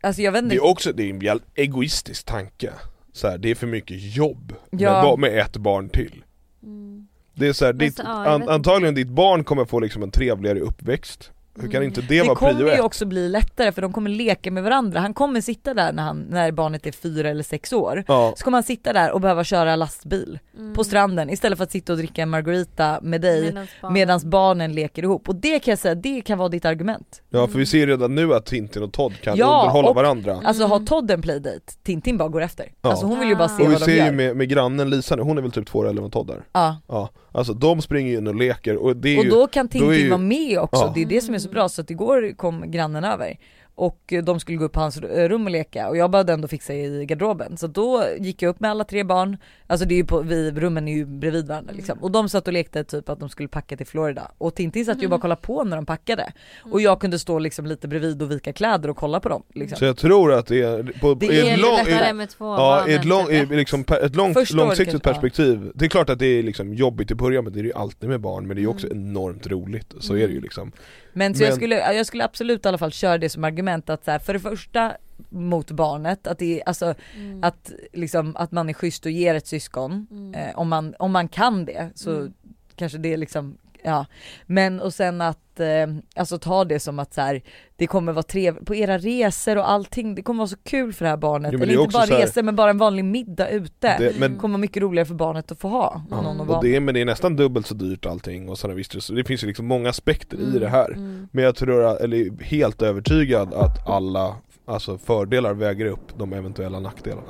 Alltså 0.04 0.22
jag 0.22 0.32
vet 0.32 0.44
inte 0.44 0.56
Det 0.56 0.60
är 0.60 0.66
också, 0.72 0.92
det 0.94 1.04
är 1.04 1.10
en 1.10 1.20
jävla 1.22 1.44
egoistisk 1.56 2.26
tanke 2.26 2.74
så 3.14 3.28
här, 3.28 3.38
det 3.38 3.52
är 3.52 3.56
för 3.56 3.68
mycket 3.68 4.16
jobb 4.16 4.54
Ja. 4.70 5.16
med, 5.18 5.32
med 5.32 5.40
ett 5.46 5.58
barn 5.58 5.90
till 5.90 6.24
Mm. 6.64 7.08
Det 7.42 7.48
är 7.48 7.54
så 7.54 7.66
här, 7.66 7.74
ditt, 7.74 7.98
så- 7.98 8.04
ja, 8.06 8.26
jag 8.26 8.34
an, 8.34 8.50
antagligen 8.50 8.96
ditt 8.96 9.10
barn 9.10 9.44
kommer 9.44 9.66
få 9.66 9.80
liksom 9.80 10.04
en 10.04 10.12
trevligare 10.12 10.60
uppväxt 10.60 11.32
Hur 11.56 11.68
kan 11.68 11.76
Mm. 11.82 11.88
inte 11.88 12.02
det, 12.02 12.08
Det 12.08 12.22
vara 12.28 12.36
kommer 12.36 12.54
prio 12.54 12.68
ju 12.68 12.74
ett? 12.74 12.82
också 12.82 13.06
bli 13.06 13.30
lättare 13.30 13.72
för 13.72 13.82
de 13.82 13.94
kommer 13.94 14.10
leka 14.10 14.52
med 14.52 14.64
varandra. 14.64 15.00
Han 15.00 15.14
kommer 15.14 15.42
sitta 15.42 15.74
där 15.74 15.94
när, 15.94 16.04
han, 16.04 16.18
när 16.30 16.52
barnet 16.52 16.88
är 16.88 16.92
fyra 16.92 17.30
eller 17.30 17.44
sex 17.44 17.74
år. 17.74 18.04
Ja, 18.08 18.34
Så 18.38 18.44
kommer 18.44 18.56
han 18.58 18.64
sitta 18.64 18.94
där 18.94 19.12
och 19.12 19.22
behöva 19.22 19.44
köra 19.44 19.76
lastbil 19.76 20.40
Mm. 20.60 20.74
på 20.74 20.84
stranden 20.84 21.30
istället 21.30 21.58
för 21.58 21.64
att 21.64 21.72
sitta 21.72 21.94
och 21.94 21.98
dricka 21.98 22.22
en 22.22 22.30
margarita 22.30 23.00
med 23.02 23.22
dig 23.22 23.56
medan 23.92 24.20
barnen 24.24 24.74
leker 24.74 25.04
ihop. 25.04 25.30
Och 25.30 25.36
det 25.36 25.60
kan 25.60 25.72
jag 25.72 25.80
säga, 25.80 25.96
det 25.96 26.22
kan 26.22 26.38
vara 26.38 26.50
ditt 26.50 26.66
argument. 26.66 27.22
ja 27.30 27.48
för 27.48 27.60
vi 27.60 27.66
ser 27.66 27.88
redan 27.88 28.16
nu 28.16 28.34
att 28.34 28.46
Tintin 28.46 28.84
och 28.84 28.94
Todd 28.94 29.14
kan 29.24 29.38
Ja, 29.38 29.60
underhålla 29.62 29.90
och- 29.90 29.96
varandra 29.96 30.42
Alltså 30.44 30.64
Mm. 30.64 30.72
har 30.72 30.80
Todd 30.88 31.12
en 31.12 31.22
playdate, 31.22 31.74
Tintin 31.84 32.18
bara 32.18 32.30
går 32.30 32.42
efter. 32.42 32.66
Ja. 32.82 32.90
Alltså 32.90 33.06
hon 33.06 33.20
vill 33.20 33.30
ju 33.30 33.36
bara 33.36 33.48
se 33.50 33.54
Och 33.64 33.70
vi 33.70 33.74
vad 33.74 33.82
de 33.82 33.86
ser 33.86 33.96
gör. 33.98 34.06
ju 34.06 34.12
med, 34.12 34.36
med 34.38 34.50
grannen 34.50 34.90
Lisa 34.90 35.16
nu, 35.16 35.22
hon 35.22 35.38
är 35.38 35.42
väl 35.42 35.52
typ 35.52 35.68
två 35.68 35.80
år 35.80 35.88
äldre 35.90 36.06
än 36.06 36.12
Todd 36.12 36.30
är 36.30 36.44
Ja. 36.54 36.78
Ja, 36.88 37.10
alltså 37.32 37.54
de 37.54 37.82
springer 37.82 38.12
ju 38.12 38.18
in 38.18 38.28
och 38.28 38.36
leker 38.36 38.76
och 38.76 38.96
det 38.98 39.10
är 39.10 39.18
Och 39.20 39.24
ju 39.26 39.30
då 39.30 39.48
kan 39.48 39.66
då 39.68 39.78
är 39.78 39.80
Tintin 39.80 39.94
ju- 40.04 40.10
vara 40.10 40.18
med 40.22 40.60
också, 40.60 40.82
Ja. 40.82 40.92
det 40.96 41.02
är 41.02 41.06
det 41.06 41.22
som 41.22 41.34
är 41.36 41.40
så 41.40 41.50
bra. 41.50 41.70
Så 41.70 41.82
att 41.82 41.90
igår 41.92 42.34
kom 42.38 42.72
grannen 42.72 43.04
över 43.04 43.38
och 43.76 44.14
de 44.24 44.40
skulle 44.40 44.58
gå 44.58 44.66
upp 44.66 44.72
på 44.72 44.80
hans 44.80 44.98
eh, 44.98 45.30
rum 45.30 45.46
och 45.46 45.52
leka 45.52 45.90
och 45.90 45.98
jag 45.98 46.12
behövde 46.12 46.34
ändå 46.34 46.48
fixa 46.48 46.74
i 46.74 47.06
garderoben. 47.06 47.58
Så 47.58 47.68
då 47.68 48.04
gick 48.20 48.42
jag 48.42 48.50
upp 48.50 48.60
med 48.60 48.72
alla 48.72 48.84
tre 48.84 49.04
barn, 49.04 49.38
alltså 49.68 49.86
det 49.86 49.94
är 49.94 49.98
ju 49.98 50.06
på, 50.06 50.22
vi, 50.22 50.52
rummen 50.52 50.88
är 50.88 50.94
ju 50.94 51.06
bredvid 51.06 51.48
varandra 51.48 51.74
liksom. 51.74 52.00
Och 52.00 52.12
de 52.12 52.30
satt 52.30 52.48
och 52.48 52.54
lekte 52.54 52.84
typ 52.84 53.10
att 53.10 53.20
de 53.20 53.30
skulle 53.30 53.48
packa 53.48 53.78
till 53.78 53.88
Florida. 53.88 54.32
Och 54.38 54.56
Tintin 54.56 54.86
satt 54.86 55.04
ju 55.04 55.08
bara 55.08 55.16
och 55.16 55.22
kollade 55.22 55.42
på 55.42 55.64
när 55.64 55.76
de 55.76 55.86
packade. 55.86 56.32
Och 56.72 56.82
jag 56.82 57.02
kunde 57.02 57.20
stå 57.20 57.40
liksom 57.40 57.66
lite 57.66 57.88
bredvid 57.88 58.22
och 58.22 58.32
vika 58.32 58.54
kläder 58.54 58.90
och 58.90 58.98
kolla 58.98 59.20
på 59.20 59.30
dem. 59.30 59.44
Liksom. 59.54 59.78
Så 59.78 59.86
jag 59.86 59.98
tror 59.98 60.34
att 60.34 60.48
det 60.48 60.62
är, 60.62 61.00
på, 61.02 61.14
Det 61.14 61.26
är 61.40 61.54
ett 61.54 61.60
lång, 61.60 61.78
lättare 61.78 62.10
i, 62.10 62.14
med 62.14 62.30
två 62.30 62.46
Ja, 62.46 62.88
ett, 62.88 63.06
lång, 63.06 63.30
i 63.30 63.46
liksom, 63.46 63.86
ett 64.04 64.16
långt, 64.16 64.34
Första 64.34 64.58
året 64.58 64.66
långsiktigt 64.68 65.04
kanske, 65.04 65.10
ja. 65.10 65.14
perspektiv 65.14 65.72
Det 65.76 65.86
är 65.86 65.90
klart 65.90 66.10
att 66.10 66.20
det 66.20 66.26
är 66.26 66.44
liksom 66.44 66.74
jobbigt 66.74 67.12
i 67.12 67.16
början 67.16 67.44
men 67.44 67.54
det 67.54 67.60
är 67.60 67.64
ju 67.64 67.74
alltid 67.74 68.10
med 68.10 68.20
barn 68.22 68.48
men 68.48 68.56
det 68.56 68.60
är 68.60 68.64
ju 68.64 68.68
också 68.68 68.88
Mm. 68.92 69.08
enormt 69.10 69.48
roligt, 69.48 69.94
så 70.00 70.14
är 70.14 70.18
det 70.18 70.24
ju 70.24 70.30
Mm. 70.32 70.44
liksom 70.44 70.72
Men 71.14 71.36
så 71.36 71.44
jag 71.44 71.50
Men- 71.50 71.56
skulle, 71.58 71.94
jag 71.94 72.06
skulle 72.06 72.24
absolut 72.26 72.66
i 72.66 72.68
alla 72.68 72.78
fall 72.78 72.92
köra 72.92 73.18
det 73.18 73.30
som 73.30 73.44
argument 73.44 73.90
att 73.90 74.06
så 74.06 74.12
här, 74.12 74.20
för 74.20 74.34
det 74.34 74.40
första 74.40 74.94
mot 75.30 75.72
barnet, 75.72 76.28
att 76.28 76.40
det 76.40 76.60
är 76.62 76.68
alltså 76.68 76.94
Mm. 77.16 77.44
att 77.44 77.72
liksom 77.94 78.36
att 78.36 78.52
man 78.52 78.70
är 78.70 78.74
schysst 78.74 79.06
och 79.06 79.12
ger 79.12 79.36
ett 79.36 79.48
syskon. 79.48 80.08
Mm. 80.12 80.34
Eh, 80.34 80.56
om, 80.60 80.70
man, 80.70 80.96
om 81.00 81.12
man 81.12 81.28
kan 81.28 81.66
det 81.66 81.90
så 81.96 82.12
Mm. 82.12 82.34
kanske 82.76 82.98
det 82.98 83.18
liksom 83.18 83.58
Ja, 83.84 84.06
men 84.46 84.80
och 84.80 84.94
sen 84.94 85.22
att 85.22 85.60
eh, 85.60 85.68
alltså 86.16 86.38
ta 86.40 86.66
det 86.66 86.80
som 86.80 87.00
att 87.00 87.14
så 87.14 87.22
här, 87.22 87.42
det 87.76 87.88
kommer 87.88 88.12
vara 88.14 88.24
trevligt 88.24 88.66
på 88.66 88.76
era 88.76 88.98
resor 88.98 89.58
och 89.58 89.70
allting, 89.70 90.16
det 90.16 90.22
kommer 90.22 90.38
vara 90.38 90.48
så 90.48 90.58
kul 90.64 90.94
för 90.94 91.06
det 91.06 91.10
här 91.10 91.18
barnet. 91.18 91.52
Jo, 91.54 91.58
Eller 91.58 91.74
det 91.74 91.80
är 91.80 91.84
inte 91.84 91.94
bara 91.94 92.06
här- 92.06 92.22
resor 92.22 92.44
men 92.44 92.56
bara 92.56 92.70
en 92.70 92.78
vanlig 92.78 93.06
middag 93.06 93.50
ute. 93.50 93.98
Det- 93.98 94.20
men- 94.20 94.34
Det 94.34 94.40
kommer 94.40 94.54
vara 94.54 94.62
mycket 94.62 94.84
roligare 94.84 95.06
för 95.06 95.16
barnet 95.16 95.52
att 95.52 95.60
få 95.60 95.68
ha 95.68 96.02
Ja, 96.12 96.22
någon 96.22 96.40
och 96.50 96.64
det 96.64 96.80
men 96.80 96.94
det 96.94 97.02
är 97.02 97.06
nästan 97.06 97.36
dubbelt 97.36 97.68
så 97.68 97.74
dyrt 97.74 98.06
allting 98.06 98.50
och 98.50 98.58
sådana 98.58 98.76
visst, 98.76 99.02
så 99.04 99.14
det 99.14 99.24
finns 99.24 99.44
ju 99.44 99.48
liksom 99.48 99.66
många 99.68 99.90
aspekter 99.90 100.38
i 100.38 100.44
Mm, 100.44 100.60
det 100.60 100.68
här. 100.70 100.92
mm. 100.92 101.28
Men 101.32 101.44
jag 101.44 101.56
tror, 101.56 101.84
att- 101.84 102.02
eller 102.02 102.18
är 102.18 102.44
helt 102.44 102.82
övertygad 102.82 103.54
att 103.54 103.88
alla 103.90 104.36
alltså 104.66 104.98
fördelar 104.98 105.54
väger 105.54 105.86
upp 105.86 106.18
de 106.18 106.34
eventuella 106.34 106.80
nackdelarna. 106.80 107.28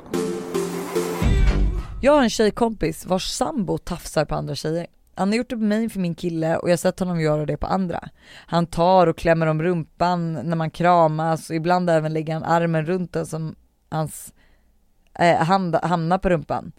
Jag 2.02 2.12
har 2.12 2.22
en 2.22 2.30
tjejkompis 2.30 3.06
vars 3.06 3.26
sambo 3.26 3.78
tafsar 3.78 4.24
på 4.24 4.34
andra 4.34 4.54
tjejer. 4.54 4.86
Han 5.14 5.28
har 5.28 5.36
gjort 5.36 5.50
det 5.50 5.56
på 5.56 5.62
mig 5.62 5.88
för 5.88 6.00
min 6.00 6.14
kille 6.14 6.56
och 6.56 6.68
jag 6.68 6.72
har 6.72 6.76
sett 6.76 6.98
honom 6.98 7.20
göra 7.20 7.46
det 7.46 7.56
på 7.56 7.66
andra. 7.66 8.08
Han 8.34 8.66
tar 8.66 9.06
och 9.06 9.18
klämmer 9.18 9.46
om 9.46 9.62
rumpan 9.62 10.32
när 10.32 10.56
man 10.56 10.70
kramas 10.70 11.50
och 11.50 11.56
ibland 11.56 11.90
även 11.90 12.12
lägger 12.12 12.34
han 12.34 12.44
armen 12.44 12.86
runt 12.86 13.12
den 13.12 13.26
som 13.26 13.54
hans 13.88 14.34
eh, 15.18 15.36
hand 15.36 15.74
hamnar 15.74 16.18
på 16.18 16.28
rumpan. 16.28 16.72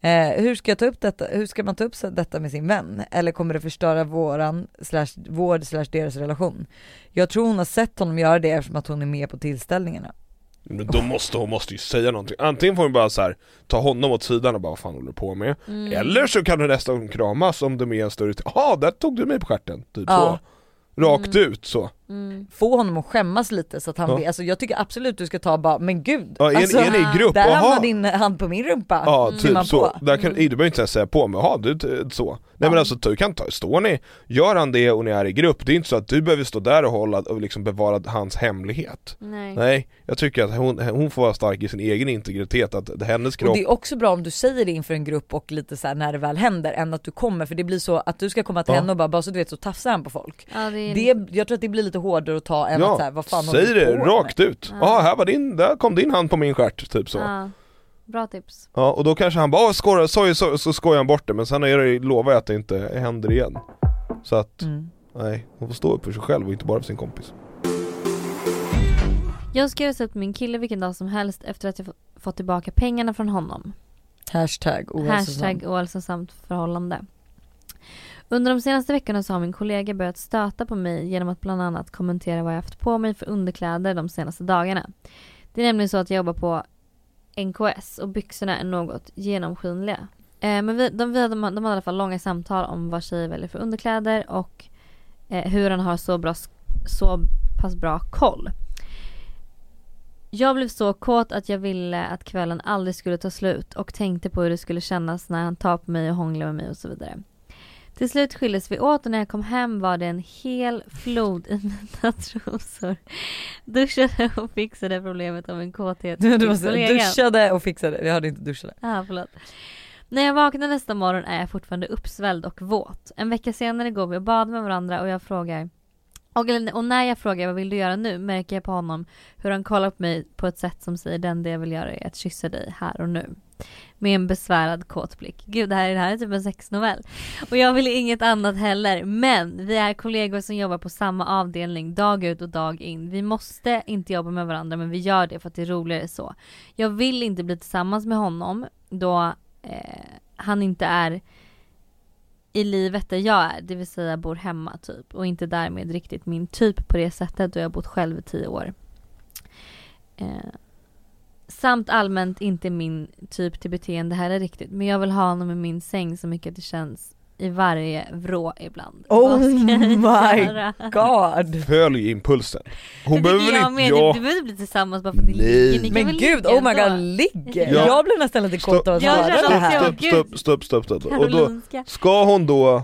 Eh, 0.00 0.42
hur 0.42 0.54
ska 0.54 0.70
jag 0.70 0.78
ta 0.78 0.86
upp 0.86 1.00
detta, 1.00 1.26
hur 1.30 1.46
ska 1.46 1.62
man 1.62 1.74
ta 1.74 1.84
upp 1.84 1.94
detta 2.10 2.40
med 2.40 2.50
sin 2.50 2.66
vän? 2.66 3.02
Eller 3.10 3.32
kommer 3.32 3.54
det 3.54 3.60
förstöra 3.60 4.04
våran, 4.04 4.66
slash, 4.80 5.06
vår 5.28 5.60
slash 5.60 5.84
deras 5.92 6.16
relation? 6.16 6.66
Jag 7.10 7.28
tror 7.28 7.46
hon 7.46 7.58
har 7.58 7.64
sett 7.64 7.98
honom 7.98 8.18
göra 8.18 8.38
det 8.38 8.50
eftersom 8.50 8.76
att 8.76 8.86
hon 8.86 9.02
är 9.02 9.06
med 9.06 9.30
på 9.30 9.38
tillställningarna. 9.38 10.14
Men 10.62 10.86
då 10.86 11.02
måste 11.02 11.38
hon 11.38 11.50
måste 11.50 11.74
ju 11.74 11.78
säga 11.78 12.10
någonting. 12.10 12.36
Antingen 12.38 12.76
får 12.76 12.82
hon 12.82 12.92
bara 12.92 13.10
så 13.10 13.22
här 13.22 13.36
ta 13.66 13.80
honom 13.80 14.10
åt 14.12 14.22
sidan 14.22 14.54
och 14.54 14.60
bara 14.60 14.68
vad 14.70 14.78
fan 14.78 14.94
håller 14.94 15.06
du 15.06 15.12
på 15.12 15.34
med? 15.34 15.56
Mm. 15.68 15.92
Eller 15.92 16.26
så 16.26 16.44
kan 16.44 16.58
du 16.58 16.66
nästan 16.66 17.08
kramas 17.08 17.62
om 17.62 17.78
det 17.78 17.84
är 17.84 18.04
en 18.04 18.10
större 18.10 18.34
Jaha, 18.44 18.76
där 18.76 18.90
tog 18.90 19.16
du 19.16 19.26
mig 19.26 19.40
på 19.40 19.46
stjärten, 19.46 19.82
typ 19.94 20.04
Ja. 20.06 20.38
så. 20.96 21.00
Rakt 21.02 21.36
ut 21.36 21.64
så. 21.64 21.90
Mm. 22.12 22.46
Få 22.50 22.76
honom 22.76 22.96
att 22.96 23.06
skämmas 23.06 23.52
lite 23.52 23.80
så 23.80 23.90
att 23.90 23.98
han 23.98 24.10
Ja. 24.10 24.16
vet, 24.16 24.26
alltså 24.26 24.42
jag 24.42 24.58
tycker 24.58 24.80
absolut 24.80 25.18
du 25.18 25.26
ska 25.26 25.38
ta 25.38 25.58
bara, 25.58 25.78
men 25.78 26.02
gud. 26.02 26.36
Ja, 26.38 26.52
är, 26.52 26.56
alltså, 26.56 26.78
är 26.78 26.90
ni 26.90 26.98
i 26.98 27.18
grupp? 27.18 27.34
Där 27.34 27.54
hamnar 27.54 27.80
din 27.80 28.04
hand 28.04 28.38
på 28.38 28.48
min 28.48 28.64
rumpa. 28.64 29.02
Ja 29.06 29.30
Ser 29.32 29.38
typ 29.38 29.52
man 29.52 29.64
så, 29.64 29.80
på. 29.98 30.04
där 30.04 30.16
kan, 30.16 30.30
Mm. 30.32 30.42
du 30.42 30.48
behöver 30.48 30.66
inte 30.66 30.80
ens 30.80 30.90
säga 30.90 31.06
på 31.06 31.28
men 31.28 31.40
jaha 31.40 31.58
du 31.58 31.78
så 32.12 32.30
Nej 32.56 32.70
men 32.70 32.72
Ja. 32.72 32.78
alltså 32.78 32.94
du 32.94 33.16
kan 33.16 33.34
ta, 33.34 33.44
står 33.50 33.80
ni, 33.80 34.00
gör 34.26 34.56
han 34.56 34.72
det 34.72 34.90
och 34.90 35.04
ni 35.04 35.10
är 35.10 35.24
i 35.24 35.32
grupp, 35.32 35.66
det 35.66 35.72
är 35.72 35.76
inte 35.76 35.88
så 35.88 35.96
att 35.96 36.08
du 36.08 36.22
behöver 36.22 36.44
stå 36.44 36.60
där 36.60 36.84
och 36.84 36.90
hålla 36.92 37.18
och 37.18 37.40
liksom 37.40 37.64
bevara 37.64 38.02
hans 38.10 38.36
hemlighet 38.36 39.16
Nej. 39.18 39.54
Nej, 39.54 39.88
jag 40.06 40.18
tycker 40.18 40.44
att 40.44 40.56
hon, 40.56 40.78
hon 40.78 41.10
får 41.10 41.22
vara 41.22 41.34
stark 41.34 41.62
i 41.62 41.68
sin 41.68 41.80
egen 41.80 42.08
integritet, 42.08 42.74
att 42.74 42.90
det 42.96 43.04
hennes 43.04 43.34
Och 43.34 43.38
kropp 43.40 43.54
det 43.54 43.60
är 43.62 43.70
också 43.70 43.96
bra 43.96 44.10
om 44.12 44.22
du 44.22 44.30
säger 44.30 44.64
det 44.64 44.72
inför 44.72 44.94
en 44.94 45.04
grupp 45.04 45.34
och 45.34 45.52
lite 45.52 45.76
så 45.76 45.88
här 45.88 45.94
när 45.94 46.12
det 46.12 46.18
väl 46.18 46.36
händer 46.36 46.72
än 46.72 46.94
att 46.94 47.04
du 47.04 47.10
kommer 47.10 47.46
för 47.46 47.54
det 47.54 47.64
blir 47.64 47.78
så 47.78 47.96
att 47.96 48.18
du 48.18 48.30
ska 48.30 48.42
komma 48.42 48.62
till 48.62 48.74
Ja. 48.74 48.80
henne 48.80 48.92
och 48.92 48.96
bara, 48.96 49.08
bara 49.08 49.22
så 49.22 49.30
du 49.30 49.38
vet 49.38 49.48
så 49.50 49.56
tafsar 49.56 49.90
han 49.90 50.04
på 50.04 50.10
folk. 50.10 50.46
Ja, 50.54 50.70
det 50.70 50.78
är... 51.10 51.14
Det, 51.14 51.36
jag 51.36 51.46
tror 51.48 51.54
att 51.54 51.60
det 51.60 51.68
blir 51.68 51.82
lite 51.82 51.98
hårdare 52.02 52.36
att 52.36 52.44
ta 52.44 52.68
än 52.68 52.82
att 52.82 52.96
så 52.96 53.02
här, 53.02 53.10
vad 53.10 53.26
fan 53.26 53.42
säg 53.44 53.66
det 53.74 53.86
på 53.86 53.98
med? 53.98 54.06
rakt 54.06 54.40
ut. 54.40 54.68
Ja. 54.72 54.78
Ja, 54.80 55.00
här 55.00 55.16
var 55.16 55.24
din, 55.24 55.56
där 55.56 55.76
kom 55.76 55.94
din 55.94 56.10
hand 56.10 56.30
på 56.30 56.36
min 56.36 56.54
stjärt, 56.54 56.90
typ 56.90 57.10
så. 57.10 57.18
Ja, 57.18 57.24
Ja. 57.40 57.50
Bra 58.04 58.26
tips. 58.26 58.68
och 58.72 59.04
då 59.04 59.14
kanske 59.14 59.40
han 59.40 59.50
bara 59.50 59.66
"Åh, 59.66 59.72
skojar, 59.72 60.06
så, 60.06 60.34
så, 60.34 60.58
så 60.58 60.72
skojar 60.72 60.96
han 60.96 61.06
bort 61.06 61.26
det, 61.26 61.34
men 61.34 61.46
sen 61.46 61.62
är 61.62 61.78
det, 61.78 61.98
lovar 61.98 62.32
jag 62.32 62.38
att 62.38 62.46
det 62.46 62.54
inte 62.54 62.78
händer 63.00 63.32
igen. 63.32 63.58
Så 64.24 64.36
att, 64.36 64.62
Mm. 64.62 64.90
nej, 65.14 65.46
hon 65.58 65.68
får 65.68 65.74
stå 65.74 65.94
upp 65.94 66.04
för 66.04 66.12
sig 66.12 66.22
själv 66.22 66.46
och 66.46 66.52
inte 66.52 66.64
bara 66.64 66.78
för 66.80 66.86
sin 66.86 66.96
kompis. 66.96 67.32
Jag 69.54 69.70
ska 69.70 69.84
göra 69.84 70.04
upp 70.04 70.14
med 70.14 70.20
min 70.20 70.32
kille 70.32 70.58
vilken 70.58 70.80
dag 70.80 70.96
som 70.96 71.08
helst 71.08 71.44
efter 71.44 71.68
att 71.68 71.78
jag 71.78 71.86
få- 71.86 71.92
fått 72.16 72.36
tillbaka 72.36 72.72
pengarna 72.74 73.14
från 73.14 73.28
honom. 73.28 73.72
Hashtag 74.32 74.88
ohälsosam. 74.94 75.42
Hashtag 75.46 75.70
ohälsosamt 75.72 76.32
förhållande. 76.32 77.00
Under 78.32 78.50
de 78.50 78.60
senaste 78.60 78.92
veckorna 78.92 79.22
så 79.22 79.32
har 79.32 79.40
min 79.40 79.52
kollega 79.52 79.94
börjat 79.94 80.16
stöta 80.16 80.66
på 80.66 80.74
mig 80.74 81.08
genom 81.08 81.28
att 81.28 81.40
bland 81.40 81.62
annat 81.62 81.90
kommentera 81.90 82.42
vad 82.42 82.52
jag 82.52 82.56
haft 82.56 82.80
på 82.80 82.98
mig 82.98 83.14
för 83.14 83.28
underkläder 83.28 83.94
de 83.94 84.08
senaste 84.08 84.44
dagarna. 84.44 84.90
Det 85.52 85.62
är 85.62 85.66
nämligen 85.66 85.88
så 85.88 85.96
att 85.96 86.10
jag 86.10 86.16
jobbar 86.16 86.32
på 86.32 86.62
NKS 87.36 87.98
och 87.98 88.08
byxorna 88.08 88.58
är 88.58 88.64
något 88.64 89.10
genomskinliga. 89.14 90.08
Eh, 90.40 90.62
men 90.62 90.76
vi, 90.76 90.88
de, 90.88 91.12
vi, 91.12 91.28
de, 91.28 91.40
de, 91.40 91.64
har 91.64 91.70
i 91.70 91.72
alla 91.72 91.82
fall 91.82 91.96
långa 91.96 92.18
samtal 92.18 92.64
om 92.64 92.90
vad 92.90 93.02
tjejer 93.02 93.28
väljer 93.28 93.48
för 93.48 93.58
underkläder 93.58 94.30
och 94.30 94.64
eh, 95.28 95.50
hur 95.50 95.70
han 95.70 95.80
har 95.80 95.96
så, 95.96 96.18
bra, 96.18 96.34
så 96.86 97.20
pass 97.62 97.76
bra 97.76 98.00
koll. 98.10 98.50
Jag 100.30 100.56
blev 100.56 100.68
så 100.68 100.92
kåt 100.92 101.32
att 101.32 101.48
jag 101.48 101.58
ville 101.58 102.04
att 102.06 102.24
kvällen 102.24 102.60
aldrig 102.60 102.94
skulle 102.94 103.18
ta 103.18 103.30
slut 103.30 103.74
och 103.74 103.94
tänkte 103.94 104.30
på 104.30 104.42
hur 104.42 104.50
det 104.50 104.58
skulle 104.58 104.80
kännas 104.80 105.28
när 105.28 105.44
han 105.44 105.56
tar 105.56 105.78
på 105.78 105.90
mig 105.90 106.10
och 106.10 106.16
hånglar 106.16 106.46
med 106.46 106.54
mig 106.54 106.68
och 106.68 106.76
så 106.76 106.88
vidare. 106.88 107.22
Till 107.94 108.10
slut 108.10 108.34
skildes 108.34 108.70
vi 108.70 108.80
åt 108.80 109.06
och 109.06 109.12
när 109.12 109.18
jag 109.18 109.28
kom 109.28 109.42
hem 109.42 109.80
var 109.80 109.98
det 109.98 110.06
en 110.06 110.18
hel 110.18 110.84
flod 110.88 111.46
i 111.46 111.60
mina 111.62 112.12
trosor. 112.18 112.96
Duschade 113.64 114.30
och 114.36 114.50
fixade 114.50 115.02
problemet 115.02 115.48
av 115.48 115.60
en 115.60 115.72
kåthet 115.72 116.20
Du, 116.40 116.48
måste, 116.48 116.70
duschade 116.70 117.52
och 117.52 117.62
fixade, 117.62 118.06
jag 118.06 118.12
hörde 118.12 118.28
inte 118.28 118.40
duschade. 118.40 118.74
Ah, 118.80 119.04
förlåt. 119.06 119.28
När 120.08 120.22
jag 120.22 120.34
vaknar 120.34 120.68
nästa 120.68 120.94
morgon 120.94 121.24
är 121.24 121.40
jag 121.40 121.50
fortfarande 121.50 121.86
uppsvälld 121.86 122.46
och 122.46 122.62
våt. 122.62 123.12
En 123.16 123.30
vecka 123.30 123.52
senare 123.52 123.90
går 123.90 124.06
vi 124.06 124.16
och 124.16 124.22
badar 124.22 124.52
med 124.52 124.62
varandra 124.62 125.00
och 125.00 125.08
jag 125.08 125.22
frågar 125.22 125.68
och, 126.32 126.46
och 126.72 126.84
när 126.84 127.04
jag 127.04 127.18
frågar 127.18 127.46
vad 127.46 127.56
vill 127.56 127.70
du 127.70 127.76
göra 127.76 127.96
nu 127.96 128.18
märker 128.18 128.56
jag 128.56 128.62
på 128.62 128.72
honom 128.72 129.06
hur 129.36 129.50
han 129.50 129.64
kollar 129.64 129.90
på 129.90 130.02
mig 130.02 130.24
på 130.36 130.46
ett 130.46 130.58
sätt 130.58 130.82
som 130.82 130.96
säger 130.96 131.18
den 131.18 131.42
det 131.42 131.50
jag 131.50 131.58
vill 131.58 131.72
göra 131.72 131.92
är 131.92 132.06
att 132.06 132.16
kyssa 132.16 132.48
dig 132.48 132.74
här 132.78 133.00
och 133.00 133.08
nu. 133.08 133.34
Med 133.98 134.14
en 134.14 134.26
besvärad 134.26 134.88
kåt 134.88 135.18
blick. 135.18 135.42
Gud 135.46 135.68
det 135.68 135.74
här, 135.74 135.90
det 135.90 135.98
här 135.98 136.12
är 136.12 136.16
typ 136.16 136.32
en 136.32 136.42
sexnovell. 136.42 137.02
Och 137.50 137.56
jag 137.56 137.72
vill 137.72 137.86
inget 137.86 138.22
annat 138.22 138.56
heller. 138.56 139.04
Men 139.04 139.66
vi 139.66 139.76
är 139.76 139.94
kollegor 139.94 140.40
som 140.40 140.56
jobbar 140.56 140.78
på 140.78 140.88
samma 140.88 141.40
avdelning 141.40 141.94
dag 141.94 142.24
ut 142.24 142.42
och 142.42 142.48
dag 142.48 142.80
in. 142.80 143.10
Vi 143.10 143.22
måste 143.22 143.82
inte 143.86 144.12
jobba 144.12 144.30
med 144.30 144.46
varandra 144.46 144.76
men 144.76 144.90
vi 144.90 144.98
gör 144.98 145.26
det 145.26 145.38
för 145.38 145.48
att 145.48 145.54
det 145.54 145.62
är 145.62 145.66
roligare 145.66 146.08
så. 146.08 146.34
Jag 146.74 146.90
vill 146.90 147.22
inte 147.22 147.42
bli 147.42 147.56
tillsammans 147.56 148.06
med 148.06 148.18
honom 148.18 148.66
då 148.88 149.32
eh, 149.62 150.00
han 150.36 150.62
inte 150.62 150.86
är 150.86 151.20
i 152.52 152.64
livet 152.64 153.08
där 153.08 153.18
jag 153.18 153.54
är, 153.54 153.60
det 153.62 153.74
vill 153.74 153.86
säga 153.86 154.16
bor 154.16 154.34
hemma 154.34 154.76
typ 154.76 155.14
och 155.14 155.26
inte 155.26 155.46
därmed 155.46 155.90
riktigt 155.90 156.26
min 156.26 156.46
typ 156.46 156.88
på 156.88 156.96
det 156.96 157.10
sättet 157.10 157.52
då 157.52 157.60
jag 157.60 157.64
har 157.64 157.70
bott 157.70 157.86
själv 157.86 158.18
i 158.18 158.22
tio 158.22 158.46
år. 158.46 158.74
Eh, 160.16 160.26
samt 161.60 161.90
allmänt 161.90 162.40
inte 162.40 162.70
min 162.70 163.08
typ 163.30 163.60
till 163.60 163.70
beteende 163.70 164.14
heller 164.14 164.40
riktigt 164.40 164.70
men 164.70 164.86
jag 164.86 164.98
vill 164.98 165.10
ha 165.10 165.28
honom 165.28 165.50
i 165.50 165.54
min 165.54 165.80
säng 165.80 166.16
så 166.16 166.26
mycket 166.26 166.56
det 166.56 166.62
känns 166.62 167.14
i 167.38 167.48
varje 167.48 168.08
vrå 168.12 168.52
ibland. 168.60 169.04
Oh 169.08 169.28
Vad 169.30 169.40
ska 169.40 169.72
jag 169.72 169.80
my 170.36 170.42
göra? 170.44 170.74
God! 170.92 171.64
Följ 171.64 172.10
impulsen. 172.10 172.62
Hon 173.06 173.16
Det 173.16 173.22
behöver 173.22 173.44
jag 173.52 173.56
inte, 173.60 173.70
med. 173.70 173.88
ja, 173.90 174.12
Du 174.14 174.20
behöver 174.20 174.30
inte 174.40 174.44
bli 174.44 174.56
tillsammans 174.56 175.02
bara 175.02 175.12
för 175.12 175.20
att 175.20 175.26
ni 175.28 175.34
ligger. 175.34 175.82
Ni 175.82 175.90
Men 175.90 176.06
gud, 176.06 176.20
ligga 176.20 176.48
oh 176.48 176.62
my 176.62 176.74
god, 176.74 177.00
ligger! 177.00 177.74
Ja. 177.74 177.86
Jag 177.86 178.04
blev 178.04 178.18
nästan 178.18 178.42
lite 178.42 178.58
kåt 178.58 178.88
av 178.88 178.94
att 178.96 179.02
höra 179.02 179.48
det 179.48 179.54
här. 179.54 179.80
stopp, 179.80 180.38
stopp, 180.38 180.38
stopp, 180.38 180.84
stopp, 180.84 180.84
stopp. 180.84 181.12
Och 181.18 181.30
då, 181.30 181.60
ska 181.86 182.24
hon 182.24 182.46
då, 182.46 182.82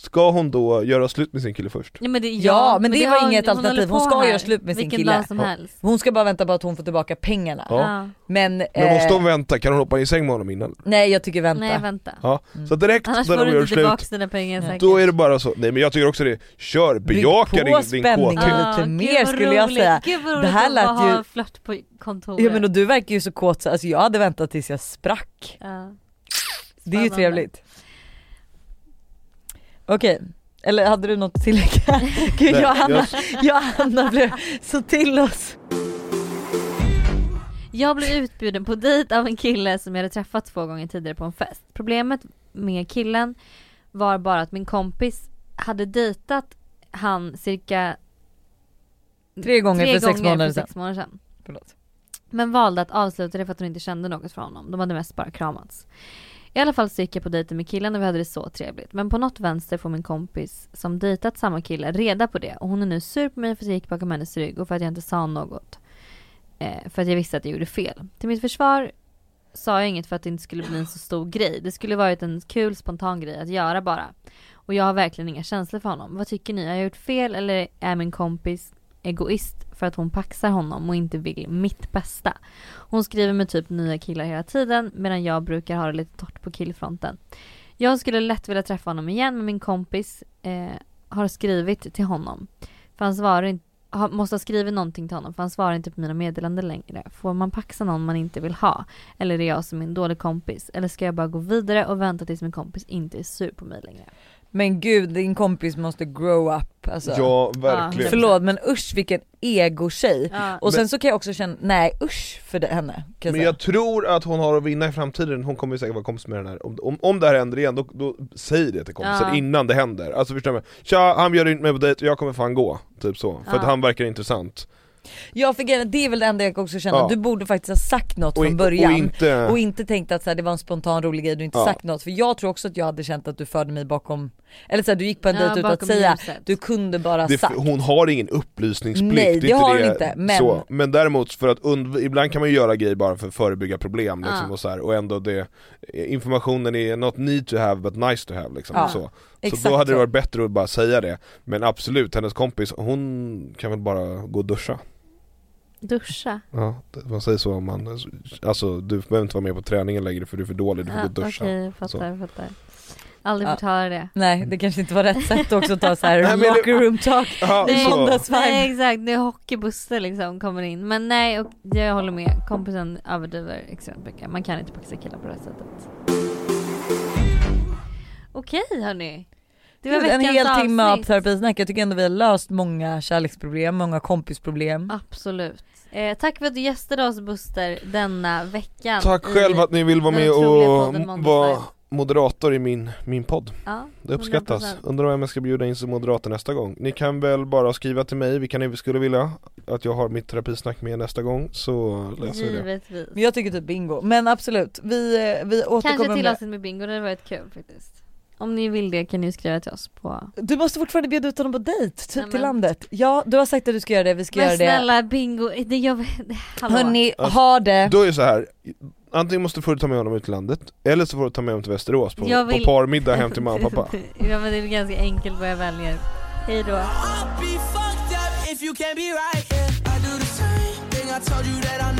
ska 0.00 0.30
hon 0.30 0.50
då 0.50 0.84
göra 0.84 1.08
slut 1.08 1.32
med 1.32 1.42
sin 1.42 1.54
kille 1.54 1.70
först? 1.70 1.96
Ja 2.00 2.08
men 2.08 2.22
det, 2.22 2.28
Ja, 2.28 2.78
men 2.80 2.90
det 2.90 3.06
var 3.06 3.20
har- 3.20 3.28
inget 3.28 3.46
hon 3.46 3.56
alternativ. 3.56 3.88
Hon 3.90 4.00
ska 4.00 4.18
här 4.18 4.26
göra 4.28 4.38
slut 4.38 4.62
med 4.62 4.76
sin 4.76 4.82
vilken 4.84 4.98
kille. 4.98 5.12
dag 5.12 5.26
som 5.26 5.38
Ja. 5.38 5.44
helst. 5.44 5.74
Hon 5.80 5.98
ska 5.98 6.12
bara 6.12 6.24
vänta 6.24 6.46
på 6.46 6.52
att 6.52 6.62
hon 6.62 6.76
får 6.76 6.84
tillbaka 6.84 7.16
pengarna. 7.16 7.66
Ja. 7.70 7.80
Ja. 7.80 8.08
Men, 8.26 8.56
Men 8.58 8.66
eh, 8.74 8.92
måste 8.94 9.14
hon 9.14 9.24
vänta? 9.24 9.58
Kan 9.58 9.72
hon 9.72 9.78
hoppa 9.80 10.00
i 10.00 10.06
säng 10.06 10.26
med 10.26 10.32
honom 10.34 10.50
innan? 10.50 10.74
nej 10.84 11.10
jag 11.10 11.22
tycker 11.22 11.42
vänta. 11.42 11.60
Nej 11.64 11.78
vänta. 11.82 12.10
Ja, 12.22 12.40
Mm. 12.54 12.66
så 12.66 12.74
direkt 12.76 13.08
Annars 13.08 13.28
när 13.28 13.36
får 13.36 13.44
de 13.44 13.50
du 13.50 13.56
gör 13.58 13.66
slut, 13.66 14.10
dina 14.10 14.28
pengar 14.28 14.60
säkert. 14.62 14.80
då 14.80 14.96
är 14.96 15.06
det 15.06 15.12
bara 15.12 15.38
så, 15.38 15.54
nej 15.56 15.72
men 15.72 15.82
jag 15.82 15.92
tycker 15.92 16.08
också 16.08 16.24
det, 16.24 16.38
kör, 16.58 16.98
bejaka 16.98 17.56
din, 17.56 17.64
din 17.64 17.74
kåthet 18.16 18.44
lite 18.44 18.54
Ah, 18.82 18.86
mer 18.86 19.06
gud 19.06 19.18
vad 19.18 19.28
skulle 19.28 19.54
jag 19.54 19.72
säga. 19.72 20.00
Gud 20.04 20.20
vad 20.24 20.32
Det 20.34 20.38
roligt 20.38 20.50
här 20.50 20.66
att 20.66 20.72
lät 20.74 20.84
bara 20.86 20.96
ha 20.96 21.08
ju- 21.10 21.16
en 21.16 21.24
flört 21.24 21.62
på 21.62 21.76
kontoret. 21.98 22.44
Ja 22.44 22.52
men 22.52 22.64
och 22.64 22.70
du 22.70 22.84
verkar 22.84 23.14
ju 23.14 23.20
så 23.20 23.32
kåt 23.32 23.62
så 23.62 23.70
alltså 23.70 23.86
jag 23.86 23.98
hade 24.00 24.18
väntat 24.18 24.50
tills 24.50 24.70
jag 24.70 24.80
sprack. 24.80 25.58
Ja. 25.60 25.92
Det 26.84 26.96
är 26.96 27.02
ju 27.02 27.08
trevligt. 27.08 27.62
Okej, 29.94 30.20
eller 30.62 30.86
hade 30.86 31.08
du 31.08 31.16
något 31.16 31.36
att 31.36 31.44
tillägga? 31.44 32.00
Gud 32.38 32.52
Nej, 32.52 32.62
jag 32.62 32.70
och 32.70 32.76
Hanna, 32.76 33.06
jag- 33.32 33.44
jag 33.44 33.56
och 33.56 33.62
Hanna 33.62 34.10
blev 34.10 34.30
så 34.62 34.82
till 34.82 35.18
oss. 35.18 35.56
Jag 37.72 37.96
blev 37.96 38.10
utbjuden 38.24 38.64
på 38.64 38.74
dejt 38.74 39.18
av 39.18 39.26
en 39.26 39.36
kille 39.36 39.78
som 39.78 39.94
jag 39.94 40.02
hade 40.02 40.12
träffat 40.14 40.44
två 40.46 40.66
gånger 40.66 40.86
tidigare 40.86 41.14
på 41.14 41.24
en 41.24 41.32
fest. 41.32 41.62
Problemet 41.72 42.20
med 42.52 42.88
killen 42.88 43.34
var 43.90 44.18
bara 44.18 44.40
att 44.40 44.52
min 44.52 44.64
kompis 44.64 45.28
hade 45.56 45.86
dejtat 45.86 46.56
han 46.90 47.36
cirka 47.36 47.96
Tre 49.42 49.60
gånger 49.60 49.84
tre 49.84 49.92
för 50.00 50.06
sex 50.06 50.18
gånger 50.20 50.30
månader 50.30 50.48
för 50.48 50.54
sedan. 50.54 50.66
sex 50.66 50.76
månader 50.76 50.94
sedan. 50.94 51.18
Förlåt. 51.44 51.74
Men 52.30 52.52
valde 52.52 52.82
att 52.82 52.90
avsluta 52.90 53.38
det 53.38 53.46
för 53.46 53.52
att 53.52 53.58
hon 53.58 53.66
inte 53.68 53.80
kände 53.80 54.08
något 54.08 54.32
från 54.32 54.44
honom. 54.44 54.70
De 54.70 54.80
hade 54.80 54.94
mest 54.94 55.16
bara 55.16 55.30
kramats. 55.30 55.86
I 56.54 56.60
alla 56.60 56.72
fall 56.72 56.90
så 56.90 57.02
gick 57.02 57.16
jag 57.16 57.22
på 57.22 57.28
dejten 57.28 57.56
med 57.56 57.68
killen 57.68 57.94
och 57.94 58.00
vi 58.00 58.06
hade 58.06 58.18
det 58.18 58.24
så 58.24 58.48
trevligt. 58.48 58.92
Men 58.92 59.10
på 59.10 59.18
något 59.18 59.40
vänster 59.40 59.78
får 59.78 59.88
min 59.88 60.02
kompis 60.02 60.68
som 60.72 60.98
dejtat 60.98 61.38
samma 61.38 61.60
kille 61.60 61.92
reda 61.92 62.28
på 62.28 62.38
det 62.38 62.56
och 62.56 62.68
hon 62.68 62.82
är 62.82 62.86
nu 62.86 63.00
sur 63.00 63.28
på 63.28 63.40
mig 63.40 63.56
för 63.56 63.64
att 63.64 63.68
jag 63.68 63.74
gick 63.74 63.88
bakom 63.88 64.10
hennes 64.10 64.36
rygg 64.36 64.58
och 64.58 64.68
för 64.68 64.74
att 64.74 64.80
jag 64.80 64.88
inte 64.88 65.02
sa 65.02 65.26
något. 65.26 65.78
Eh, 66.58 66.88
för 66.90 67.02
att 67.02 67.08
jag 67.08 67.16
visste 67.16 67.36
att 67.36 67.44
jag 67.44 67.52
gjorde 67.52 67.66
fel. 67.66 68.06
Till 68.18 68.28
mitt 68.28 68.40
försvar 68.40 68.92
sa 69.52 69.80
jag 69.80 69.88
inget 69.88 70.06
för 70.06 70.16
att 70.16 70.22
det 70.22 70.28
inte 70.28 70.42
skulle 70.42 70.62
bli 70.62 70.78
en 70.78 70.86
så 70.86 70.98
stor 70.98 71.26
grej. 71.26 71.60
Det 71.60 71.72
skulle 71.72 71.96
varit 71.96 72.22
en 72.22 72.40
kul 72.40 72.76
spontan 72.76 73.20
grej 73.20 73.38
att 73.38 73.48
göra 73.48 73.82
bara. 73.82 74.14
Och 74.52 74.70
Och 74.70 74.74
jag 74.74 74.84
har 74.84 74.92
verkligen 74.92 75.28
inga 75.28 75.42
känslor 75.42 75.80
för 75.80 75.88
honom. 75.88 76.16
Vad 76.16 76.26
tycker 76.26 76.54
ni? 76.54 76.66
Har 76.66 76.74
jag 76.74 76.84
gjort 76.84 76.96
fel 76.96 77.34
eller 77.34 77.68
är 77.80 77.96
min 77.96 78.10
kompis 78.10 78.72
egoist 79.02 79.66
för 79.72 79.86
att 79.86 79.94
hon 79.94 80.10
paxar 80.10 80.50
honom 80.50 80.88
och 80.88 80.94
inte 80.96 81.18
vill 81.18 81.48
mitt 81.48 81.92
bästa? 81.92 82.38
Hon 82.70 83.04
skriver 83.04 83.32
med 83.32 83.48
typ 83.48 83.70
nya 83.70 83.98
killar 83.98 84.24
hela 84.24 84.42
tiden 84.42 84.90
medan 84.94 85.22
jag 85.24 85.42
brukar 85.42 85.76
ha 85.76 85.86
det 85.86 85.92
lite 85.92 86.16
torrt 86.16 86.42
på 86.42 86.50
killfronten. 86.50 87.18
Jag 87.76 88.00
skulle 88.00 88.20
lätt 88.20 88.48
vilja 88.48 88.62
träffa 88.62 88.90
honom 88.90 89.08
igen 89.08 89.36
men 89.36 89.46
min 89.46 89.60
kompis 89.60 90.24
eh, 90.42 90.70
har 91.08 91.28
skrivit 91.28 91.94
till 91.94 92.04
honom. 92.04 92.46
För 92.96 93.04
han 93.04 93.14
svarar 93.14 93.42
inte 93.42 93.64
måste 94.10 94.34
ha 94.34 94.38
skrivit 94.38 94.74
någonting 94.74 95.08
till 95.08 95.16
honom 95.16 95.34
för 95.34 95.42
han 95.42 95.50
svarar 95.50 95.74
inte 95.74 95.90
på 95.90 96.00
mina 96.00 96.14
meddelanden 96.14 96.68
längre. 96.68 97.02
Får 97.10 97.34
man 97.34 97.50
paxa 97.50 97.84
någon 97.84 98.04
man 98.04 98.16
inte 98.16 98.40
vill 98.40 98.54
ha? 98.54 98.84
Eller 99.18 99.34
är 99.34 99.38
det 99.38 99.44
jag 99.44 99.64
som 99.64 99.80
är 99.80 99.86
en 99.86 99.94
dålig 99.94 100.18
kompis? 100.18 100.70
Eller 100.74 100.88
ska 100.88 101.04
jag 101.04 101.14
bara 101.14 101.26
gå 101.28 101.38
vidare 101.38 101.86
och 101.86 102.00
vänta 102.00 102.24
tills 102.24 102.42
min 102.42 102.52
kompis 102.52 102.84
inte 102.84 103.18
är 103.18 103.22
sur 103.22 103.50
på 103.50 103.64
mig 103.64 103.80
längre? 103.84 104.04
Men 104.50 104.80
gud 104.80 105.10
din 105.10 105.34
kompis 105.34 105.76
måste 105.76 106.04
grow 106.04 106.56
up 106.56 106.88
alltså. 106.88 107.14
Ja, 107.18 107.52
verkligen. 107.58 108.10
Förlåt 108.10 108.42
men 108.42 108.58
usch 108.68 108.92
vilken 108.94 109.20
ego-tjej. 109.40 110.30
Ja. 110.32 110.58
Och 110.60 110.74
sen 110.74 110.88
så 110.88 110.98
kan 110.98 111.08
jag 111.08 111.16
också 111.16 111.32
känna, 111.32 111.56
nej 111.60 111.92
usch 112.02 112.40
för 112.44 112.58
det, 112.58 112.66
henne. 112.66 113.04
Men 113.24 113.32
säga. 113.32 113.44
jag 113.44 113.58
tror 113.58 114.06
att 114.06 114.24
hon 114.24 114.40
har 114.40 114.56
att 114.56 114.62
vinna 114.62 114.88
i 114.88 114.92
framtiden, 114.92 115.44
hon 115.44 115.56
kommer 115.56 115.76
säkert 115.76 115.94
vara 115.94 116.04
kompis 116.04 116.26
med 116.26 116.38
den 116.38 116.46
här 116.46 116.66
Om, 116.66 116.78
om, 116.82 116.98
om 117.02 117.20
det 117.20 117.26
här 117.26 117.34
händer 117.34 117.58
igen, 117.58 117.74
då, 117.74 117.86
då 117.92 118.16
säg 118.34 118.72
det 118.72 118.84
till 118.84 118.94
kompisen 118.94 119.28
Ja. 119.28 119.34
innan 119.34 119.66
det 119.66 119.74
händer 119.74 120.12
Alltså 120.12 120.34
förstår 120.34 120.52
du? 120.52 120.62
Tja, 120.82 121.14
han 121.18 121.32
bjöd 121.32 121.48
inte 121.48 121.62
mig 121.62 121.72
på 121.72 121.78
dejt, 121.78 122.06
jag 122.06 122.18
kommer 122.18 122.32
fan 122.32 122.54
gå, 122.54 122.78
typ 123.00 123.18
så, 123.18 123.40
för 123.50 123.56
att 123.56 123.64
han 123.64 123.80
verkar 123.80 124.04
intressant 124.04 124.68
Ja 125.32 125.52
för 125.54 125.84
det 125.84 126.04
är 126.04 126.08
väl 126.08 126.18
det 126.18 126.26
enda 126.26 126.44
jag 126.44 126.58
också 126.58 126.78
känner, 126.78 126.98
Ja. 126.98 127.06
du 127.10 127.16
borde 127.16 127.46
faktiskt 127.46 127.68
ha 127.68 127.98
sagt 127.98 128.16
något 128.16 128.38
och, 128.38 128.44
från 128.44 128.56
början. 128.56 128.92
och 128.92 128.98
inte... 128.98 129.46
Och 129.46 129.58
inte 129.58 129.84
tänkt 129.84 130.12
att 130.12 130.22
så 130.22 130.30
här, 130.30 130.34
det 130.34 130.42
var 130.42 130.52
en 130.52 130.58
spontan 130.58 131.02
rolig 131.02 131.24
grej, 131.24 131.36
du 131.36 131.44
inte 131.44 131.58
Ja. 131.58 131.64
sagt 131.64 131.82
något. 131.82 132.02
För 132.02 132.10
jag 132.10 132.38
tror 132.38 132.50
också 132.50 132.68
att 132.68 132.76
jag 132.76 132.84
hade 132.86 133.04
känt 133.04 133.28
att 133.28 133.38
du 133.38 133.46
förde 133.46 133.72
mig 133.72 133.84
bakom, 133.84 134.30
eller 134.68 134.82
så 134.82 134.90
här, 134.90 134.96
du 134.96 135.04
gick 135.06 135.20
på 135.20 135.28
en 135.28 135.34
Ja, 135.36 135.40
dejt 135.42 135.58
utan 135.60 135.72
att 135.72 135.86
säga, 135.86 136.16
ljuset. 136.20 136.36
du 136.44 136.56
kunde 136.56 136.98
bara 136.98 137.26
det, 137.26 137.38
sagt. 137.38 137.54
hon 137.56 137.80
har 137.80 138.06
ingen 138.06 138.28
upplysningsplikt, 138.28 139.14
Nej, 139.14 139.40
det 139.40 139.52
har 139.52 139.78
hon 139.80 139.90
inte, 139.90 140.12
men- 140.16 140.38
så. 140.38 140.64
men 140.68 140.92
däremot 140.92 141.32
för 141.32 141.48
att 141.48 141.58
ibland 142.02 142.32
kan 142.32 142.40
man 142.40 142.48
ju 142.48 142.54
göra 142.54 142.76
grejer 142.76 142.94
bara 142.94 143.16
för 143.16 143.28
att 143.28 143.34
förebygga 143.34 143.78
problem 143.78 144.20
liksom, 144.20 144.46
Ja. 144.46 144.52
och, 144.52 144.60
så 144.60 144.68
här, 144.68 144.80
och 144.80 144.94
ändå 144.94 145.18
det, 145.18 145.46
informationen 145.94 146.74
är 146.74 146.96
not 146.96 147.16
need 147.16 147.46
to 147.46 147.56
have 147.56 147.80
but 147.80 147.96
nice 147.96 148.28
to 148.28 148.34
have 148.34 148.54
liksom, 148.54 148.76
Ja, 148.76 148.88
så. 148.88 149.00
Så 149.00 149.10
exakt 149.40 149.64
då 149.64 149.76
hade 149.76 149.90
det 149.90 149.94
så. 149.94 149.98
varit 149.98 150.10
bättre 150.10 150.44
att 150.44 150.50
bara 150.50 150.66
säga 150.66 151.00
det, 151.00 151.18
men 151.44 151.62
absolut, 151.64 152.14
hennes 152.14 152.32
kompis, 152.32 152.72
hon 152.76 153.54
kan 153.58 153.70
väl 153.70 153.80
bara 153.80 154.16
gå 154.16 154.38
och 154.38 154.44
duscha 154.44 154.78
Duscha? 155.80 156.40
Ja, 156.50 156.74
man 157.04 157.20
säger 157.20 157.38
så 157.38 157.54
om 157.54 157.64
man, 157.64 157.98
alltså 158.42 158.80
du 158.80 158.98
behöver 159.00 159.22
inte 159.22 159.34
vara 159.36 159.42
med 159.44 159.54
på 159.54 159.62
träningen 159.62 160.04
längre 160.04 160.26
för 160.26 160.36
du 160.36 160.42
är 160.42 160.46
för 160.46 160.54
dålig, 160.54 160.86
du 160.86 160.90
får 160.90 160.98
Ja, 161.00 161.02
gå 161.02 161.08
och 161.08 161.14
duscha 161.14 161.44
Okej, 161.44 161.64
jag 161.64 161.74
fattar, 161.74 162.06
jag 162.06 162.18
fattar. 162.18 162.44
Aldrig 163.22 163.48
Ja. 163.48 163.52
fått 163.52 163.60
höra 163.60 163.88
det. 163.88 164.08
Nej 164.14 164.46
det 164.46 164.58
kanske 164.58 164.80
inte 164.80 164.94
var 164.94 165.04
rätt 165.04 165.26
sätt 165.26 165.52
också 165.52 165.72
att 165.72 165.80
ta 165.80 165.96
så 165.96 166.06
här 166.06 166.22
Nej, 166.22 166.36
locker 166.36 166.80
room 166.80 166.98
talk. 166.98 167.28
Ja, 167.40 167.66
så. 167.90 167.96
måndagsvibe. 167.96 168.38
Nej 168.40 168.70
exakt, 168.72 169.06
det 169.06 169.12
är 169.12 169.18
hockeybuster 169.18 170.00
liksom 170.00 170.40
kommer 170.40 170.62
in. 170.62 170.88
Men 170.88 171.08
nej, 171.08 171.40
och 171.40 171.50
jag 171.62 171.94
håller 171.94 172.12
med. 172.12 172.30
Kompisen 172.48 172.98
överdriver 173.08 173.64
extremt 173.68 174.04
mycket. 174.04 174.30
Man 174.30 174.42
kan 174.42 174.58
inte 174.60 174.72
paxa 174.72 174.96
killar 174.96 175.18
på 175.18 175.26
det 175.28 175.32
här 175.32 175.40
sättet. 175.40 175.90
Okej 178.32 178.62
hörni. 178.82 179.26
Det 179.82 179.90
var 179.90 180.08
en 180.08 180.20
hel 180.20 180.46
timme 180.46 180.82
av 180.82 180.96
terapisnack, 181.02 181.58
jag 181.58 181.66
tycker 181.66 181.82
ändå 181.82 181.96
vi 181.96 182.02
har 182.02 182.08
löst 182.08 182.50
många 182.50 183.00
kärleksproblem, 183.00 183.76
många 183.76 184.00
kompisproblem. 184.00 184.90
Absolut. 184.90 185.64
Eh, 185.90 186.18
tack 186.18 186.38
för 186.38 186.46
att 186.46 186.54
du 186.54 186.60
gästade 186.60 187.06
oss 187.08 187.20
Buster 187.20 187.78
denna 187.92 188.44
veckan. 188.44 189.02
Tack 189.02 189.24
själv 189.24 189.60
att 189.60 189.70
ni 189.70 189.84
vill 189.84 190.00
vara 190.00 190.14
med 190.14 190.30
och 190.30 190.94
vara 191.24 191.58
moderator 191.88 192.54
i 192.54 192.58
min, 192.58 192.90
min 193.04 193.24
podd 193.24 193.50
Ja, 193.64 193.88
Det 194.02 194.14
uppskattas. 194.14 194.62
100%. 194.62 194.76
Undrar 194.82 195.08
vem 195.10 195.20
jag 195.20 195.30
ska 195.30 195.40
bjuda 195.40 195.66
in 195.66 195.76
som 195.76 195.90
moderator 195.90 196.30
nästa 196.30 196.54
gång. 196.54 196.76
Ni 196.78 196.92
kan 196.92 197.20
väl 197.20 197.46
bara 197.46 197.72
skriva 197.72 198.04
till 198.04 198.16
mig 198.16 198.38
vilka 198.38 198.58
ni 198.58 198.76
skulle 198.76 198.98
vilja 198.98 199.30
att 199.66 199.84
jag 199.84 199.92
har 199.92 200.08
mitt 200.08 200.28
terapisnack 200.28 200.82
med 200.82 200.98
nästa 200.98 201.22
gång 201.22 201.48
så 201.52 202.04
läser 202.20 202.44
vi 202.44 202.52
det. 202.52 203.06
Men 203.12 203.22
jag 203.22 203.34
tycker 203.34 203.50
typ 203.50 203.64
bingo, 203.64 204.00
men 204.02 204.28
absolut, 204.28 204.80
vi, 204.82 205.16
eh, 205.16 205.46
vi 205.48 205.64
återkommer 205.64 205.80
Kanske 205.82 206.04
till 206.04 206.14
med 206.14 206.24
det. 206.24 206.30
avsnitt 206.30 206.50
med 206.50 206.60
bingo, 206.60 206.86
det 206.86 206.92
hade 206.92 207.00
varit 207.02 207.24
kul 207.24 207.50
faktiskt. 207.54 208.02
Om 208.40 208.54
ni 208.54 208.68
vill 208.68 208.90
det 208.90 209.04
kan 209.04 209.20
ni 209.20 209.32
skriva 209.32 209.60
till 209.60 209.72
oss 209.72 209.88
på 209.88 210.30
Du 210.36 210.56
måste 210.56 210.78
fortfarande 210.78 211.08
bjuda 211.08 211.28
ut 211.28 211.38
honom 211.38 211.52
på 211.52 211.58
dejt, 211.58 211.90
typ 211.96 212.14
Nej, 212.16 212.24
men- 212.24 212.30
till 212.30 212.40
landet. 212.40 212.86
Ja, 212.90 213.22
du 213.26 213.36
har 213.36 213.46
sagt 213.46 213.68
att 213.68 213.74
du 213.74 213.80
ska 213.80 213.92
göra 213.92 214.04
det, 214.04 214.14
vi 214.14 214.24
ska 214.24 214.38
Men 214.40 214.46
göra 214.48 214.56
det. 214.56 214.64
snälla 214.64 215.02
bingo, 215.02 215.50
det 215.66 215.76
gör 215.76 215.94
vi, 215.94 216.06
hallå. 216.60 216.76
Hörni, 216.76 217.12
Alltså, 217.18 217.38
ha 217.38 217.60
det. 217.60 217.88
Då 217.92 218.02
är 218.02 218.06
det 218.06 218.12
så 218.12 218.22
här. 218.22 218.46
antingen 219.12 219.42
måste 219.42 219.58
du 219.60 219.62
få 219.62 219.76
ta 219.76 219.86
med 219.86 219.96
honom 219.98 220.14
ut 220.16 220.22
till 220.24 220.30
landet, 220.32 220.60
eller 220.84 221.04
så 221.04 221.16
får 221.16 221.24
du 221.24 221.30
ta 221.30 221.42
med 221.42 221.52
honom 221.54 221.62
till 221.62 221.72
Västerås 221.72 222.14
på, 222.14 222.28
Jag 222.28 222.44
vill- 222.44 222.64
på 222.64 222.64
parmiddag 222.64 223.14
hem 223.16 223.30
till 223.30 223.42
mamma 223.42 223.66
och 223.66 223.72
pappa. 223.72 223.96
ja 224.18 224.38
men 224.40 224.52
det 224.52 224.58
är 224.58 224.66
ganska 224.66 224.96
enkelt 224.98 225.38
vad 225.40 225.50
jag 225.50 225.56
väljer. 225.56 225.96
Hej 226.46 226.62
då. 226.66 226.72
I'll 226.72 227.40
be 227.40 227.46
fucked 227.46 228.16
up 228.16 228.52
if 228.52 228.62
you 228.62 228.74
can't 228.74 228.94
be 228.96 229.00
right. 229.02 229.52
Yeah, 229.52 229.96
I 229.96 230.00
do 230.06 230.18
the 230.18 230.26
same 230.26 230.90
thing 230.90 231.06
I 231.08 231.20
told 231.30 231.46
you 231.46 231.60
that 231.62 231.80
I 231.80 231.80
never 231.80 231.90
would. 231.90 231.99